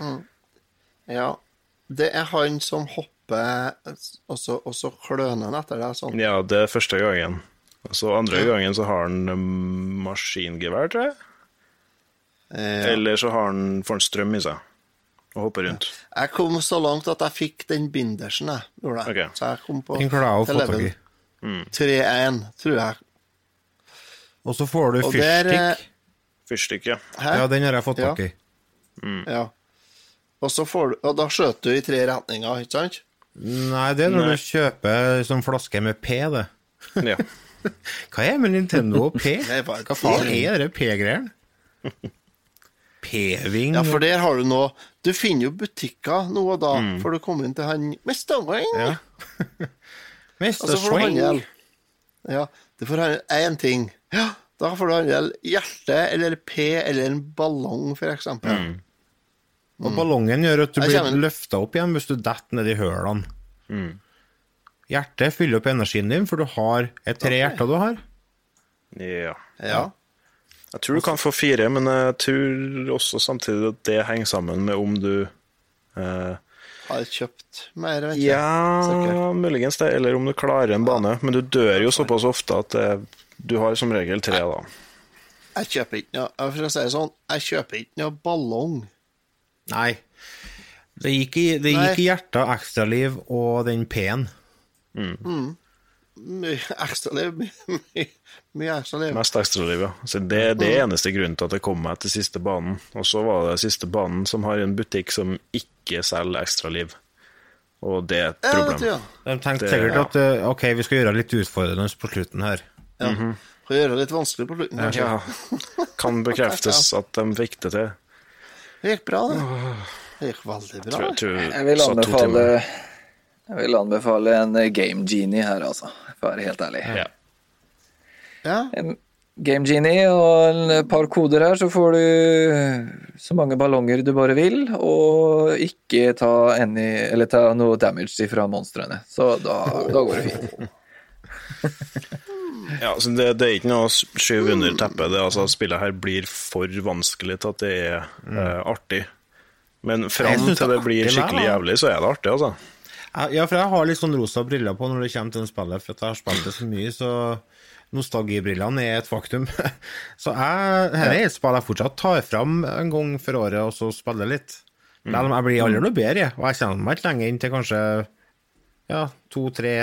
Mm. 0.01 0.23
Ja. 1.13 1.29
Det 1.91 2.09
er 2.15 2.25
han 2.31 2.57
som 2.63 2.87
hopper, 2.89 3.75
og 4.31 4.39
så, 4.39 4.57
og 4.65 4.73
så 4.75 4.89
kløner 5.03 5.49
han 5.51 5.57
etter 5.59 5.81
deg 5.81 5.97
sånn. 5.99 6.17
Ja, 6.19 6.39
det 6.41 6.63
er 6.63 6.71
første 6.71 6.97
gangen. 7.01 7.41
Og 7.89 7.95
så 7.97 8.11
andre 8.13 8.43
gangen 8.45 8.75
så 8.77 8.85
har 8.85 9.07
han 9.07 9.29
um, 9.31 9.45
maskingevær, 10.05 10.91
tror 10.93 11.07
jeg. 11.09 11.15
Ja. 12.51 12.91
Eller 12.91 13.15
så 13.17 13.31
har 13.31 13.47
han, 13.49 13.81
får 13.87 13.97
han 13.97 14.03
strøm 14.05 14.35
i 14.37 14.41
seg 14.43 14.59
og 15.31 15.45
hopper 15.45 15.63
rundt. 15.63 15.85
Jeg 16.11 16.31
kom 16.35 16.57
så 16.59 16.75
langt 16.83 17.05
at 17.07 17.21
jeg 17.23 17.31
fikk 17.37 17.63
den 17.69 17.85
bindersen, 17.93 18.49
jeg. 18.51 18.65
Gjorde 18.83 19.05
jeg. 19.05 19.13
Okay. 19.15 19.37
Så 19.39 19.51
jeg 19.53 19.61
kom 19.63 19.79
på 19.87 19.99
Den 20.01 20.11
klarer 20.11 20.27
jeg 20.27 20.43
å 20.43 20.47
få 20.49 20.57
tak 20.59 20.83
i. 20.83 20.89
Mm. 21.41 21.61
3-1, 21.71 22.41
tror 22.61 22.75
jeg. 22.75 22.97
Og 24.41 24.57
så 24.57 24.67
får 24.67 24.91
du 24.91 24.99
Og 24.99 25.15
eh, 25.15 25.15
fyrstikk. 25.15 25.85
Fyrstikk, 26.51 26.89
ja. 26.91 26.97
Hæ? 27.15 27.37
Ja, 27.39 27.47
den 27.47 27.63
har 27.63 27.77
jeg 27.79 27.85
fått 27.87 28.01
Ja. 28.03 28.11
tak 28.11 28.25
i. 28.25 28.29
Ja. 29.31 29.45
Og, 30.41 30.51
så 30.51 30.65
får 30.67 30.91
du, 30.91 30.97
og 31.07 31.15
da 31.21 31.29
skjøt 31.31 31.61
du 31.63 31.71
i 31.71 31.79
tre 31.85 32.01
retninger, 32.09 32.65
ikke 32.65 32.75
sant? 32.75 32.99
Nei, 33.39 33.87
det 33.95 34.09
er 34.09 34.11
når 34.11 34.27
Nei. 34.27 34.35
du 34.35 34.43
kjøper 34.43 35.23
sånn 35.29 35.45
flaske 35.45 35.79
med 35.85 36.01
P, 36.03 36.19
det. 36.35 36.45
ja. 37.13 37.15
Hva 38.13 38.23
er 38.25 38.37
med 38.41 38.51
Nintendo 38.55 39.05
og 39.09 39.15
P? 39.19 39.37
Det 39.45 39.61
Hva 39.67 39.95
faen 39.97 40.27
er 40.33 40.57
det 40.63 40.69
P-greiene? 40.75 41.31
P-ving 43.01 43.73
Ja, 43.73 43.81
for 43.83 43.99
der 44.03 44.19
har 44.21 44.37
du 44.37 44.45
nå 44.45 44.59
Du 45.05 45.09
finner 45.17 45.47
jo 45.47 45.53
butikker 45.57 46.27
nå 46.29 46.43
og 46.53 46.59
da, 46.61 46.75
Mm. 46.81 46.99
for 47.01 47.11
du 47.15 47.19
kommer 47.23 47.47
inn 47.47 47.55
til 47.57 47.65
han 47.65 47.87
Mr. 48.05 48.37
Wing. 48.45 48.67
Ja. 48.77 48.91
Mr. 50.41 50.75
Swing. 50.77 51.17
Ja, 52.29 52.43
du 52.77 52.85
får 52.85 53.01
handle 53.01 53.21
én 53.33 53.57
ting. 53.57 53.87
Ja, 54.13 54.27
da 54.61 54.69
får 54.77 54.87
du 54.87 54.93
handle 54.93 55.31
hjerte 55.41 55.97
eller 56.13 56.35
P 56.37 56.67
eller 56.77 57.09
en 57.09 57.19
ballong, 57.33 57.95
for 57.97 58.13
eksempel. 58.13 58.53
Mm. 58.53 58.77
Og 59.81 59.95
ballongen 59.97 60.45
gjør 60.45 60.63
at 60.67 60.73
du 60.77 60.81
blir 60.85 61.09
løfta 61.17 61.57
opp 61.65 61.73
igjen 61.77 61.93
hvis 61.97 62.05
du 62.11 62.15
detter 62.21 62.59
ned 62.59 62.69
i 62.69 62.77
hølene. 62.77 63.25
Mm. 63.73 63.91
Hjertet 64.91 65.33
fyller 65.37 65.61
opp 65.61 65.69
energien 65.71 66.11
din, 66.11 66.27
for 66.27 66.41
du 66.41 66.47
har 66.57 66.89
et 67.07 67.19
tre 67.21 67.37
hjerter 67.39 67.69
du 67.69 67.75
har. 67.79 67.97
ja. 68.99 69.35
Ja. 69.61 69.89
Jeg 70.71 70.81
tror 70.85 70.95
du 70.95 71.03
kan 71.03 71.19
få 71.19 71.33
fire, 71.35 71.65
men 71.67 71.87
jeg 71.89 72.13
tror 72.23 72.91
også 72.95 73.19
samtidig 73.19 73.73
at 73.73 73.79
det 73.89 73.97
henger 74.07 74.29
sammen 74.29 74.61
med 74.63 74.79
om 74.79 74.93
du 75.03 75.25
eh, 75.99 76.35
Har 76.87 77.03
kjøpt 77.11 77.65
mer, 77.75 78.05
vet 78.07 78.15
du? 78.15 78.23
Ja, 78.23 79.33
muligens 79.35 79.75
det, 79.81 79.89
eller 79.97 80.15
om 80.15 80.29
du 80.29 80.31
klarer 80.31 80.71
en 80.77 80.87
bane. 80.87 81.17
Men 81.19 81.35
du 81.35 81.41
dør 81.43 81.75
jo 81.83 81.91
såpass 81.91 82.23
ofte 82.27 82.61
at 82.63 82.71
det 82.71 82.87
du 83.41 83.57
har 83.59 83.75
som 83.75 83.91
regel 83.91 84.21
tre, 84.23 84.39
da. 84.39 84.61
Jeg 85.59 85.69
kjøper 85.73 85.99
ikke 85.99 86.19
noe 86.19 86.51
For 86.53 86.67
å 86.67 86.71
si 86.71 86.79
det 86.85 86.91
sånn, 86.93 87.11
jeg 87.33 87.45
kjøper 87.49 87.79
ikke 87.81 88.01
noe 88.03 88.15
ballong. 88.23 88.75
Nei. 89.73 89.89
Det 91.01 91.11
gikk 91.11 91.37
i, 91.41 91.47
det 91.63 91.73
gikk 91.73 91.99
i 91.99 92.05
hjertet 92.07 92.53
ekstraliv 92.55 93.17
og 93.27 93.65
den 93.67 93.83
P-en. 93.89 94.27
Mm. 94.97 95.51
Mye 96.41 96.57
ekstraliv. 96.83 97.37
Mye, 97.71 98.05
mye, 98.59 98.73
ekstraliv. 98.81 99.13
Mest 99.15 99.37
ekstraliv, 99.39 99.85
ja. 99.87 99.91
Så 100.05 100.19
det, 100.19 100.41
det 100.59 100.67
er 100.75 100.83
eneste 100.83 101.13
grunnen 101.15 101.37
til 101.39 101.47
at 101.47 101.55
jeg 101.55 101.63
kom 101.65 101.79
meg 101.85 102.01
til 102.03 102.11
siste 102.13 102.41
banen. 102.43 102.75
Og 102.99 103.07
så 103.07 103.23
var 103.25 103.47
det 103.49 103.61
siste 103.63 103.87
banen 103.89 104.25
som 104.29 104.43
har 104.49 104.59
en 104.61 104.75
butikk 104.77 105.13
som 105.15 105.37
ikke 105.55 106.03
selger 106.05 106.41
ekstraliv. 106.43 106.97
Og 107.81 108.03
det 108.11 108.19
er 108.19 108.27
et 108.35 108.43
Ja, 108.45 108.51
problem. 108.59 108.75
vet 108.75 108.87
ja. 108.91 108.97
De 109.25 109.37
tenkte 109.41 109.71
sikkert 109.71 109.95
ja. 109.95 110.03
at 110.03 110.19
eh, 110.21 110.43
ok, 110.51 110.67
vi 110.77 110.83
skal 110.85 110.99
gjøre 110.99 111.13
det 111.15 111.21
litt 111.23 111.37
utfordrende 111.39 111.87
på 112.03 112.11
slutten 112.11 112.43
her. 112.45 112.61
Ja. 113.01 113.09
Kan 113.15 113.77
gjøre 113.79 113.95
det 113.95 114.03
litt 114.03 114.13
vanskelig 114.13 114.45
på 114.51 114.59
slutten. 114.59 114.83
kanskje. 114.83 115.07
Ja, 115.07 115.87
kan 116.03 116.21
bekreftes 116.27 116.83
at 116.99 117.09
de 117.17 117.25
fikk 117.39 117.57
det 117.65 117.73
til. 117.79 117.89
Det 118.83 118.95
gikk 118.97 119.07
bra, 119.09 119.23
det. 119.31 119.41
Det 120.19 120.29
gikk 120.33 120.43
veldig 120.51 120.83
bra. 120.85 120.93
Tror, 120.99 121.11
tror, 121.23 121.39
Jeg 121.47 121.65
vil 121.71 121.83
anbefale. 121.87 122.45
Jeg 123.51 123.59
vil 123.59 123.75
anbefale 123.75 124.35
en 124.45 124.57
eh, 124.59 124.71
Game 124.71 125.03
Genie 125.07 125.43
her, 125.43 125.63
altså. 125.67 125.91
For 126.17 126.29
å 126.29 126.33
være 126.33 126.47
helt 126.47 126.61
ærlig. 126.63 126.83
Ja. 127.01 127.07
Ja. 128.47 128.59
En 128.79 128.95
Game 129.41 129.65
Genie 129.65 130.05
og 130.11 130.51
en 130.51 130.87
par 130.89 131.07
koder 131.11 131.43
her, 131.45 131.57
så 131.59 131.67
får 131.71 131.95
du 131.95 132.01
så 133.21 133.35
mange 133.37 133.57
ballonger 133.57 134.03
du 134.05 134.11
bare 134.15 134.35
vil, 134.37 134.63
og 134.75 135.53
ikke 135.61 136.11
ta, 136.19 136.31
any, 136.59 136.87
eller 137.09 137.29
ta 137.31 137.47
noe 137.57 137.79
damage 137.79 138.27
fra 138.29 138.45
monstrene. 138.51 139.01
Så 139.09 139.33
da, 139.41 139.63
da 139.87 140.03
går 140.03 140.19
det 140.19 140.35
fint. 140.35 140.67
Ja, 142.81 142.93
så 142.99 143.09
det, 143.15 143.33
det 143.39 143.47
er 143.47 143.57
ikke 143.59 143.71
noe 143.71 143.87
å 143.87 143.91
skyve 143.91 144.53
under 144.55 144.75
teppet. 144.79 145.09
Det, 145.11 145.19
altså, 145.21 145.47
spillet 145.51 145.81
her 145.81 145.95
blir 145.95 146.27
for 146.29 146.71
vanskelig 146.85 147.39
til 147.41 147.55
at 147.55 147.63
det 147.63 147.71
er 147.79 147.97
eh, 148.01 148.61
artig. 148.73 149.01
Men 149.87 150.07
fram 150.13 150.45
til 150.51 150.69
det 150.69 150.77
blir 150.85 151.09
skikkelig 151.09 151.47
jævlig, 151.47 151.79
så 151.81 151.89
er 151.91 151.99
det 151.99 152.13
artig, 152.13 152.35
altså. 152.35 152.53
Ja, 153.11 153.43
for 153.43 153.57
jeg 153.59 153.71
har 153.73 153.87
litt 153.87 153.99
sånn 153.99 154.15
rosa 154.15 154.43
briller 154.47 154.75
på 154.77 154.87
når 154.87 155.03
det 155.03 155.11
kommer 155.11 155.35
til 155.35 155.43
det 155.43 155.51
spillet, 155.51 155.83
for 155.83 155.93
jeg 155.93 156.07
har 156.07 156.19
spilt 156.19 156.45
det 156.47 156.53
så 156.55 156.67
mye, 156.69 156.91
så 156.95 157.11
nostalgibrillene 157.91 158.85
er 158.87 159.01
et 159.01 159.09
faktum. 159.09 159.47
Så 160.21 160.31
jeg, 160.31 160.91
her 160.95 161.11
er 161.11 161.25
et 161.25 161.33
spill 161.33 161.57
jeg 161.57 161.67
fortsatt 161.67 161.97
tar 161.99 162.21
fram 162.23 162.61
en 162.63 162.91
gang 162.93 163.17
for 163.19 163.35
året, 163.41 163.59
og 163.59 163.73
så 163.75 163.89
spiller 163.91 164.29
litt. 164.31 164.61
Men 165.03 165.33
jeg 165.33 165.45
blir 165.47 165.63
aldri 165.65 165.81
noe 165.83 165.95
bedre, 165.95 166.29
og 166.37 166.45
jeg 166.47 166.59
kjenner 166.61 166.85
meg 166.85 166.99
ikke 166.99 167.07
lenger 167.09 167.31
inn 167.31 167.41
til 167.41 167.51
kanskje 167.51 167.81
ja, 168.91 169.01
to-tre 169.33 169.73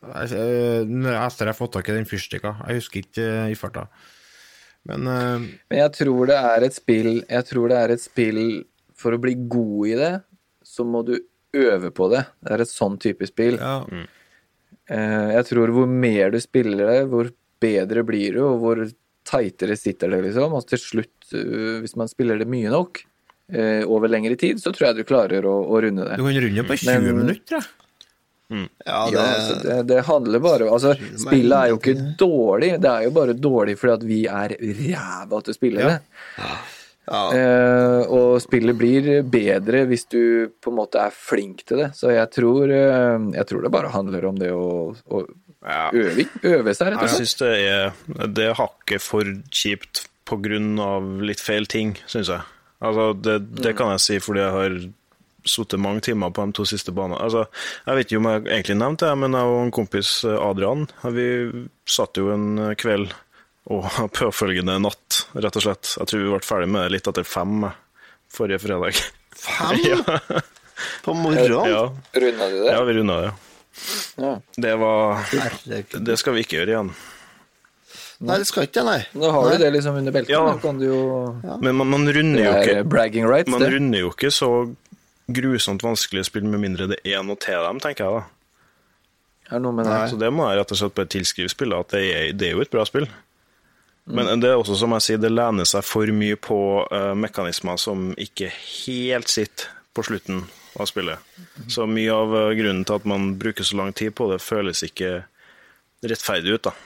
Etter 0.00 0.88
jeg 0.88 1.50
har 1.50 1.52
fått 1.52 1.74
tak 1.74 1.90
i 1.90 1.94
den 1.98 2.06
fyrstikka. 2.08 2.54
Jeg 2.64 2.78
husker 2.78 3.02
ikke 3.02 3.24
eh, 3.26 3.50
i 3.52 3.56
farta. 3.58 3.82
Men 4.88 5.04
uh, 5.04 5.42
Men 5.68 5.76
jeg 5.82 5.92
tror 5.98 6.30
det 6.30 6.38
er 6.40 6.64
et 6.64 6.72
spill 6.72 7.10
Jeg 7.18 7.44
tror 7.50 7.68
det 7.68 7.76
er 7.76 7.92
et 7.92 8.00
spill 8.00 8.38
For 8.96 9.12
å 9.12 9.18
bli 9.20 9.34
god 9.52 9.90
i 9.90 9.98
det, 9.98 10.14
så 10.64 10.86
må 10.88 11.02
du 11.04 11.18
øve 11.56 11.90
på 11.94 12.08
det. 12.12 12.24
Det 12.44 12.52
er 12.56 12.62
et 12.64 12.70
sånn 12.72 12.98
type 13.02 13.26
spill. 13.28 13.58
ja. 13.60 13.80
Mm. 13.90 14.06
Jeg 14.90 15.44
tror 15.46 15.70
hvor 15.70 15.86
mer 15.86 16.32
du 16.34 16.40
spiller 16.42 16.88
det, 16.88 17.02
hvor 17.12 17.28
bedre 17.62 18.02
blir 18.02 18.34
du, 18.34 18.40
og 18.42 18.56
hvor 18.58 18.80
teitere 19.28 19.76
sitter 19.78 20.10
det, 20.10 20.18
liksom. 20.24 20.50
Og 20.58 20.64
til 20.66 20.80
slutt, 20.82 21.28
eh, 21.30 21.76
hvis 21.84 21.94
man 22.00 22.08
spiller 22.10 22.40
det 22.40 22.48
mye 22.50 22.72
nok 22.72 22.98
eh, 23.54 23.84
over 23.86 24.10
lengre 24.10 24.34
tid, 24.40 24.58
så 24.58 24.72
tror 24.74 24.88
jeg 24.88 24.96
du 24.98 25.04
klarer 25.06 25.46
å, 25.46 25.52
å 25.70 25.78
runde 25.84 26.08
det. 26.08 26.16
du 26.18 26.24
kan 26.26 26.40
runde 26.42 26.64
på 26.66 26.78
20 26.82 26.90
Men- 27.06 27.20
minutter, 27.20 27.60
jeg. 27.60 27.68
Ja, 28.50 29.04
Ja, 29.14 29.20
altså, 29.36 29.60
det, 29.62 29.74
det 29.86 30.00
handler 30.08 30.40
bare 30.42 30.66
Altså, 30.74 30.96
spillet 31.22 31.54
er 31.54 31.68
jo 31.70 31.76
ikke 31.78 31.92
dårlig, 32.18 32.72
det 32.82 32.90
er 32.90 33.04
jo 33.06 33.12
bare 33.14 33.36
dårlig 33.38 33.76
fordi 33.78 33.92
at 33.94 34.02
vi 34.08 34.18
er 34.26 34.56
ræva 34.58 35.38
til 35.46 35.54
å 35.54 35.54
spille 35.54 35.84
det. 35.86 36.00
Eh, 37.10 38.02
og 38.12 38.36
spillet 38.42 38.76
blir 38.78 39.08
bedre 39.26 39.84
hvis 39.88 40.04
du 40.12 40.20
på 40.62 40.70
en 40.70 40.78
måte 40.78 41.00
er 41.02 41.14
flink 41.14 41.64
til 41.66 41.82
det. 41.84 41.88
Så 41.98 42.12
jeg 42.14 42.28
tror, 42.34 42.70
eh, 42.70 43.16
jeg 43.38 43.48
tror 43.50 43.64
det 43.64 43.72
bare 43.74 43.90
handler 43.94 44.28
om 44.30 44.38
det 44.38 44.52
å, 44.54 44.92
å 44.94 45.22
øve, 45.24 46.28
øve 46.42 46.74
seg, 46.76 46.92
rett 46.92 47.00
og 47.00 47.08
Jeg 47.08 47.16
slett. 47.16 47.18
syns 47.18 47.36
det 47.40 47.50
er 47.66 48.30
Det 48.36 48.52
hakket 48.60 49.02
for 49.02 49.32
kjipt 49.50 50.04
på 50.30 50.38
grunn 50.44 50.78
av 50.78 51.08
litt 51.26 51.42
feil 51.42 51.66
ting, 51.66 51.96
syns 52.06 52.30
jeg. 52.30 52.46
Altså, 52.80 53.10
det, 53.18 53.40
det 53.60 53.74
kan 53.76 53.90
jeg 53.96 54.04
si 54.04 54.18
fordi 54.22 54.44
jeg 54.44 54.54
har 54.54 54.76
sittet 55.50 55.80
mange 55.80 56.04
timer 56.04 56.30
på 56.36 56.44
de 56.46 56.54
to 56.56 56.66
siste 56.68 56.92
banene. 56.94 57.18
Altså, 57.24 57.46
jeg 57.88 57.96
vet 57.96 58.10
ikke 58.12 58.20
om 58.20 58.28
jeg 58.30 58.44
egentlig 58.46 58.76
nevnte 58.78 59.08
det, 59.08 59.18
men 59.24 59.34
jeg 59.36 59.50
og 59.50 59.58
en 59.64 59.74
kompis 59.74 60.12
Adrian 60.28 60.86
vi 61.16 61.26
satt 61.88 62.20
jo 62.20 62.30
en 62.34 62.46
kveld 62.78 63.12
og 63.72 63.88
påfølgende 64.20 64.78
natt, 64.84 65.19
rett 65.34 65.56
og 65.60 65.62
slett. 65.64 65.92
Jeg 65.98 66.10
tror 66.10 66.22
vi 66.24 66.32
ble 66.32 66.40
ferdig 66.46 66.68
med 66.72 66.86
det 66.86 66.94
litt 66.96 67.10
etter 67.10 67.26
fem 67.26 67.68
forrige 68.30 68.60
fredag. 68.62 68.98
Fem? 69.36 69.78
ja. 69.90 70.18
På 71.04 71.14
morgenen? 71.14 71.70
Ja. 71.70 71.84
Runda 72.24 72.50
du 72.50 72.58
det? 72.64 72.72
ja, 72.72 72.82
vi 72.88 72.92
runda 72.98 73.20
det. 73.20 73.32
Ja. 74.20 74.34
Det 74.56 74.74
var 74.80 75.22
Herregud. 75.30 76.02
Det 76.04 76.16
skal 76.20 76.34
vi 76.36 76.44
ikke 76.44 76.60
gjøre 76.60 76.74
igjen. 76.74 76.92
Nei, 78.20 78.36
det 78.42 78.46
skal 78.50 78.66
ikke 78.66 78.82
det, 78.82 78.84
nei. 78.84 78.98
Nå 79.16 79.30
har 79.32 79.46
Nei. 79.48 79.52
du 79.56 79.62
det 79.64 79.70
liksom 79.78 79.96
under 79.96 80.12
beltet. 80.12 80.32
Ja. 80.34 80.42
Da 80.50 80.58
kan 80.60 80.76
du 80.76 80.84
jo 80.84 80.98
Men 81.62 81.78
man, 81.78 81.88
man 81.88 82.04
runder 82.12 82.42
jo 82.44 82.50
ikke 82.58 82.82
bragging 82.84 83.24
rights, 83.28 83.48
Man 83.48 83.62
det. 83.64 83.70
runder 83.72 84.02
jo 84.02 84.10
ikke 84.12 84.28
så 84.34 84.50
grusomt 85.30 85.84
vanskelig 85.86 86.24
å 86.24 86.28
spille 86.28 86.50
med 86.50 86.60
mindre 86.60 86.88
det 86.90 86.98
er 87.06 87.22
noe 87.24 87.38
til 87.40 87.64
dem, 87.64 87.80
tenker 87.80 88.04
jeg 88.04 88.18
da. 88.18 89.56
Er 89.56 89.62
noe 89.64 89.72
med 89.74 89.88
det. 89.88 89.96
Så 90.12 90.18
det 90.20 90.28
må 90.34 90.44
jeg 90.50 90.60
rett 90.60 90.74
og 90.74 90.80
slett 90.82 90.94
bare 90.98 91.10
tilskrive 91.10 91.50
spillet, 91.50 91.86
at 91.86 91.96
det 91.96 92.02
er, 92.10 92.26
det 92.36 92.50
er 92.50 92.58
jo 92.58 92.64
et 92.66 92.72
bra 92.74 92.84
spill. 92.86 93.08
Men 94.10 94.42
det 94.42 94.50
er 94.50 94.58
også, 94.60 94.76
som 94.80 94.94
jeg 94.96 95.06
sier, 95.06 95.20
det 95.22 95.32
lener 95.32 95.68
seg 95.68 95.84
for 95.86 96.10
mye 96.14 96.38
på 96.40 96.60
uh, 96.90 97.12
mekanismer 97.18 97.78
som 97.80 98.10
ikke 98.20 98.50
helt 98.50 99.30
sitter 99.30 99.70
på 99.94 100.04
slutten 100.06 100.44
av 100.78 100.88
spillet. 100.90 101.18
Så 101.70 101.86
mye 101.90 102.14
av 102.14 102.34
uh, 102.34 102.52
grunnen 102.58 102.86
til 102.86 103.00
at 103.00 103.08
man 103.08 103.34
bruker 103.40 103.66
så 103.66 103.80
lang 103.80 103.94
tid 103.96 104.14
på 104.18 104.30
det, 104.32 104.40
føles 104.42 104.84
ikke 104.86 105.20
rettferdig 106.06 106.56
ut, 106.56 106.70
da. 106.70 106.76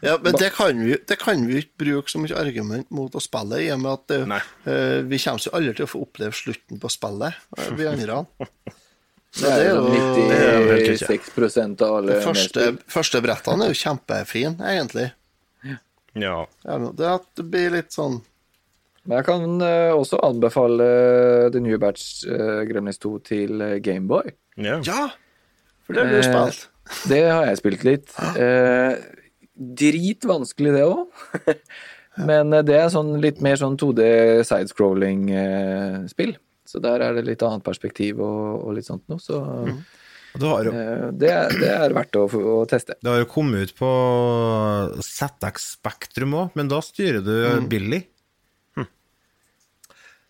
Ja, 0.00 0.18
men 0.22 0.32
det 0.32 0.50
kan 0.56 0.78
vi 0.80 0.96
det 1.06 1.18
kan 1.20 1.42
vi 1.46 1.60
ikke 1.60 1.84
bruke 1.84 2.10
som 2.10 2.24
et 2.24 2.32
argument 2.32 2.88
mot 2.94 3.12
å 3.12 3.20
spille, 3.20 3.60
i 3.66 3.70
og 3.74 3.82
med 3.82 3.90
at 3.92 4.04
det, 4.08 4.20
eh, 4.64 5.00
vi 5.04 5.20
kommer 5.20 5.44
jo 5.44 5.52
aldri 5.58 5.74
til 5.76 5.84
å 5.84 5.90
få 5.92 6.02
oppleve 6.06 6.36
slutten 6.36 6.80
på 6.80 6.90
spillet, 6.92 7.36
vi 7.76 7.88
andre. 7.92 8.22
Det 9.38 9.50
er 9.52 9.66
jo 9.68 9.82
det 9.92 10.38
er 10.38 10.56
jo 10.56 10.70
helt 10.72 11.02
96 11.04 11.82
av 11.84 11.98
alle 11.98 12.16
Det 12.16 12.24
første, 12.24 12.68
første 12.88 13.20
brettene 13.22 13.66
er 13.66 13.74
jo 13.74 13.80
kjempefine, 13.82 14.56
egentlig. 14.72 15.10
Ja. 16.22 16.42
Ja, 16.64 16.78
det, 16.88 17.14
at 17.20 17.28
det 17.38 17.46
blir 17.52 17.72
litt 17.74 17.94
sånn 17.94 18.18
Men 19.04 19.20
jeg 19.20 19.26
kan 19.28 19.62
eh, 19.64 19.92
også 19.94 20.20
anbefale 20.26 20.88
The 21.54 21.62
New 21.64 21.78
Batch 21.80 22.26
uh, 22.28 22.60
Gremlins 22.68 23.00
2 23.00 23.12
til 23.24 23.64
eh, 23.64 23.78
Gameboy. 23.84 24.34
Ja. 24.60 25.08
For 25.88 25.96
det 25.96 26.08
blir 26.10 26.26
spilt. 26.26 26.66
Eh, 26.68 27.04
det 27.12 27.22
har 27.30 27.46
jeg 27.48 27.60
spilt 27.62 27.86
litt. 27.86 28.12
Eh, 28.36 28.98
dritvanskelig, 29.80 30.74
det 30.76 30.84
òg. 30.84 31.06
Men 32.28 32.52
eh, 32.52 32.64
det 32.66 32.76
er 32.76 32.92
sånn 32.92 33.14
litt 33.22 33.40
mer 33.44 33.56
sånn 33.60 33.78
2D 33.80 34.04
sidescrolling-spill. 34.48 36.36
Så 36.68 36.82
der 36.84 37.00
er 37.00 37.16
det 37.16 37.24
litt 37.24 37.42
annet 37.46 37.64
perspektiv 37.64 38.20
og, 38.20 38.66
og 38.66 38.76
litt 38.76 38.88
sånt 38.88 39.06
noe. 39.08 39.22
Så 39.22 39.40
Du 39.64 39.72
har 40.36 40.68
jo 40.68 40.74
eh, 40.74 41.08
det, 41.16 41.32
det 41.58 41.70
er 41.72 41.94
verdt 41.96 42.18
å, 42.20 42.26
å 42.28 42.60
teste. 42.68 42.98
Det 43.00 43.10
har 43.10 43.22
jo 43.22 43.30
kommet 43.30 43.68
ut 43.68 43.74
på 43.78 43.90
ZX 45.04 45.72
Spektrum 45.78 46.36
òg, 46.38 46.54
men 46.58 46.70
da 46.70 46.80
styrer 46.84 47.24
du 47.24 47.34
Billy. 47.70 48.04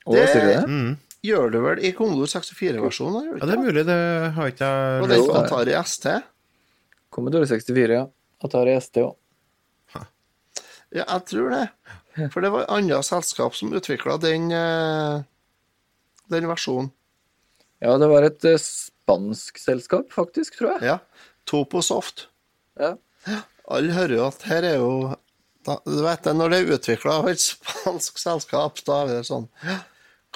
Og 0.08 0.16
hva 0.16 0.24
sier 0.30 0.46
det? 0.48 0.60
Mm. 0.64 0.92
gjør 1.26 1.50
du 1.52 1.58
vel 1.66 1.80
i 1.84 1.92
Commodore 1.96 2.30
64-versjonen? 2.32 3.32
Ja, 3.34 3.48
det 3.50 3.56
er 3.58 3.60
mulig, 3.60 3.84
det 3.84 3.98
har 4.38 4.52
ikke 4.54 4.68
jeg 4.68 5.02
Og 5.02 5.10
den 5.10 5.24
er 5.24 5.40
Atari 5.42 5.74
ST? 5.84 6.06
Commodore 7.12 7.48
64, 7.50 7.98
ja. 7.98 8.06
Atari 8.44 8.76
ST 8.80 9.02
òg. 9.04 9.16
Ja, 10.88 11.04
jeg 11.04 11.24
tror 11.28 11.52
det. 11.52 11.64
For 12.32 12.40
det 12.40 12.50
var 12.54 12.64
et 12.64 12.70
annet 12.72 13.06
selskap 13.06 13.56
som 13.56 13.74
utvikla 13.76 14.16
den, 14.22 14.48
eh, 14.54 15.20
den 16.32 16.48
versjonen. 16.48 16.90
Ja, 17.84 17.98
det 18.00 18.08
var 18.10 18.24
et 18.26 18.44
eh, 18.48 18.56
spansk 19.08 19.58
selskap, 19.58 20.12
faktisk, 20.12 20.58
tror 20.58 20.76
jeg. 20.76 20.84
Ja. 20.92 20.98
Toposoft. 21.48 22.28
Ja. 22.78 22.96
Alle 23.68 23.92
hører 23.96 24.14
jo 24.18 24.26
at 24.28 24.44
her 24.48 24.64
er 24.64 24.76
jo 24.78 24.92
da, 25.66 25.78
Du 25.84 26.02
vet 26.04 26.24
det, 26.24 26.34
når 26.36 26.52
det 26.52 26.58
er 26.58 26.74
utvikla 26.76 27.16
av 27.20 27.28
et 27.32 27.42
spansk 27.42 28.20
selskap, 28.20 28.78
da 28.86 29.02
er 29.02 29.10
det 29.10 29.26
sånn 29.28 29.48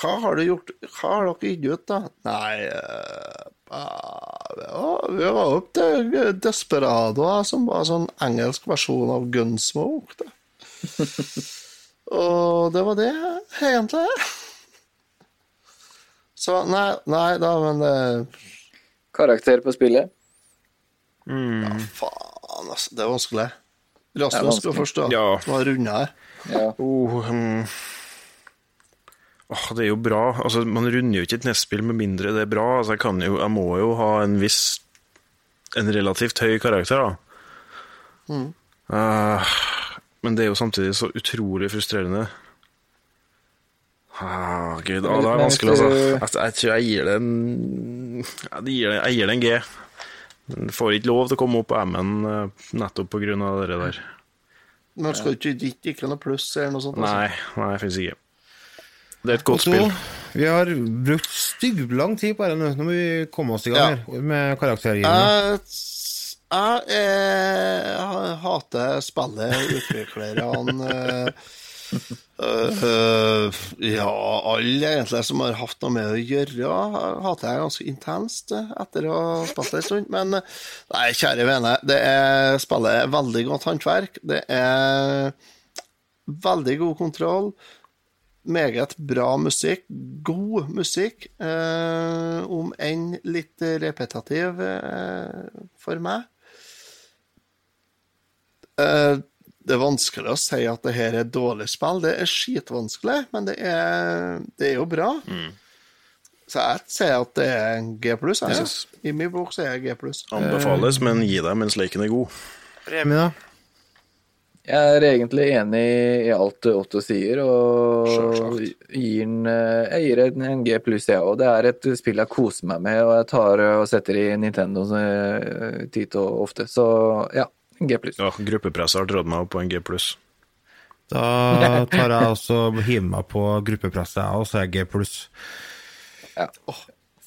Hva 0.01 0.16
har 0.24 0.36
du 0.36 0.43
gjort 0.44 0.73
Hva 0.82 1.12
har 1.15 1.31
dere 1.31 1.53
gitt 1.53 1.65
ut, 1.69 1.85
da? 1.89 2.01
Nei 2.27 2.66
uh, 2.66 3.47
Vi 5.15 5.31
var 5.39 5.57
opp 5.61 5.73
til 5.78 6.12
Desperado, 6.43 7.31
som 7.49 7.69
var 7.70 7.86
sånn 7.89 8.09
engelsk 8.24 8.66
versjon 8.69 9.15
av 9.15 9.31
Gunsmoke. 9.32 10.19
Da. 10.19 10.28
Og 12.23 12.73
det 12.74 12.82
var 12.85 12.99
det, 12.99 13.12
egentlig. 13.62 14.09
Så 16.43 16.59
nei, 16.66 16.89
nei 17.07 17.36
da, 17.39 17.53
men 17.62 17.82
eh, 17.86 18.43
Karakter 19.12 19.60
på 19.64 19.74
spillet. 19.74 20.12
Ja, 21.28 21.74
faen, 21.94 22.70
altså. 22.72 22.94
Det 22.97 23.05
er 23.05 23.10
vanskelig. 23.10 23.48
Rasmus 24.18 24.60
skal 24.60 24.76
først, 24.76 24.98
da. 24.98 25.09
Ja. 25.12 25.24
Som 25.40 25.56
har 25.56 25.66
runda 25.68 25.97
her. 26.02 26.12
Oh, 26.82 27.22
um. 27.30 27.64
oh, 29.48 29.66
det 29.76 29.86
er 29.86 29.90
jo 29.93 29.98
bra. 30.01 30.24
Altså, 30.44 30.64
man 30.68 30.89
runder 30.93 31.20
jo 31.20 31.26
ikke 31.26 31.39
et 31.40 31.48
NES-spill 31.48 31.84
med 31.86 32.01
mindre 32.01 32.34
det 32.34 32.44
er 32.44 32.51
bra. 32.51 32.66
Altså, 32.80 32.97
jeg, 32.97 33.05
kan 33.05 33.22
jo, 33.24 33.39
jeg 33.40 33.52
må 33.55 33.66
jo 33.80 33.93
ha 34.01 34.14
en 34.24 34.40
viss 34.43 34.80
En 35.80 35.89
relativt 35.89 36.36
høy 36.44 36.59
karakter, 36.60 37.01
da. 37.01 37.14
Mm. 38.28 38.51
Uh, 38.93 39.52
men 40.20 40.34
det 40.36 40.44
er 40.44 40.51
jo 40.51 40.59
samtidig 40.59 40.93
så 40.98 41.09
utrolig 41.16 41.70
frustrerende. 41.72 42.26
Ah, 44.23 44.81
Gud, 44.86 45.07
ah, 45.07 45.19
det 45.19 45.31
er 45.32 45.40
vanskelig, 45.40 45.73
hvis 45.74 45.82
altså. 45.82 46.39
Jeg, 46.39 46.47
jeg 46.47 46.57
tror 46.59 46.73
jeg 46.73 46.89
gir 46.89 47.09
det 47.09 47.15
en 47.19 47.31
Jeg 48.23 48.65
gir 48.69 48.93
det, 48.93 48.99
jeg 48.99 49.16
gir 49.16 49.31
det 49.31 49.35
en 49.35 49.43
G. 49.43 49.53
Den 50.53 50.73
får 50.74 50.97
ikke 50.97 51.11
lov 51.11 51.23
til 51.28 51.39
å 51.39 51.40
komme 51.43 51.62
opp 51.62 51.70
på 51.73 51.78
M-en 51.82 52.12
eh, 52.28 52.66
nettopp 52.78 53.15
av 53.19 53.62
det 53.62 53.78
der. 53.82 54.01
Men 55.01 55.16
skal 55.16 55.35
du 55.35 55.39
ikke 55.39 55.55
gitt 55.57 55.94
ikke 55.94 56.11
noe 56.11 56.20
pluss 56.20 56.51
eller 56.59 56.74
noe 56.74 56.85
sånt? 56.85 56.99
altså? 57.01 57.15
Nei, 57.15 57.62
nei, 57.62 57.78
finnes 57.81 58.01
ikke. 58.03 58.19
Det 59.23 59.31
er 59.31 59.39
et 59.39 59.47
godt 59.47 59.62
Og 59.62 59.70
spill. 59.70 59.94
Vi 60.32 60.47
har 60.49 60.69
brukt 61.07 61.31
stygglang 61.31 62.16
tid 62.20 62.36
på 62.36 62.44
dette, 62.44 62.59
nå. 62.59 62.73
Må 62.82 62.90
vi 62.90 63.07
komme 63.32 63.57
oss 63.57 63.69
i 63.70 63.73
gang 63.73 64.01
her 64.03 64.28
med 64.32 64.59
karaktergivende. 64.61 65.57
Jeg, 65.57 65.61
jeg, 66.53 66.99
eh, 66.99 68.32
hater 68.43 69.01
spillet, 69.05 69.77
utviklerne 69.78 70.90
eh, 71.93 73.60
Ja, 73.93 74.12
alle 74.55 74.93
egentlig 74.93 75.23
som 75.28 75.43
har 75.44 75.59
hatt 75.60 75.78
noe 75.85 75.94
med 75.94 76.09
det 76.09 76.23
å 76.23 76.23
gjøre, 76.31 76.70
hater 77.27 77.51
jeg 77.51 77.62
ganske 77.64 77.89
intenst 77.93 78.55
eh, 78.56 78.73
etter 78.82 79.09
å 79.10 79.19
ha 79.19 79.44
spilt 79.51 79.78
en 79.78 79.86
stund. 79.89 80.10
Men 80.12 80.39
nei, 80.39 81.06
kjære 81.19 81.48
vene, 81.48 81.77
det 81.86 82.01
er 82.06 82.59
spillet 82.62 83.05
er 83.05 83.12
veldig 83.12 83.44
godt 83.51 83.69
håndverk. 83.70 84.19
Det 84.32 84.43
er 84.48 85.31
veldig 86.48 86.77
god 86.86 86.98
kontroll. 86.98 87.52
Meget 88.43 88.97
bra 88.98 89.36
musikk. 89.39 89.85
God 90.27 90.70
musikk. 90.74 91.28
Uh, 91.39 92.43
om 92.51 92.73
enn 92.82 93.12
litt 93.23 93.62
repetitiv 93.82 94.59
eh, 94.66 95.51
for 95.78 96.02
meg. 96.02 96.27
Eh, 98.81 99.20
det 99.64 99.74
er 99.76 99.82
vanskelig 99.82 100.32
å 100.32 100.39
si 100.40 100.64
at 100.66 100.82
det 100.86 100.94
her 100.97 101.14
er 101.20 101.24
dårlig 101.24 101.68
spill. 101.70 102.01
Det 102.02 102.16
er 102.18 102.28
skitvanskelig, 102.30 103.18
men 103.32 103.44
det 103.48 103.56
er, 103.59 104.40
det 104.59 104.72
er 104.72 104.74
jo 104.80 104.86
bra. 104.90 105.12
Så 106.52 106.60
jeg 106.60 106.82
sier 106.93 107.14
at 107.22 107.30
det 107.39 107.47
er 107.48 107.78
en 107.78 107.93
G 108.02 108.16
pluss. 108.20 108.43
Ja. 108.43 108.48
synes- 108.59 108.86
I 109.05 109.12
min 109.12 109.30
bok 109.32 109.52
så 109.55 109.62
er 109.64 109.76
jeg 109.78 109.84
G 109.86 109.94
pluss. 110.02 110.24
Anbefales, 110.32 111.01
men 111.01 111.22
gi 111.24 111.39
deg 111.40 111.56
mens 111.56 111.76
leken 111.80 112.02
er 112.05 112.09
god. 112.12 112.28
Remi, 112.90 113.14
da? 113.14 113.30
Jeg 114.62 114.97
er 114.97 115.01
egentlig 115.09 115.47
enig 115.59 116.26
i 116.28 116.30
alt 116.30 116.66
Otto 116.70 117.01
sier, 117.02 117.40
og 117.43 118.60
gir 118.62 119.24
den, 119.24 119.40
eh, 119.51 119.89
jeg 119.90 120.05
gir 120.06 120.20
en, 120.26 120.43
en 120.43 120.62
G 120.64 120.76
pluss, 120.78 121.09
jeg 121.10 121.18
òg. 121.18 121.39
Det 121.40 121.48
er 121.51 121.66
et 121.72 121.89
spill 121.98 122.20
jeg 122.22 122.28
koser 122.30 122.66
meg 122.70 122.80
med, 122.84 123.01
og 123.02 123.16
jeg 123.16 123.26
tar 123.32 123.59
og 123.80 123.89
setter 123.90 124.20
i 124.20 124.36
Nintendo 124.39 124.84
eh, 124.94 125.86
titt 125.90 126.14
og 126.20 126.44
ofte. 126.44 126.68
Så 126.70 126.84
ja, 127.34 127.48
en 127.48 127.61
G 127.90 127.98
pluss. 128.02 128.18
Ja, 128.20 128.30
gruppepresset 128.36 129.00
har 129.02 129.06
dratt 129.10 129.26
meg 129.30 129.44
opp 129.46 129.50
på 129.54 129.60
en 129.62 129.70
G 129.72 129.80
pluss. 129.84 130.12
Da 131.12 131.84
tar 131.92 132.09
jeg 132.14 132.28
også 132.32 132.59
hiver 132.86 133.09
meg 133.12 133.26
på 133.28 133.42
gruppepresset, 133.66 134.22
jeg, 134.22 134.38
og 134.40 134.46
så 134.48 134.59
er 134.62 134.68
jeg 134.68 134.72
G 134.78 134.84
pluss. 134.94 135.14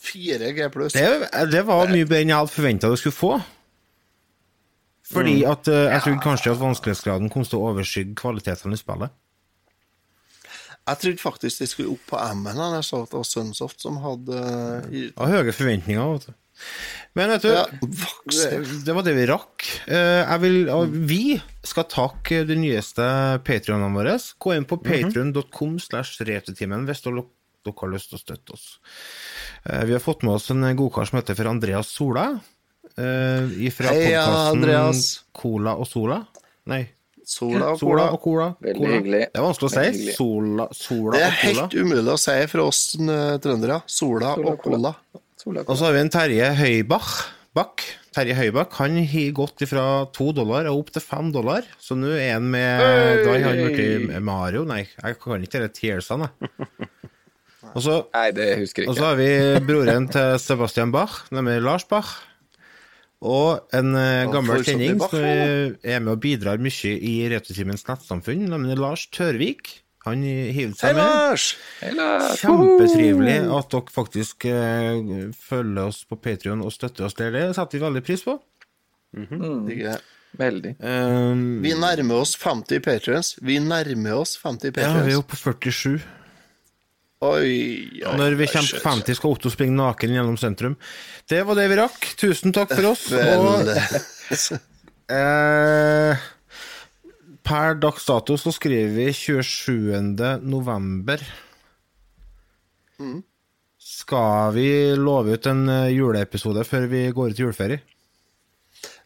Fire 0.05 0.51
G 0.53 0.69
pluss. 0.73 0.93
Det, 0.93 1.29
det 1.51 1.61
var 1.67 1.89
mye 1.91 2.05
bedre 2.07 2.23
enn 2.25 2.31
jeg 2.33 2.39
hadde 2.43 2.53
forventa 2.55 2.89
du 2.91 2.97
skulle 2.99 3.17
få. 3.17 3.33
Fordi 5.05 5.35
Mm. 5.43 5.51
at 5.51 5.67
uh, 5.69 5.75
jeg 5.93 6.01
trodde 6.01 6.23
kanskje 6.23 6.51
at 6.51 6.59
vanskelighetsgraden 6.63 7.29
kom 7.29 7.43
til 7.45 7.59
å 7.61 7.67
overskygge 7.69 8.15
kvaliteten 8.17 8.73
i 8.73 8.77
spillet. 8.79 9.13
Jeg 10.85 10.97
trodde 11.01 11.21
faktisk 11.21 11.61
de 11.61 11.67
skulle 11.69 11.93
opp 11.93 12.07
på 12.09 12.17
M-en. 12.31 12.57
Jeg 12.77 12.83
så 12.85 13.03
at 13.03 13.09
det 13.13 13.17
var 13.19 13.27
Sunsoft 13.29 13.81
som 13.81 13.97
hadde 14.01 14.33
uh, 14.33 14.81
gitt- 14.89 15.13
Jeg 15.13 15.21
har 15.21 15.43
høye 15.45 15.53
forventninger. 15.53 16.11
Vet 16.15 16.25
du. 16.25 16.33
Men 17.15 17.29
vet 17.33 17.45
du, 17.45 17.49
Ja, 17.53 17.65
det, 17.81 18.49
det 18.85 18.95
var 18.95 19.03
det 19.07 19.13
vi 19.17 19.25
rakk. 19.29 19.65
Eh, 19.87 20.23
Jeg 20.25 20.41
vil, 20.43 20.57
vi 21.07 21.21
skal 21.65 21.87
takke 21.91 22.41
de 22.47 22.57
nyeste 22.59 23.05
patrionene 23.47 23.93
våre. 23.95 24.17
Gå 24.39 24.55
inn 24.55 24.65
på 24.67 24.77
patrion.com 24.83 25.77
slash 25.83 26.19
retutimen 26.27 26.85
hvis 26.89 27.03
dere, 27.05 27.23
har 27.65 27.89
lyst 27.93 28.11
til 28.11 28.19
å 28.19 28.23
støtte 28.23 28.53
oss. 28.57 28.65
Eh, 29.65 29.85
Vi 29.87 29.95
har 29.95 30.03
fått 30.03 30.23
med 30.27 30.35
oss 30.37 30.49
en 30.53 30.65
godkar 30.77 31.07
som 31.09 31.19
heter 31.21 31.35
for 31.39 31.51
Andreas 31.51 31.87
Sola. 31.93 32.27
Uh, 32.95 33.49
fra 33.75 33.91
Heia, 33.91 34.21
podkasten 34.23 34.51
Andreas. 34.55 34.99
Cola 35.35 35.73
og 35.75 35.87
Sola. 35.89 36.21
Nei. 36.71 36.85
Sola 37.27 37.71
og 37.73 37.79
Sola 37.81 38.05
Cola. 38.05 38.05
og 38.13 38.21
Cola. 38.23 38.45
Veldig 38.61 38.77
Cola. 38.77 38.93
hyggelig. 38.99 39.21
Det 39.33 39.39
er 39.41 39.43
vanskelig 39.43 39.67
å 39.67 39.73
si. 39.73 40.11
Sola, 40.15 40.67
sola 40.77 41.15
Det 41.17 41.23
er 41.25 41.31
og 41.33 41.41
Cola. 41.41 41.65
helt 41.65 41.75
umulig 41.81 42.13
å 42.13 42.19
si 42.21 42.35
for 42.51 42.63
oss 42.69 42.81
eh, 43.01 43.35
trøndere. 43.43 43.81
Sola 43.89 44.35
og 44.37 44.61
Cola. 44.63 44.93
Og 45.45 45.75
så 45.77 45.85
har 45.85 45.93
vi 45.93 46.01
en 46.01 46.09
Terje 46.09 46.49
Høybach. 46.57 47.11
Bak. 47.55 47.83
Terje 48.15 48.35
Høybakk 48.35 48.73
han 48.79 48.97
har 48.97 49.33
gått 49.37 49.61
fra 49.69 49.83
to 50.15 50.31
dollar 50.35 50.65
og 50.71 50.85
opp 50.85 50.93
til 50.95 51.03
fem 51.03 51.29
dollar. 51.35 51.67
Så 51.79 51.97
nå 51.99 52.09
er 52.17 52.33
han 52.35 52.47
med 52.49 52.81
Da 53.21 53.35
har 53.35 53.45
han 53.45 53.61
blitt 53.61 54.15
Mario. 54.25 54.63
Nei, 54.67 54.81
jeg 54.89 55.19
kan 55.21 55.45
ikke 55.45 55.61
de 55.63 55.69
tearsene. 55.75 56.31
Og 57.75 57.83
så, 57.83 57.95
Nei, 58.15 58.29
det 58.31 58.45
husker 58.61 58.85
jeg 58.85 58.91
og 58.91 58.95
så 58.95 59.09
har 59.09 59.17
vi 59.19 59.27
broren 59.67 60.05
til 60.07 60.37
Sebastian 60.39 60.93
Bach, 60.95 61.25
nemlig 61.35 61.57
Lars 61.65 61.83
Bach. 61.89 62.13
Og 63.25 63.73
en 63.75 63.89
uh, 63.97 64.31
gammel 64.31 64.63
kjenning 64.63 65.01
som 65.01 65.25
er 65.25 65.99
med 65.99 66.13
og 66.13 66.21
bidrar 66.23 66.61
mye 66.61 66.93
i 66.95 67.15
Retrotimens 67.33 67.83
nettsamfunn, 67.89 68.45
nemlig 68.53 68.77
Lars 68.79 69.09
Tørvik. 69.11 69.73
Han 70.05 70.21
hiver 70.21 70.75
seg 70.77 70.93
med. 70.93 71.01
Lars! 71.01 71.45
Kjempetrivelig 72.39 73.37
at 73.57 73.71
dere 73.73 73.93
faktisk 73.95 74.45
eh, 74.49 75.31
følger 75.47 75.87
oss 75.87 76.03
på 76.05 76.19
Patrion 76.21 76.61
og 76.61 76.73
støtter 76.73 77.07
oss 77.07 77.17
der. 77.17 77.33
Det 77.33 77.47
setter 77.57 77.79
vi 77.79 77.85
veldig 77.87 78.03
pris 78.05 78.25
på. 78.25 78.37
Digger. 79.15 80.03
Veldig. 80.35 80.75
Um, 80.83 81.63
Vi 81.63 81.71
nærmer 81.79 82.21
oss 82.25 82.35
50 82.35 82.83
patrions. 82.83 83.35
Vi 83.41 83.55
nærmer 83.63 84.19
oss 84.19 84.35
50 84.41 84.75
ja, 84.81 84.91
vi 85.05 85.15
er 85.15 85.21
oppe 85.21 85.31
på 85.31 85.55
47. 85.55 86.03
Oi, 87.25 87.51
oi, 88.03 88.15
Når 88.19 88.35
vi 88.37 88.47
kommer 88.51 88.67
shit. 88.67 88.83
50, 88.83 89.15
skal 89.17 89.31
Otto 89.33 89.49
springe 89.49 89.77
naken 89.79 90.13
gjennom 90.13 90.35
sentrum. 90.37 90.75
Det 91.31 91.41
var 91.47 91.57
det 91.57 91.69
vi 91.71 91.79
rakk. 91.79 92.09
Tusen 92.19 92.53
takk 92.53 92.75
for 92.75 92.91
oss. 92.91 93.07
Og 93.15 93.71
eh, 95.15 96.25
per 97.45 97.77
dags 97.79 98.05
dato 98.09 98.35
så 98.41 98.51
skriver 98.55 98.91
vi 98.97 99.07
27. 99.13 100.41
november. 100.43 101.21
Mm. 102.99 103.21
Skal 103.85 104.53
vi 104.55 104.67
love 104.97 105.35
ut 105.37 105.45
en 105.51 105.67
eh, 105.69 105.91
juleepisode 105.93 106.63
før 106.65 106.87
vi 106.89 107.03
går 107.13 107.33
ut 107.33 107.39
i 107.39 107.43
juleferie? 107.45 107.81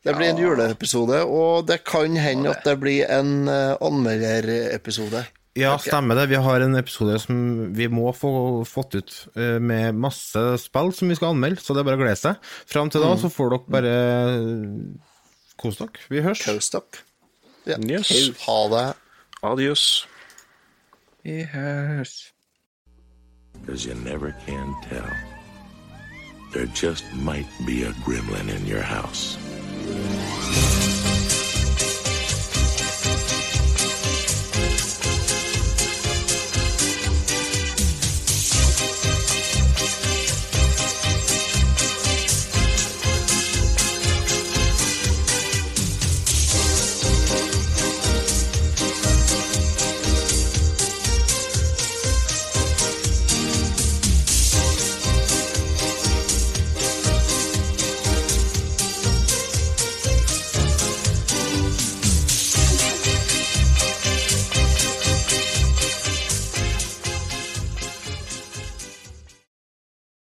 Det 0.05 0.13
blir 0.15 0.29
en 0.31 0.39
juleepisode, 0.39 1.17
og 1.27 1.65
det 1.67 1.81
kan 1.83 2.15
hende 2.15 2.53
at 2.53 2.63
det 2.63 2.77
blir 2.79 3.03
en 3.11 3.49
uh, 3.51 3.75
anmelderepisode. 3.83 5.25
Ja, 5.59 5.73
stemmer 5.81 6.15
det. 6.15 6.29
Vi 6.31 6.39
har 6.39 6.63
en 6.63 6.77
episode 6.79 7.17
som 7.19 7.35
vi 7.75 7.89
må 7.91 8.13
få 8.15 8.31
fått 8.69 8.95
ut 8.95 9.15
eh, 9.35 9.57
med 9.59 9.97
masse 9.99 10.39
spill 10.63 10.93
som 10.95 11.11
vi 11.11 11.17
skal 11.19 11.33
anmelde, 11.33 11.59
så 11.59 11.75
det 11.75 11.81
er 11.83 11.89
bare 11.89 11.99
å 11.99 12.03
glede 12.05 12.21
seg. 12.21 12.39
Fram 12.69 12.87
til 12.93 13.03
da 13.03 13.11
Mm. 13.11 13.19
så 13.25 13.31
får 13.33 13.51
dere 13.51 13.73
bare 13.75 13.95
kose 15.59 15.83
dere. 15.83 16.05
Vi 16.13 16.23
høres. 16.23 16.45
Kos 16.47 16.71
dere. 16.77 17.03
Ja. 17.69 17.77
Yes. 17.77 18.31
Ha 18.47 18.67
det. 18.67 18.93
Adios. 19.41 20.07
Yes. 21.23 21.49
høres. 21.51 22.33
Because 23.53 23.85
you 23.85 23.93
never 23.93 24.33
can 24.45 24.75
tell. 24.89 25.09
There 26.53 26.65
just 26.73 27.03
might 27.13 27.47
be 27.65 27.83
a 27.83 27.91
gremlin 28.03 28.49
in 28.49 28.65
your 28.65 28.81
house. 28.81 29.37